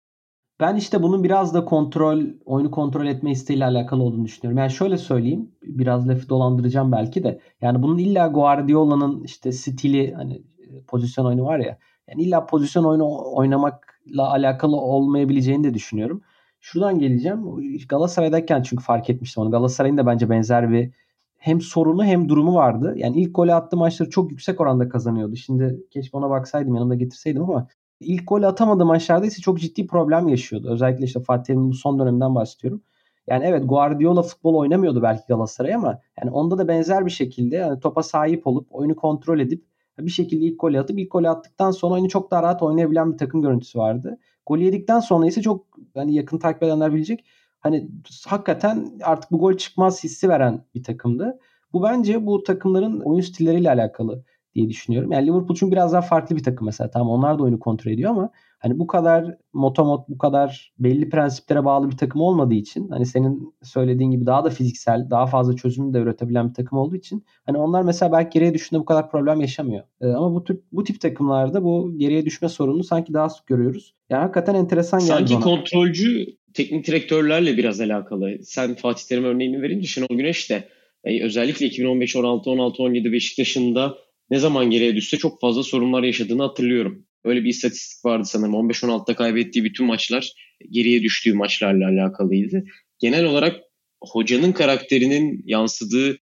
Ben 0.59 0.75
işte 0.75 1.03
bunun 1.03 1.23
biraz 1.23 1.53
da 1.53 1.65
kontrol, 1.65 2.21
oyunu 2.45 2.71
kontrol 2.71 3.05
etme 3.05 3.31
isteğiyle 3.31 3.65
alakalı 3.65 4.03
olduğunu 4.03 4.25
düşünüyorum. 4.25 4.57
Yani 4.57 4.71
şöyle 4.71 4.97
söyleyeyim, 4.97 5.51
biraz 5.63 6.07
lafı 6.07 6.29
dolandıracağım 6.29 6.91
belki 6.91 7.23
de. 7.23 7.39
Yani 7.61 7.83
bunun 7.83 7.97
illa 7.97 8.27
Guardiola'nın 8.27 9.23
işte 9.23 9.51
stili 9.51 10.13
hani 10.13 10.43
pozisyon 10.87 11.25
oyunu 11.25 11.45
var 11.45 11.59
ya. 11.59 11.77
Yani 12.09 12.21
illa 12.21 12.45
pozisyon 12.45 12.83
oyunu 12.83 13.35
oynamakla 13.35 14.31
alakalı 14.31 14.75
olmayabileceğini 14.75 15.63
de 15.63 15.73
düşünüyorum. 15.73 16.21
Şuradan 16.59 16.99
geleceğim. 16.99 17.41
Galatasaray'dayken 17.89 18.61
çünkü 18.61 18.83
fark 18.83 19.09
etmiştim 19.09 19.43
onu. 19.43 19.51
Galatasaray'ın 19.51 19.97
da 19.97 20.05
bence 20.05 20.29
benzer 20.29 20.71
bir 20.71 20.91
hem 21.37 21.61
sorunu 21.61 22.03
hem 22.05 22.29
durumu 22.29 22.55
vardı. 22.55 22.93
Yani 22.97 23.21
ilk 23.21 23.35
golü 23.35 23.53
attığı 23.53 23.77
maçları 23.77 24.09
çok 24.09 24.31
yüksek 24.31 24.61
oranda 24.61 24.89
kazanıyordu. 24.89 25.35
Şimdi 25.35 25.83
keşke 25.91 26.17
ona 26.17 26.29
baksaydım 26.29 26.75
yanımda 26.75 26.95
getirseydim 26.95 27.43
ama 27.43 27.67
ilk 28.03 28.27
gol 28.27 28.43
atamadığı 28.43 28.85
maçlarda 28.85 29.25
ise 29.25 29.41
çok 29.41 29.59
ciddi 29.59 29.87
problem 29.87 30.27
yaşıyordu. 30.27 30.69
Özellikle 30.71 31.05
işte 31.05 31.19
Fatih'in 31.19 31.69
bu 31.69 31.73
son 31.73 31.99
döneminden 31.99 32.35
bahsediyorum. 32.35 32.81
Yani 33.27 33.45
evet 33.45 33.63
Guardiola 33.65 34.21
futbol 34.21 34.55
oynamıyordu 34.55 35.01
belki 35.01 35.23
Galatasaray 35.27 35.75
ama 35.75 35.99
yani 36.21 36.31
onda 36.31 36.57
da 36.57 36.67
benzer 36.67 37.05
bir 37.05 37.11
şekilde 37.11 37.55
yani 37.55 37.79
topa 37.79 38.03
sahip 38.03 38.47
olup 38.47 38.67
oyunu 38.71 38.95
kontrol 38.95 39.39
edip 39.39 39.65
bir 39.99 40.11
şekilde 40.11 40.45
ilk 40.45 40.59
golü 40.59 40.79
atıp 40.79 40.99
ilk 40.99 41.11
golü 41.11 41.29
attıktan 41.29 41.71
sonra 41.71 41.93
oyunu 41.93 42.09
çok 42.09 42.31
daha 42.31 42.43
rahat 42.43 42.63
oynayabilen 42.63 43.13
bir 43.13 43.17
takım 43.17 43.41
görüntüsü 43.41 43.79
vardı. 43.79 44.17
Gol 44.45 44.57
yedikten 44.57 44.99
sonra 44.99 45.27
ise 45.27 45.41
çok 45.41 45.65
hani 45.93 46.13
yakın 46.13 46.37
takip 46.37 46.63
edenler 46.63 46.93
bilecek 46.93 47.25
hani 47.59 47.89
hakikaten 48.27 48.99
artık 49.03 49.31
bu 49.31 49.39
gol 49.39 49.53
çıkmaz 49.53 50.03
hissi 50.03 50.29
veren 50.29 50.65
bir 50.75 50.83
takımdı. 50.83 51.39
Bu 51.73 51.83
bence 51.83 52.25
bu 52.25 52.43
takımların 52.43 52.99
oyun 52.99 53.21
stilleriyle 53.21 53.71
alakalı 53.71 54.23
diye 54.55 54.69
düşünüyorum. 54.69 55.11
Yani 55.11 55.27
Liverpool 55.27 55.55
çünkü 55.55 55.71
biraz 55.71 55.93
daha 55.93 56.01
farklı 56.01 56.35
bir 56.35 56.43
takım 56.43 56.65
mesela. 56.65 56.91
Tamam 56.91 57.09
onlar 57.09 57.39
da 57.39 57.43
oyunu 57.43 57.59
kontrol 57.59 57.91
ediyor 57.91 58.11
ama 58.11 58.29
hani 58.59 58.79
bu 58.79 58.87
kadar 58.87 59.37
motomot 59.53 60.09
bu 60.09 60.17
kadar 60.17 60.73
belli 60.79 61.09
prensiplere 61.09 61.65
bağlı 61.65 61.91
bir 61.91 61.97
takım 61.97 62.21
olmadığı 62.21 62.53
için 62.53 62.89
hani 62.89 63.05
senin 63.05 63.53
söylediğin 63.63 64.11
gibi 64.11 64.25
daha 64.25 64.45
da 64.45 64.49
fiziksel, 64.49 65.09
daha 65.09 65.27
fazla 65.27 65.55
çözüm 65.55 65.93
de 65.93 65.97
üretebilen 65.97 66.49
bir 66.49 66.53
takım 66.53 66.77
olduğu 66.77 66.95
için 66.95 67.25
hani 67.45 67.57
onlar 67.57 67.81
mesela 67.81 68.11
belki 68.11 68.29
geriye 68.29 68.53
düşünde 68.53 68.79
bu 68.79 68.85
kadar 68.85 69.11
problem 69.11 69.41
yaşamıyor. 69.41 69.83
Ee, 70.01 70.07
ama 70.07 70.35
bu 70.35 70.43
tip 70.43 70.63
bu 70.71 70.83
tip 70.83 71.01
takımlarda 71.01 71.63
bu 71.63 71.93
geriye 71.97 72.25
düşme 72.25 72.49
sorununu 72.49 72.83
sanki 72.83 73.13
daha 73.13 73.29
sık 73.29 73.47
görüyoruz. 73.47 73.93
Yani 74.09 74.21
hakikaten 74.21 74.55
enteresan 74.55 74.99
geldi 74.99 75.09
Sanki 75.09 75.33
bana. 75.33 75.43
kontrolcü 75.43 76.25
teknik 76.53 76.87
direktörlerle 76.87 77.57
biraz 77.57 77.81
alakalı. 77.81 78.37
Sen 78.43 78.75
Fatih 78.75 79.03
Terim 79.03 79.23
örneğini 79.23 79.61
verince 79.61 79.87
Şenol 79.87 80.07
Güneş 80.17 80.49
de 80.49 80.63
e, 81.03 81.23
özellikle 81.23 81.65
2015, 81.65 82.15
16, 82.15 82.49
16, 82.49 82.83
17 82.83 83.11
Beşiktaş'ında 83.11 83.97
ne 84.33 84.39
zaman 84.39 84.69
geriye 84.69 84.95
düşse 84.95 85.17
çok 85.17 85.41
fazla 85.41 85.63
sorunlar 85.63 86.03
yaşadığını 86.03 86.41
hatırlıyorum. 86.41 87.05
Öyle 87.23 87.43
bir 87.43 87.49
istatistik 87.49 88.05
vardı 88.05 88.25
sanırım. 88.25 88.53
15-16'da 88.53 89.15
kaybettiği 89.15 89.65
bütün 89.65 89.85
maçlar 89.85 90.33
geriye 90.69 91.03
düştüğü 91.03 91.33
maçlarla 91.33 91.87
alakalıydı. 91.89 92.63
Genel 92.99 93.25
olarak 93.25 93.55
hocanın 94.03 94.51
karakterinin 94.51 95.43
yansıdığı 95.45 96.17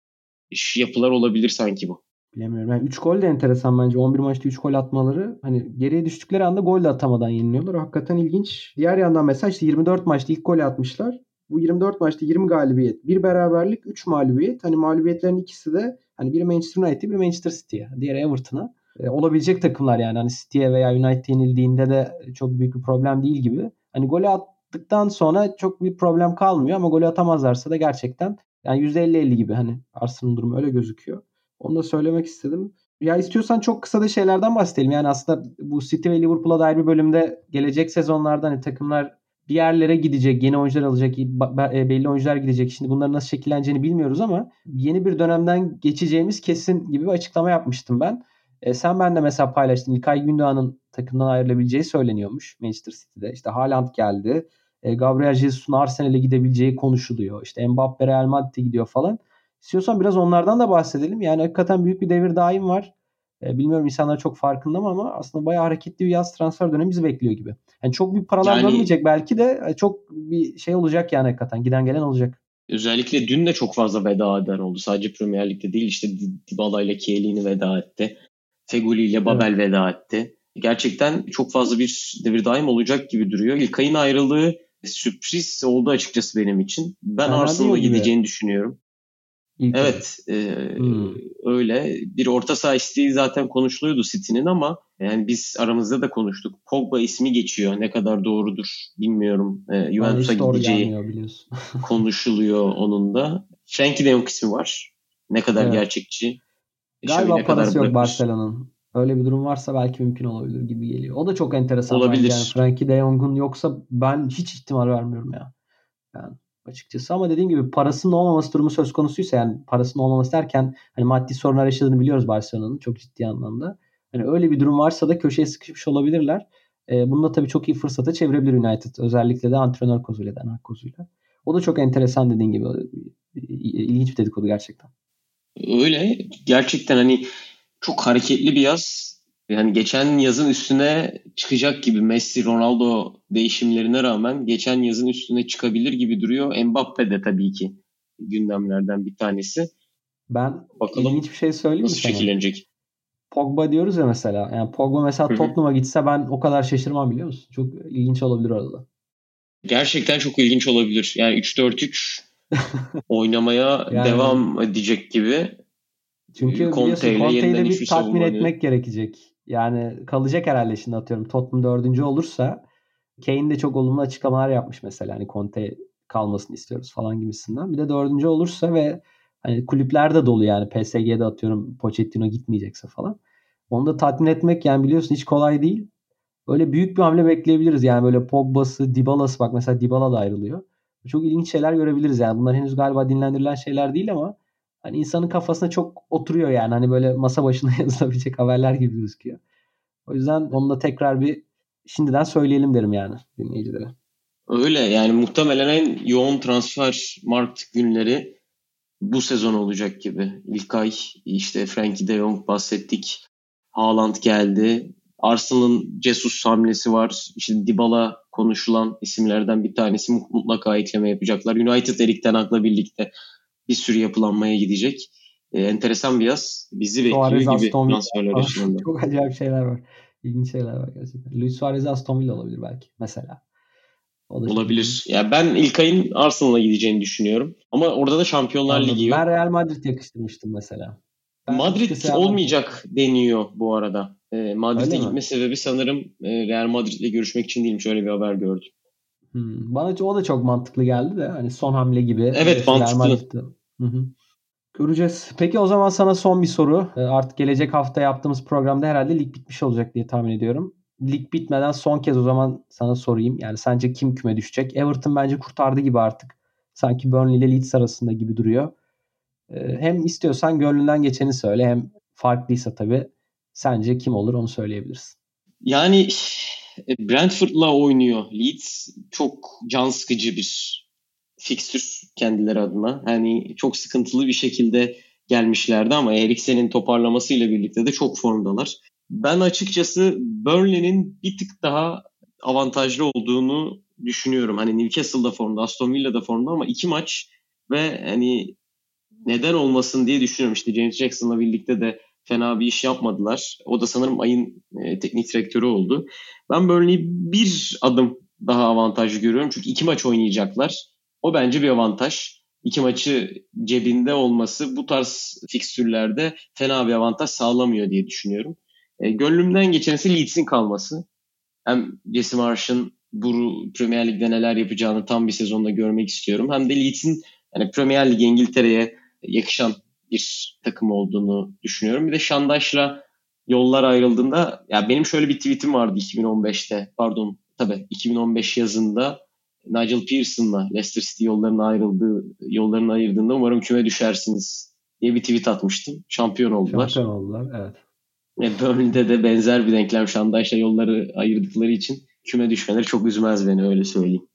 yapılar 0.76 1.12
olabilir 1.12 1.50
sanki 1.50 1.88
bu. 1.88 2.04
Bilemiyorum. 2.36 2.72
Yani 2.72 2.88
3 2.88 2.98
gol 2.98 3.22
de 3.22 3.28
enteresan 3.28 3.80
bence. 3.80 3.98
11 3.98 4.20
maçta 4.20 4.50
3 4.50 4.58
gol 4.58 4.74
atmaları. 4.74 5.40
Hani 5.42 5.68
geriye 5.78 6.06
düştükleri 6.06 6.44
anda 6.44 6.62
gol 6.62 6.84
de 6.84 6.90
atamadan 6.90 7.30
yeniliyorlar. 7.30 7.76
Hakikaten 7.78 8.18
ilginç. 8.18 8.74
Diğer 8.78 8.98
yandan 8.98 9.26
mesela 9.26 9.52
işte 9.52 9.66
24 9.66 10.06
maçta 10.06 10.34
ilk 10.34 10.46
gol 10.46 10.60
atmışlar. 10.60 11.16
Bu 11.50 11.60
24 11.60 12.02
maçta 12.02 12.26
20 12.26 12.48
galibiyet, 12.48 13.08
bir 13.08 13.24
beraberlik, 13.24 13.88
3 13.88 14.08
mağlubiyet. 14.08 14.64
Hani 14.64 14.76
mağlubiyetlerin 14.76 15.38
ikisi 15.38 15.74
de 15.74 16.00
hani 16.16 16.34
biri 16.34 16.44
Manchester 16.44 16.82
United'e, 16.82 17.10
biri 17.10 17.18
Manchester 17.18 17.52
City'ye, 17.52 17.90
diğeri 18.00 18.18
Everton'a. 18.18 18.74
E, 19.00 19.10
olabilecek 19.10 19.62
takımlar 19.62 20.00
yani. 20.00 20.18
Hani 20.18 20.30
City'ye 20.30 20.72
veya 20.72 20.92
United 20.92 21.26
yenildiğinde 21.28 21.90
de 21.90 22.20
çok 22.34 22.52
büyük 22.52 22.76
bir 22.76 22.82
problem 22.82 23.24
değil 23.24 23.42
gibi. 23.42 23.72
Hani 23.94 24.08
golü 24.08 24.30
attıktan 24.30 25.10
sonra 25.10 25.56
çok 25.56 25.82
bir 25.82 25.98
problem 25.98 26.36
kalmıyor 26.36 26.78
ama 26.78 26.90
golü 26.90 27.08
atamazlarsa 27.08 27.70
da 27.70 27.76
gerçekten 27.76 28.38
yani 28.64 28.82
%50-50 28.82 29.36
gibi 29.36 29.54
hani 29.54 29.80
Arsenal'ın 29.94 30.38
durumu 30.38 30.58
öyle 30.58 30.70
gözüküyor. 30.70 31.22
Onu 31.60 31.76
da 31.76 31.84
söylemek 31.84 32.26
istedim. 32.26 32.74
Ya 33.02 33.18
istiyorsan 33.18 33.60
çok 33.60 33.84
kısa 33.84 34.02
da 34.02 34.08
şeylerden 34.08 34.56
bahsedelim. 34.56 34.92
Yani 34.92 35.08
aslında 35.08 35.44
bu 35.60 35.82
City 35.82 36.10
ve 36.10 36.22
Liverpool'a 36.22 36.60
dair 36.60 36.78
bir 36.78 36.88
bölümde 36.88 37.44
gelecek 37.50 37.92
sezonlarda 37.92 38.48
hani 38.48 38.62
takımlar 38.62 39.18
bir 39.50 39.56
yerlere 39.56 39.96
gidecek, 39.96 40.44
yeni 40.44 40.58
oyuncular 40.58 40.88
alacak, 40.88 41.20
e, 41.20 41.90
belli 41.90 42.10
oyuncular 42.10 42.36
gidecek. 42.36 42.72
Şimdi 42.72 42.92
bunların 42.92 43.14
nasıl 43.14 43.28
şekilleneceğini 43.28 43.84
bilmiyoruz 43.84 44.22
ama 44.22 44.52
yeni 44.66 45.06
bir 45.06 45.20
dönemden 45.20 45.80
geçeceğimiz 45.80 46.42
kesin 46.42 46.92
gibi 46.92 47.04
bir 47.04 47.12
açıklama 47.12 47.50
yapmıştım 47.50 48.00
ben. 48.00 48.24
E, 48.62 48.74
sen 48.74 49.00
ben 49.00 49.16
de 49.16 49.22
mesela 49.22 49.54
paylaştın. 49.54 49.94
İlkay 49.94 50.22
Gündoğan'ın 50.24 50.82
takımdan 50.92 51.28
ayrılabileceği 51.28 51.84
söyleniyormuş 51.84 52.58
Manchester 52.62 52.92
City'de. 52.92 53.32
İşte 53.34 53.50
Haaland 53.50 53.88
geldi. 53.96 54.48
E, 54.84 54.96
Gabriel 54.96 55.34
Jesus'un 55.34 55.74
Arsenal'e 55.74 56.20
gidebileceği 56.20 56.76
konuşuluyor. 56.76 57.42
İşte 57.44 57.68
Mbappe 57.68 58.08
Real 58.08 58.26
Madrid'e 58.26 58.62
gidiyor 58.62 58.86
falan. 58.86 59.20
İstiyorsan 59.62 60.00
biraz 60.00 60.18
onlardan 60.18 60.60
da 60.60 60.70
bahsedelim. 60.70 61.22
Yani 61.22 61.42
hakikaten 61.42 61.86
büyük 61.86 62.02
bir 62.02 62.10
devir 62.10 62.36
daim 62.36 62.70
var. 62.70 62.94
E, 63.44 63.58
bilmiyorum 63.58 63.86
insanlar 63.86 64.20
çok 64.20 64.38
farkında 64.38 64.82
mı 64.82 64.88
ama 64.88 65.14
aslında 65.14 65.46
bayağı 65.46 65.64
hareketli 65.64 66.06
bir 66.06 66.10
yaz 66.10 66.36
transfer 66.36 66.72
dönemi 66.72 66.90
bizi 66.90 67.04
bekliyor 67.04 67.34
gibi. 67.34 67.56
Yani 67.84 67.94
çok 67.94 68.14
büyük 68.14 68.30
paralar 68.30 68.58
yani, 68.58 68.68
dönmeyecek 68.68 69.06
belki 69.06 69.38
de 69.38 69.62
e, 69.70 69.74
çok 69.74 70.00
bir 70.12 70.58
şey 70.58 70.76
olacak 70.76 71.14
yani 71.14 71.28
hakikaten. 71.28 71.64
Giden 71.64 71.86
gelen 71.86 72.02
olacak. 72.02 72.42
Özellikle 72.70 73.28
dün 73.28 73.46
de 73.46 73.54
çok 73.54 73.76
fazla 73.76 74.06
veda 74.06 74.40
eden 74.40 74.60
oldu. 74.60 74.80
Sadece 74.80 75.14
Premier 75.14 75.50
Lig'de 75.50 75.74
değil 75.74 75.88
işte 75.88 76.08
Dybala 76.52 76.82
ile 76.82 77.00
Chiellini 77.00 77.46
veda 77.46 77.80
etti. 77.80 78.18
Feguli 78.66 79.06
ile 79.06 79.26
Babel 79.26 79.48
evet. 79.48 79.58
veda 79.58 79.90
etti. 79.90 80.38
Gerçekten 80.56 81.24
çok 81.24 81.52
fazla 81.52 81.80
bir 81.80 82.22
devir 82.24 82.46
daim 82.46 82.68
olacak 82.68 83.10
gibi 83.10 83.32
duruyor. 83.32 83.58
İlkay'ın 83.58 83.94
ayrılığı 83.94 84.56
sürpriz 84.84 85.64
oldu 85.66 85.90
açıkçası 85.90 86.40
benim 86.40 86.60
için. 86.60 86.96
Ben 87.04 87.30
Arsenal'a 87.30 87.78
gideceğini 87.78 88.24
düşünüyorum. 88.24 88.80
İlk 89.60 89.78
evet 89.78 90.20
e, 90.28 90.34
hmm. 90.78 91.16
öyle 91.46 91.96
bir 92.06 92.28
orta 92.28 92.56
saha 92.56 92.76
isteği 92.76 93.12
zaten 93.12 93.48
konuşuluyordu 93.48 94.04
City'nin 94.04 94.46
ama 94.46 94.78
yani 95.00 95.28
biz 95.28 95.56
aramızda 95.60 96.02
da 96.02 96.10
konuştuk. 96.10 96.60
Pogba 96.70 97.00
ismi 97.00 97.32
geçiyor. 97.32 97.80
Ne 97.80 97.92
kadar 97.92 98.24
doğrudur 98.24 98.68
bilmiyorum. 98.98 99.66
E, 99.74 99.94
Juventus'a 99.94 100.34
gideceği 100.34 100.96
konuşuluyor 101.84 102.64
onun 102.64 103.14
da. 103.14 103.48
Frankie 103.66 104.06
de 104.06 104.12
Jong 104.12 104.28
ismi 104.28 104.52
var. 104.52 104.94
Ne 105.30 105.42
kadar 105.42 105.64
evet. 105.64 105.74
gerçekçi. 105.74 106.40
Galiba 107.08 107.34
Şöyle 107.34 107.46
parası 107.46 107.74
kadar 107.74 107.86
yok 107.86 107.96
Barcelona'nın. 107.96 108.72
Öyle 108.94 109.18
bir 109.18 109.26
durum 109.26 109.46
varsa 109.46 109.74
belki 109.74 110.04
mümkün 110.04 110.26
olabilir 110.26 110.62
gibi 110.62 110.88
geliyor. 110.88 111.16
O 111.16 111.28
da 111.28 111.36
çok 111.36 111.54
enteresan. 111.54 111.98
Olabilir. 111.98 112.30
Yani 112.30 112.44
Frankie 112.44 112.88
de 112.88 112.98
Jong'un 112.98 113.36
yoksa 113.36 113.78
ben 113.92 114.30
hiç 114.30 114.54
ihtimal 114.56 114.88
vermiyorum 114.88 115.34
ya. 115.34 115.54
Yani 116.16 116.34
açıkçası 116.68 117.14
ama 117.14 117.30
dediğim 117.30 117.50
gibi 117.50 117.72
parasının 117.72 118.14
olmaması 118.14 118.54
durumu 118.54 118.70
söz 118.70 118.94
konusuysa 118.94 119.38
yani 119.38 119.58
parasının 119.68 120.04
olmaması 120.04 120.32
derken 120.32 120.76
hani 120.94 121.06
maddi 121.06 121.34
sorunlar 121.34 121.66
yaşadığını 121.66 122.00
biliyoruz 122.00 122.28
Barcelona'nın 122.28 122.78
çok 122.78 123.00
ciddi 123.00 123.28
anlamda. 123.28 123.78
Hani 124.12 124.24
öyle 124.26 124.52
bir 124.52 124.60
durum 124.60 124.80
varsa 124.80 125.10
da 125.10 125.18
köşeye 125.18 125.46
sıkışmış 125.46 125.88
olabilirler. 125.88 126.48
E, 126.90 127.12
bunu 127.12 127.24
da 127.24 127.32
tabii 127.32 127.48
çok 127.48 127.68
iyi 127.68 127.74
fırsata 127.74 128.14
çevirebilir 128.14 128.54
United. 128.54 128.96
Özellikle 128.98 129.52
de 129.52 129.56
antrenör 129.58 130.02
kozuyla, 130.02 130.36
Den 130.36 130.58
kozuyla. 130.64 131.08
O 131.46 131.54
da 131.54 131.62
çok 131.62 131.80
enteresan 131.80 132.30
dediğin 132.30 132.52
gibi. 132.52 132.66
ilginç 133.36 134.12
bir 134.12 134.18
dedikodu 134.18 134.48
gerçekten. 134.48 134.90
Öyle. 135.68 136.18
Gerçekten 136.46 136.96
hani 136.96 137.26
çok 137.82 138.02
hareketli 138.02 138.56
bir 138.56 138.62
yaz. 138.62 139.17
Yani 139.50 139.74
geçen 139.74 140.18
yazın 140.18 140.50
üstüne 140.50 141.22
çıkacak 141.36 141.84
gibi 141.84 142.02
Messi, 142.02 142.46
Ronaldo 142.46 143.14
değişimlerine 143.32 144.04
rağmen 144.04 144.46
geçen 144.46 144.84
yazın 144.84 145.08
üstüne 145.08 145.48
çıkabilir 145.48 145.94
gibi 145.94 146.22
duruyor. 146.22 146.56
Mbappe 146.66 147.10
de 147.10 147.22
tabii 147.22 147.52
ki 147.52 147.76
gündemlerden 148.20 149.06
bir 149.06 149.16
tanesi. 149.16 149.70
Ben 150.30 150.68
Bakalım 150.80 151.08
ilginç 151.08 151.32
bir 151.32 151.36
şey 151.36 151.54
söyleyeyim 151.54 151.84
nasıl 151.84 151.96
mi 151.96 152.02
sana? 152.02 152.14
şekillenecek? 152.14 152.68
Pogba 153.32 153.72
diyoruz 153.72 153.98
ya 153.98 154.06
mesela. 154.06 154.52
Yani 154.56 154.72
Pogba 154.72 155.02
mesela 155.02 155.28
Tottenham'a 155.28 155.72
gitse 155.72 156.06
ben 156.06 156.20
o 156.20 156.40
kadar 156.40 156.64
şaşırmam 156.64 157.12
biliyor 157.12 157.28
musun? 157.28 157.48
Çok 157.52 157.74
ilginç 157.90 158.24
olabilir 158.24 158.50
orada. 158.50 158.86
Gerçekten 159.64 160.20
çok 160.20 160.40
ilginç 160.40 160.68
olabilir. 160.68 161.14
Yani 161.18 161.36
3-4-3 161.36 162.22
oynamaya 163.10 163.88
yani, 163.92 164.06
devam 164.10 164.62
edecek 164.62 165.12
gibi. 165.12 165.52
Çünkü 166.38 166.72
Conte 166.74 167.12
ile 167.12 167.20
Conte'yi 167.20 167.70
bir 167.70 167.86
tatmin 167.86 168.22
etmek 168.22 168.62
gerekecek. 168.62 169.37
Yani 169.48 170.06
kalacak 170.06 170.48
herhalde 170.48 170.76
şimdi 170.76 170.98
atıyorum. 170.98 171.28
Tottenham 171.28 171.64
dördüncü 171.64 172.04
olursa 172.04 172.64
Kane 173.26 173.50
de 173.50 173.58
çok 173.58 173.76
olumlu 173.76 174.02
açıklamalar 174.02 174.50
yapmış 174.50 174.84
mesela. 174.84 175.16
Hani 175.16 175.28
Conte 175.28 175.78
kalmasını 176.08 176.56
istiyoruz 176.56 176.94
falan 176.94 177.20
gibisinden. 177.20 177.74
Bir 177.74 177.78
de 177.78 177.90
dördüncü 177.90 178.28
olursa 178.28 178.74
ve 178.74 179.02
hani 179.44 179.66
kulüpler 179.66 180.16
de 180.16 180.26
dolu 180.26 180.44
yani 180.44 180.70
PSG'de 180.70 181.26
atıyorum 181.26 181.78
Pochettino 181.78 182.28
gitmeyecekse 182.28 182.88
falan. 182.88 183.20
Onu 183.70 183.86
da 183.86 183.98
tatmin 183.98 184.28
etmek 184.28 184.66
yani 184.66 184.84
biliyorsun 184.84 185.16
hiç 185.16 185.26
kolay 185.26 185.62
değil. 185.62 185.88
Öyle 186.48 186.72
büyük 186.72 186.98
bir 186.98 187.04
hamle 187.04 187.26
bekleyebiliriz 187.26 187.84
yani 187.84 188.04
böyle 188.04 188.28
Pogba'sı, 188.28 188.96
Dybala'sı 188.96 189.40
bak 189.40 189.54
mesela 189.54 189.80
Dybala 189.80 190.12
da 190.12 190.20
ayrılıyor. 190.20 190.64
Çok 191.08 191.24
ilginç 191.26 191.52
şeyler 191.52 191.74
görebiliriz 191.74 192.20
yani. 192.20 192.40
Bunlar 192.40 192.56
henüz 192.56 192.76
galiba 192.76 193.10
dinlendirilen 193.10 193.56
şeyler 193.56 193.94
değil 193.94 194.12
ama 194.12 194.38
hani 194.84 194.98
insanın 194.98 195.30
kafasına 195.30 195.70
çok 195.70 196.04
oturuyor 196.10 196.50
yani. 196.50 196.74
Hani 196.74 196.90
böyle 196.90 197.14
masa 197.14 197.44
başına 197.44 197.72
yazılabilecek 197.80 198.40
haberler 198.40 198.74
gibi 198.74 198.96
gözüküyor. 198.96 199.40
O 200.08 200.14
yüzden 200.14 200.42
onu 200.42 200.70
da 200.70 200.80
tekrar 200.80 201.22
bir 201.22 201.44
şimdiden 201.86 202.24
söyleyelim 202.24 202.74
derim 202.74 202.94
yani 202.94 203.16
dinleyicilere. 203.38 203.96
Öyle 204.48 204.80
yani 204.80 205.12
muhtemelen 205.12 205.70
en 205.70 206.06
yoğun 206.06 206.40
transfer 206.40 207.18
mart 207.24 207.64
günleri 207.74 208.38
bu 209.02 209.22
sezon 209.22 209.54
olacak 209.54 210.02
gibi. 210.02 210.42
İlk 210.46 210.76
ay 210.76 210.94
işte 211.26 211.66
Frankie 211.66 212.08
de 212.08 212.18
Jong 212.18 212.48
bahsettik. 212.48 213.26
Haaland 213.72 214.16
geldi. 214.22 214.94
Arsenal'ın 215.20 216.00
Jesus 216.02 216.46
hamlesi 216.46 216.94
var. 216.94 217.32
İşte 217.36 217.68
Dybala 217.68 218.18
konuşulan 218.32 218.98
isimlerden 219.02 219.64
bir 219.64 219.76
tanesi 219.76 220.12
mutlaka 220.30 220.78
ekleme 220.78 221.10
yapacaklar. 221.10 221.56
United 221.56 222.00
Erik 222.00 222.24
Ten 222.24 222.34
Hag'la 222.34 222.64
birlikte 222.64 223.12
bir 223.70 223.74
sürü 223.74 223.98
yapılanmaya 223.98 224.56
gidecek. 224.56 225.10
E, 225.52 225.62
enteresan 225.62 226.20
bir 226.20 226.26
yaz. 226.26 226.70
Bizi 226.74 227.04
bekliyor 227.06 227.42
Suarez, 227.42 227.62
gibi 227.62 227.72
transferler 227.72 228.34
açısından. 228.34 228.78
Çok 228.84 229.04
acayip 229.04 229.34
şeyler 229.34 229.62
var. 229.62 229.82
İlginç 230.24 230.52
şeyler 230.52 230.74
var 230.74 230.90
gerçekten. 230.96 231.42
Luis 231.42 231.58
Suarez 231.58 231.88
Aston 231.88 232.20
Villa 232.20 232.34
olabilir 232.34 232.62
belki 232.62 232.88
mesela. 233.00 233.42
olabilir. 234.30 235.04
Ya 235.08 235.18
yani 235.18 235.32
ben 235.32 235.56
ilk 235.56 235.80
ayın 235.80 236.12
Arsenal'a 236.14 236.60
gideceğini 236.60 237.02
düşünüyorum. 237.02 237.56
Ama 237.72 237.88
orada 237.88 238.18
da 238.18 238.26
Şampiyonlar 238.26 238.76
Anladım. 238.76 238.96
Ligi 238.96 239.06
yok. 239.06 239.18
Ben 239.20 239.28
Real 239.28 239.50
Madrid 239.50 239.84
yakıştırmıştım 239.84 240.54
mesela. 240.54 241.02
Ben 241.48 241.56
Madrid 241.56 242.14
olmayacak 242.14 242.84
Madrid. 242.86 242.98
deniyor 242.98 243.46
bu 243.56 243.76
arada. 243.76 244.18
E, 244.32 244.54
Madrid'e 244.54 244.96
gitme 244.96 245.12
mi? 245.12 245.22
sebebi 245.22 245.58
sanırım 245.58 246.00
e, 246.24 246.48
Real 246.48 246.68
Madrid'le 246.68 247.12
görüşmek 247.12 247.46
için 247.46 247.64
değilmiş. 247.64 247.86
Öyle 247.86 248.02
bir 248.02 248.10
haber 248.10 248.34
gördüm. 248.34 248.70
Hmm. 249.32 249.76
Bana 249.76 250.04
o 250.04 250.16
da 250.16 250.24
çok 250.24 250.44
mantıklı 250.44 250.84
geldi 250.84 251.18
de 251.18 251.28
hani 251.28 251.52
son 251.52 251.74
hamle 251.74 252.02
gibi. 252.02 252.34
Evet 252.36 252.68
mantıklı. 252.68 253.54
Hı 253.82 253.88
hı. 253.88 254.06
Göreceğiz. 254.74 255.32
Peki 255.38 255.60
o 255.60 255.68
zaman 255.68 255.90
sana 255.90 256.16
son 256.16 256.42
bir 256.42 256.48
soru. 256.48 256.90
Ee, 256.96 257.02
artık 257.02 257.38
gelecek 257.38 257.74
hafta 257.74 258.02
yaptığımız 258.02 258.46
programda 258.46 258.88
herhalde 258.88 259.20
lig 259.20 259.36
bitmiş 259.36 259.64
olacak 259.64 259.96
diye 259.96 260.08
tahmin 260.08 260.32
ediyorum. 260.32 260.74
Lig 261.02 261.34
bitmeden 261.34 261.72
son 261.72 262.00
kez 262.00 262.18
o 262.18 262.22
zaman 262.22 262.66
sana 262.70 262.96
sorayım. 262.96 263.38
Yani 263.40 263.58
sence 263.58 263.94
kim 263.94 264.16
küme 264.16 264.38
düşecek? 264.38 264.76
Everton 264.76 265.16
bence 265.16 265.40
kurtardı 265.40 265.80
gibi 265.80 266.00
artık. 266.00 266.38
Sanki 266.74 267.12
Burnley 267.12 267.38
ile 267.38 267.52
Leeds 267.52 267.76
arasında 267.76 268.12
gibi 268.12 268.38
duruyor. 268.38 268.72
Ee, 269.50 269.78
hem 269.80 270.06
istiyorsan 270.06 270.60
gönlünden 270.60 271.02
geçeni 271.02 271.34
söyle 271.34 271.66
hem 271.66 271.92
farklıysa 272.14 272.76
tabii 272.76 273.08
sence 273.54 273.98
kim 273.98 274.14
olur 274.16 274.34
onu 274.34 274.48
söyleyebilirsin. 274.48 275.20
Yani 275.62 276.08
Brentford'la 277.00 277.76
oynuyor 277.76 278.32
Leeds. 278.32 278.90
Çok 279.12 279.50
can 279.68 279.90
sıkıcı 279.90 280.36
bir 280.36 280.78
fikstür 281.40 282.02
kendileri 282.16 282.60
adına. 282.60 283.04
Yani 283.08 283.56
çok 283.58 283.78
sıkıntılı 283.78 284.28
bir 284.28 284.34
şekilde 284.34 284.98
gelmişlerdi 285.28 285.96
ama 285.96 286.14
Eriksen'in 286.14 286.70
toparlamasıyla 286.70 287.50
birlikte 287.50 287.86
de 287.86 287.92
çok 287.92 288.20
formdalar. 288.20 288.76
Ben 289.10 289.40
açıkçası 289.40 290.16
Burnley'nin 290.20 291.20
bir 291.24 291.38
tık 291.38 291.64
daha 291.64 292.04
avantajlı 292.44 293.06
olduğunu 293.06 293.82
düşünüyorum. 294.06 294.58
Hani 294.58 294.78
Newcastle'da 294.78 295.32
formda, 295.32 295.62
Aston 295.62 295.94
Villa'da 295.94 296.22
formda 296.22 296.52
ama 296.52 296.66
iki 296.66 296.88
maç 296.88 297.30
ve 297.72 298.06
hani 298.10 298.56
neden 299.26 299.54
olmasın 299.54 300.08
diye 300.08 300.22
düşünüyorum. 300.22 300.54
İşte 300.54 300.74
James 300.74 300.98
Jackson'la 300.98 301.40
birlikte 301.40 301.82
de 301.82 302.00
fena 302.28 302.60
bir 302.60 302.68
iş 302.68 302.84
yapmadılar. 302.84 303.58
O 303.66 303.82
da 303.82 303.88
sanırım 303.88 304.20
ayın 304.20 304.64
e, 304.86 305.00
teknik 305.00 305.34
direktörü 305.34 305.66
oldu. 305.66 306.06
Ben 306.50 306.70
Burnley'i 306.70 307.00
bir 307.08 307.78
adım 307.82 308.18
daha 308.48 308.64
avantajlı 308.64 309.20
görüyorum. 309.20 309.50
Çünkü 309.54 309.70
iki 309.70 309.86
maç 309.86 310.06
oynayacaklar. 310.06 310.76
O 311.22 311.34
bence 311.34 311.62
bir 311.62 311.70
avantaj. 311.70 312.38
İki 312.64 312.82
maçı 312.82 313.44
cebinde 313.64 314.14
olması 314.14 314.76
bu 314.76 314.86
tarz 314.86 315.42
fikstürlerde 315.50 316.36
fena 316.54 316.88
bir 316.88 316.94
avantaj 316.94 317.30
sağlamıyor 317.30 317.90
diye 317.90 318.08
düşünüyorum. 318.08 318.58
E, 319.00 319.12
gönlümden 319.12 319.72
geçenisi 319.72 320.16
Leeds'in 320.16 320.46
kalması. 320.46 321.08
Hem 321.66 321.92
Jesse 322.14 322.38
Marsh'ın 322.38 322.98
bu 323.14 323.54
Premier 323.78 324.08
Lig'de 324.08 324.32
neler 324.32 324.56
yapacağını 324.56 325.06
tam 325.06 325.28
bir 325.28 325.32
sezonda 325.32 325.70
görmek 325.70 326.10
istiyorum. 326.10 326.52
Hem 326.52 326.70
de 326.70 326.76
Leeds'in 326.76 327.22
yani 327.56 327.72
Premier 327.72 328.12
Lig 328.12 328.22
İngiltere'ye 328.22 328.96
yakışan 329.24 329.74
bir 330.12 330.58
takım 330.64 330.92
olduğunu 330.92 331.54
düşünüyorum. 331.64 332.08
Bir 332.08 332.12
de 332.12 332.20
Şandaş'la 332.20 333.04
yollar 333.48 333.84
ayrıldığında 333.84 334.66
ya 334.70 334.90
benim 334.90 335.06
şöyle 335.06 335.30
bir 335.30 335.38
tweetim 335.38 335.74
vardı 335.74 336.00
2015'te 336.00 336.94
pardon 336.98 337.38
tabii 337.58 337.88
2015 337.90 338.58
yazında 338.58 339.20
Nigel 339.66 340.06
Pearson'la 340.06 340.70
Leicester 340.74 341.02
City 341.02 341.26
yollarına 341.26 341.68
ayrıldığı 341.68 342.26
yollarını 342.40 342.94
ayırdığında 342.94 343.34
umarım 343.36 343.60
küme 343.60 343.86
düşersiniz 343.86 344.76
diye 345.02 345.16
bir 345.16 345.22
tweet 345.22 345.48
atmıştım. 345.48 346.04
Şampiyon 346.08 346.52
oldular. 346.52 346.90
Şampiyon 346.90 347.16
oldular 347.16 347.46
evet. 347.62 347.76
E, 348.42 348.60
Burnley'de 348.60 349.10
de 349.10 349.24
benzer 349.24 349.68
bir 349.68 349.72
denklem 349.72 350.08
Şandaş'la 350.08 350.58
yolları 350.58 351.12
ayırdıkları 351.16 351.72
için 351.72 351.98
küme 352.24 352.50
düşmeleri 352.50 352.84
çok 352.84 353.08
üzmez 353.08 353.48
beni 353.48 353.68
öyle 353.68 353.84
söyleyeyim. 353.84 354.28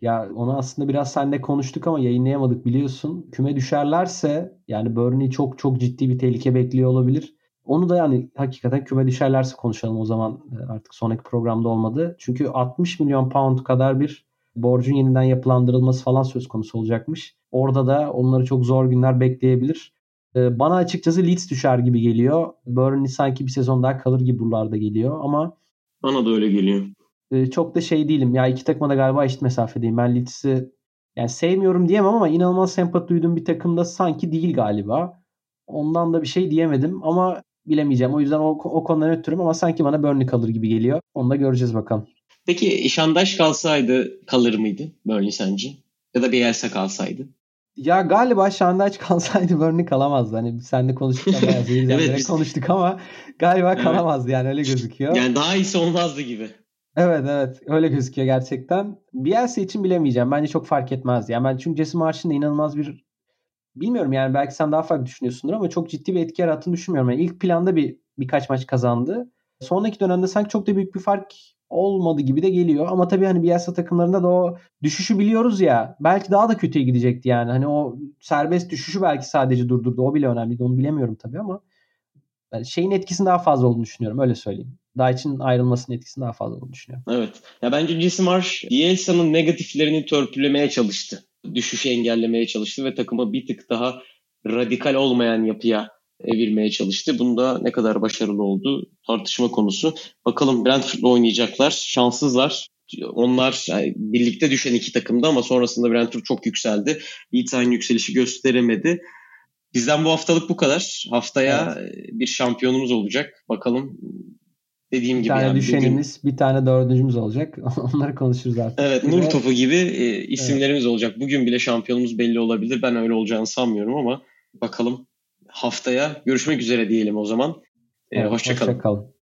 Ya 0.00 0.28
onu 0.34 0.58
aslında 0.58 0.88
biraz 0.88 1.12
seninle 1.12 1.40
konuştuk 1.40 1.86
ama 1.86 2.00
yayınlayamadık 2.00 2.66
biliyorsun. 2.66 3.26
Küme 3.32 3.56
düşerlerse 3.56 4.58
yani 4.68 4.96
Burnley 4.96 5.30
çok 5.30 5.58
çok 5.58 5.80
ciddi 5.80 6.08
bir 6.08 6.18
tehlike 6.18 6.54
bekliyor 6.54 6.90
olabilir. 6.90 7.34
Onu 7.64 7.88
da 7.88 7.96
yani 7.96 8.30
hakikaten 8.36 8.84
küme 8.84 9.06
düşerlerse 9.06 9.56
konuşalım 9.56 10.00
o 10.00 10.04
zaman 10.04 10.40
e, 10.52 10.72
artık 10.72 10.94
sonraki 10.94 11.22
programda 11.22 11.68
olmadı. 11.68 12.16
Çünkü 12.18 12.48
60 12.48 13.00
milyon 13.00 13.28
pound 13.28 13.58
kadar 13.58 14.00
bir 14.00 14.26
borcun 14.56 14.94
yeniden 14.94 15.22
yapılandırılması 15.22 16.04
falan 16.04 16.22
söz 16.22 16.48
konusu 16.48 16.78
olacakmış. 16.78 17.36
Orada 17.50 17.86
da 17.86 18.12
onları 18.12 18.44
çok 18.44 18.64
zor 18.64 18.86
günler 18.86 19.20
bekleyebilir. 19.20 19.92
E, 20.36 20.58
bana 20.58 20.74
açıkçası 20.74 21.22
Leeds 21.22 21.50
düşer 21.50 21.78
gibi 21.78 22.00
geliyor. 22.00 22.52
Burnley 22.66 23.08
sanki 23.08 23.46
bir 23.46 23.50
sezon 23.50 23.82
daha 23.82 23.98
kalır 23.98 24.20
gibi 24.20 24.38
buralarda 24.38 24.76
geliyor 24.76 25.20
ama 25.24 25.56
bana 26.02 26.26
da 26.26 26.30
öyle 26.30 26.48
geliyor. 26.48 26.86
E, 27.30 27.50
çok 27.50 27.74
da 27.74 27.80
şey 27.80 28.08
değilim. 28.08 28.34
Ya 28.34 28.46
iki 28.46 28.64
takıma 28.64 28.88
da 28.88 28.94
galiba 28.94 29.24
eşit 29.24 29.42
mesafedeyim. 29.42 29.96
Ben 29.96 30.16
Leeds'i 30.16 30.70
yani 31.16 31.28
sevmiyorum 31.28 31.88
diyemem 31.88 32.14
ama 32.14 32.28
inanılmaz 32.28 32.72
sempati 32.72 33.08
duyduğum 33.08 33.36
bir 33.36 33.44
takımda 33.44 33.84
sanki 33.84 34.32
değil 34.32 34.54
galiba. 34.54 35.22
Ondan 35.66 36.12
da 36.12 36.22
bir 36.22 36.26
şey 36.26 36.50
diyemedim 36.50 37.04
ama 37.04 37.42
bilemeyeceğim. 37.66 38.14
O 38.14 38.20
yüzden 38.20 38.38
o, 38.38 38.48
o 38.48 38.84
konudan 38.84 39.10
ötürüm 39.10 39.40
ama 39.40 39.54
sanki 39.54 39.84
bana 39.84 40.02
Burnley 40.02 40.26
kalır 40.26 40.48
gibi 40.48 40.68
geliyor. 40.68 41.00
Onu 41.14 41.30
da 41.30 41.36
göreceğiz 41.36 41.74
bakalım. 41.74 42.06
Peki 42.46 42.88
Şandaş 42.88 43.34
kalsaydı 43.34 44.26
kalır 44.26 44.58
mıydı 44.58 44.82
Burnley 45.06 45.32
sence? 45.32 45.68
Ya 46.14 46.22
da 46.22 46.32
Bielsa 46.32 46.70
kalsaydı? 46.70 47.28
Ya 47.76 48.02
galiba 48.02 48.50
Şandaş 48.50 48.96
kalsaydı 48.98 49.58
Burnley 49.58 49.84
kalamazdı. 49.84 50.36
Hani 50.36 50.62
senle 50.62 50.94
konuştuk 50.94 51.34
ama 51.42 51.52
evet, 51.68 52.16
biz... 52.16 52.26
konuştuk 52.26 52.70
ama 52.70 53.00
galiba 53.38 53.72
evet. 53.72 53.84
kalamazdı 53.84 54.30
yani 54.30 54.48
öyle 54.48 54.62
gözüküyor. 54.72 55.16
Yani 55.16 55.34
daha 55.34 55.56
iyisi 55.56 55.78
olmazdı 55.78 56.20
gibi. 56.20 56.50
Evet 56.96 57.24
evet 57.28 57.62
öyle 57.66 57.88
gözüküyor 57.88 58.26
gerçekten. 58.26 58.98
Bielsa 59.12 59.60
için 59.60 59.84
bilemeyeceğim. 59.84 60.30
Bence 60.30 60.48
çok 60.52 60.66
fark 60.66 60.92
etmez. 60.92 61.28
Yani 61.28 61.44
ben 61.44 61.56
çünkü 61.56 61.76
Jesse 61.76 61.98
Marsh'ın 61.98 62.30
inanılmaz 62.30 62.76
bir 62.76 63.04
bilmiyorum 63.76 64.12
yani 64.12 64.34
belki 64.34 64.54
sen 64.54 64.72
daha 64.72 64.82
farklı 64.82 65.06
düşünüyorsundur 65.06 65.54
ama 65.54 65.70
çok 65.70 65.90
ciddi 65.90 66.14
bir 66.14 66.20
etki 66.20 66.42
yarattığını 66.42 66.74
düşünmüyorum. 66.74 67.10
Yani 67.10 67.22
ilk 67.22 67.40
planda 67.40 67.76
bir 67.76 67.98
birkaç 68.18 68.50
maç 68.50 68.66
kazandı. 68.66 69.32
Sonraki 69.60 70.00
dönemde 70.00 70.28
sanki 70.28 70.50
çok 70.50 70.68
da 70.68 70.76
büyük 70.76 70.96
bir 70.96 71.00
fark 71.00 71.34
olmadı 71.70 72.22
gibi 72.22 72.42
de 72.42 72.50
geliyor. 72.50 72.88
Ama 72.90 73.08
tabii 73.08 73.26
hani 73.26 73.44
Bielsa 73.44 73.74
takımlarında 73.74 74.24
da 74.24 74.28
o 74.28 74.58
düşüşü 74.84 75.18
biliyoruz 75.18 75.60
ya. 75.60 75.96
Belki 76.00 76.32
daha 76.32 76.50
da 76.50 76.58
kötüye 76.58 76.86
gidecekti 76.86 77.30
yani. 77.30 77.52
Hani 77.52 77.68
o 77.68 77.98
serbest 78.20 78.70
düşüşü 78.72 79.02
belki 79.02 79.28
sadece 79.28 79.68
durdurdu. 79.70 80.02
O 80.02 80.14
bile 80.14 80.28
önemliydi. 80.28 80.64
Onu 80.64 80.78
bilemiyorum 80.78 81.16
tabii 81.16 81.40
ama 81.40 81.60
yani 82.54 82.66
şeyin 82.66 82.92
etkisinin 82.92 83.26
daha 83.28 83.38
fazla 83.40 83.68
olduğunu 83.68 83.84
düşünüyorum. 83.84 84.20
Öyle 84.20 84.36
söyleyeyim. 84.36 84.79
Daiç'in 84.98 85.38
ayrılmasının 85.38 85.96
etkisinin 85.96 86.24
daha 86.24 86.32
fazla 86.32 86.56
olduğunu 86.56 86.72
düşünüyorum. 86.72 87.04
Evet. 87.10 87.30
Ya 87.62 87.72
bence 87.72 88.00
Jesse 88.00 88.22
Marsh 88.22 88.64
Bielsa'nın 88.70 89.32
negatiflerini 89.32 90.06
törpülemeye 90.06 90.70
çalıştı. 90.70 91.24
Düşüşü 91.54 91.88
engellemeye 91.88 92.46
çalıştı 92.46 92.84
ve 92.84 92.94
takıma 92.94 93.32
bir 93.32 93.46
tık 93.46 93.70
daha 93.70 94.02
radikal 94.46 94.94
olmayan 94.94 95.44
yapıya 95.44 95.88
evirmeye 96.24 96.70
çalıştı. 96.70 97.18
Bunda 97.18 97.58
ne 97.62 97.72
kadar 97.72 98.02
başarılı 98.02 98.42
oldu 98.42 98.90
tartışma 99.06 99.50
konusu. 99.50 99.94
Bakalım 100.26 100.64
Brentford'la 100.64 101.08
oynayacaklar. 101.08 101.70
Şanssızlar. 101.70 102.66
Onlar 103.12 103.64
yani 103.68 103.92
birlikte 103.96 104.50
düşen 104.50 104.74
iki 104.74 104.92
takımdı 104.92 105.26
ama 105.26 105.42
sonrasında 105.42 105.90
Brentford 105.90 106.22
çok 106.22 106.46
yükseldi. 106.46 107.00
Leeds 107.34 107.54
aynı 107.54 107.72
yükselişi 107.72 108.12
gösteremedi. 108.12 109.02
Bizden 109.74 110.04
bu 110.04 110.10
haftalık 110.10 110.48
bu 110.48 110.56
kadar. 110.56 111.04
Haftaya 111.10 111.76
evet. 111.78 111.94
bir 112.12 112.26
şampiyonumuz 112.26 112.90
olacak. 112.90 113.44
Bakalım 113.48 113.98
dediğim 114.92 115.18
bir 115.18 115.22
gibi. 115.22 115.32
tane 115.32 115.46
yani 115.46 115.56
düşenimiz, 115.56 116.18
bugün... 116.18 116.32
bir 116.32 116.36
tane 116.36 116.66
dördüncümüz 116.66 117.16
olacak. 117.16 117.58
Onları 117.94 118.14
konuşuruz 118.14 118.58
artık. 118.58 118.78
Evet, 118.80 119.04
nur 119.04 119.22
topu 119.22 119.52
gibi 119.52 119.76
e, 119.76 120.24
isimlerimiz 120.24 120.82
evet. 120.82 120.92
olacak. 120.92 121.20
Bugün 121.20 121.46
bile 121.46 121.58
şampiyonumuz 121.58 122.18
belli 122.18 122.40
olabilir. 122.40 122.82
Ben 122.82 122.96
öyle 122.96 123.12
olacağını 123.12 123.46
sanmıyorum 123.46 123.96
ama 123.96 124.22
bakalım 124.54 125.06
haftaya 125.48 126.22
görüşmek 126.26 126.60
üzere 126.60 126.88
diyelim 126.88 127.16
o 127.16 127.24
zaman. 127.24 127.50
E, 128.10 128.20
evet, 128.20 128.30
Hoşçakalın. 128.30 128.72
Hoşça 128.74 129.19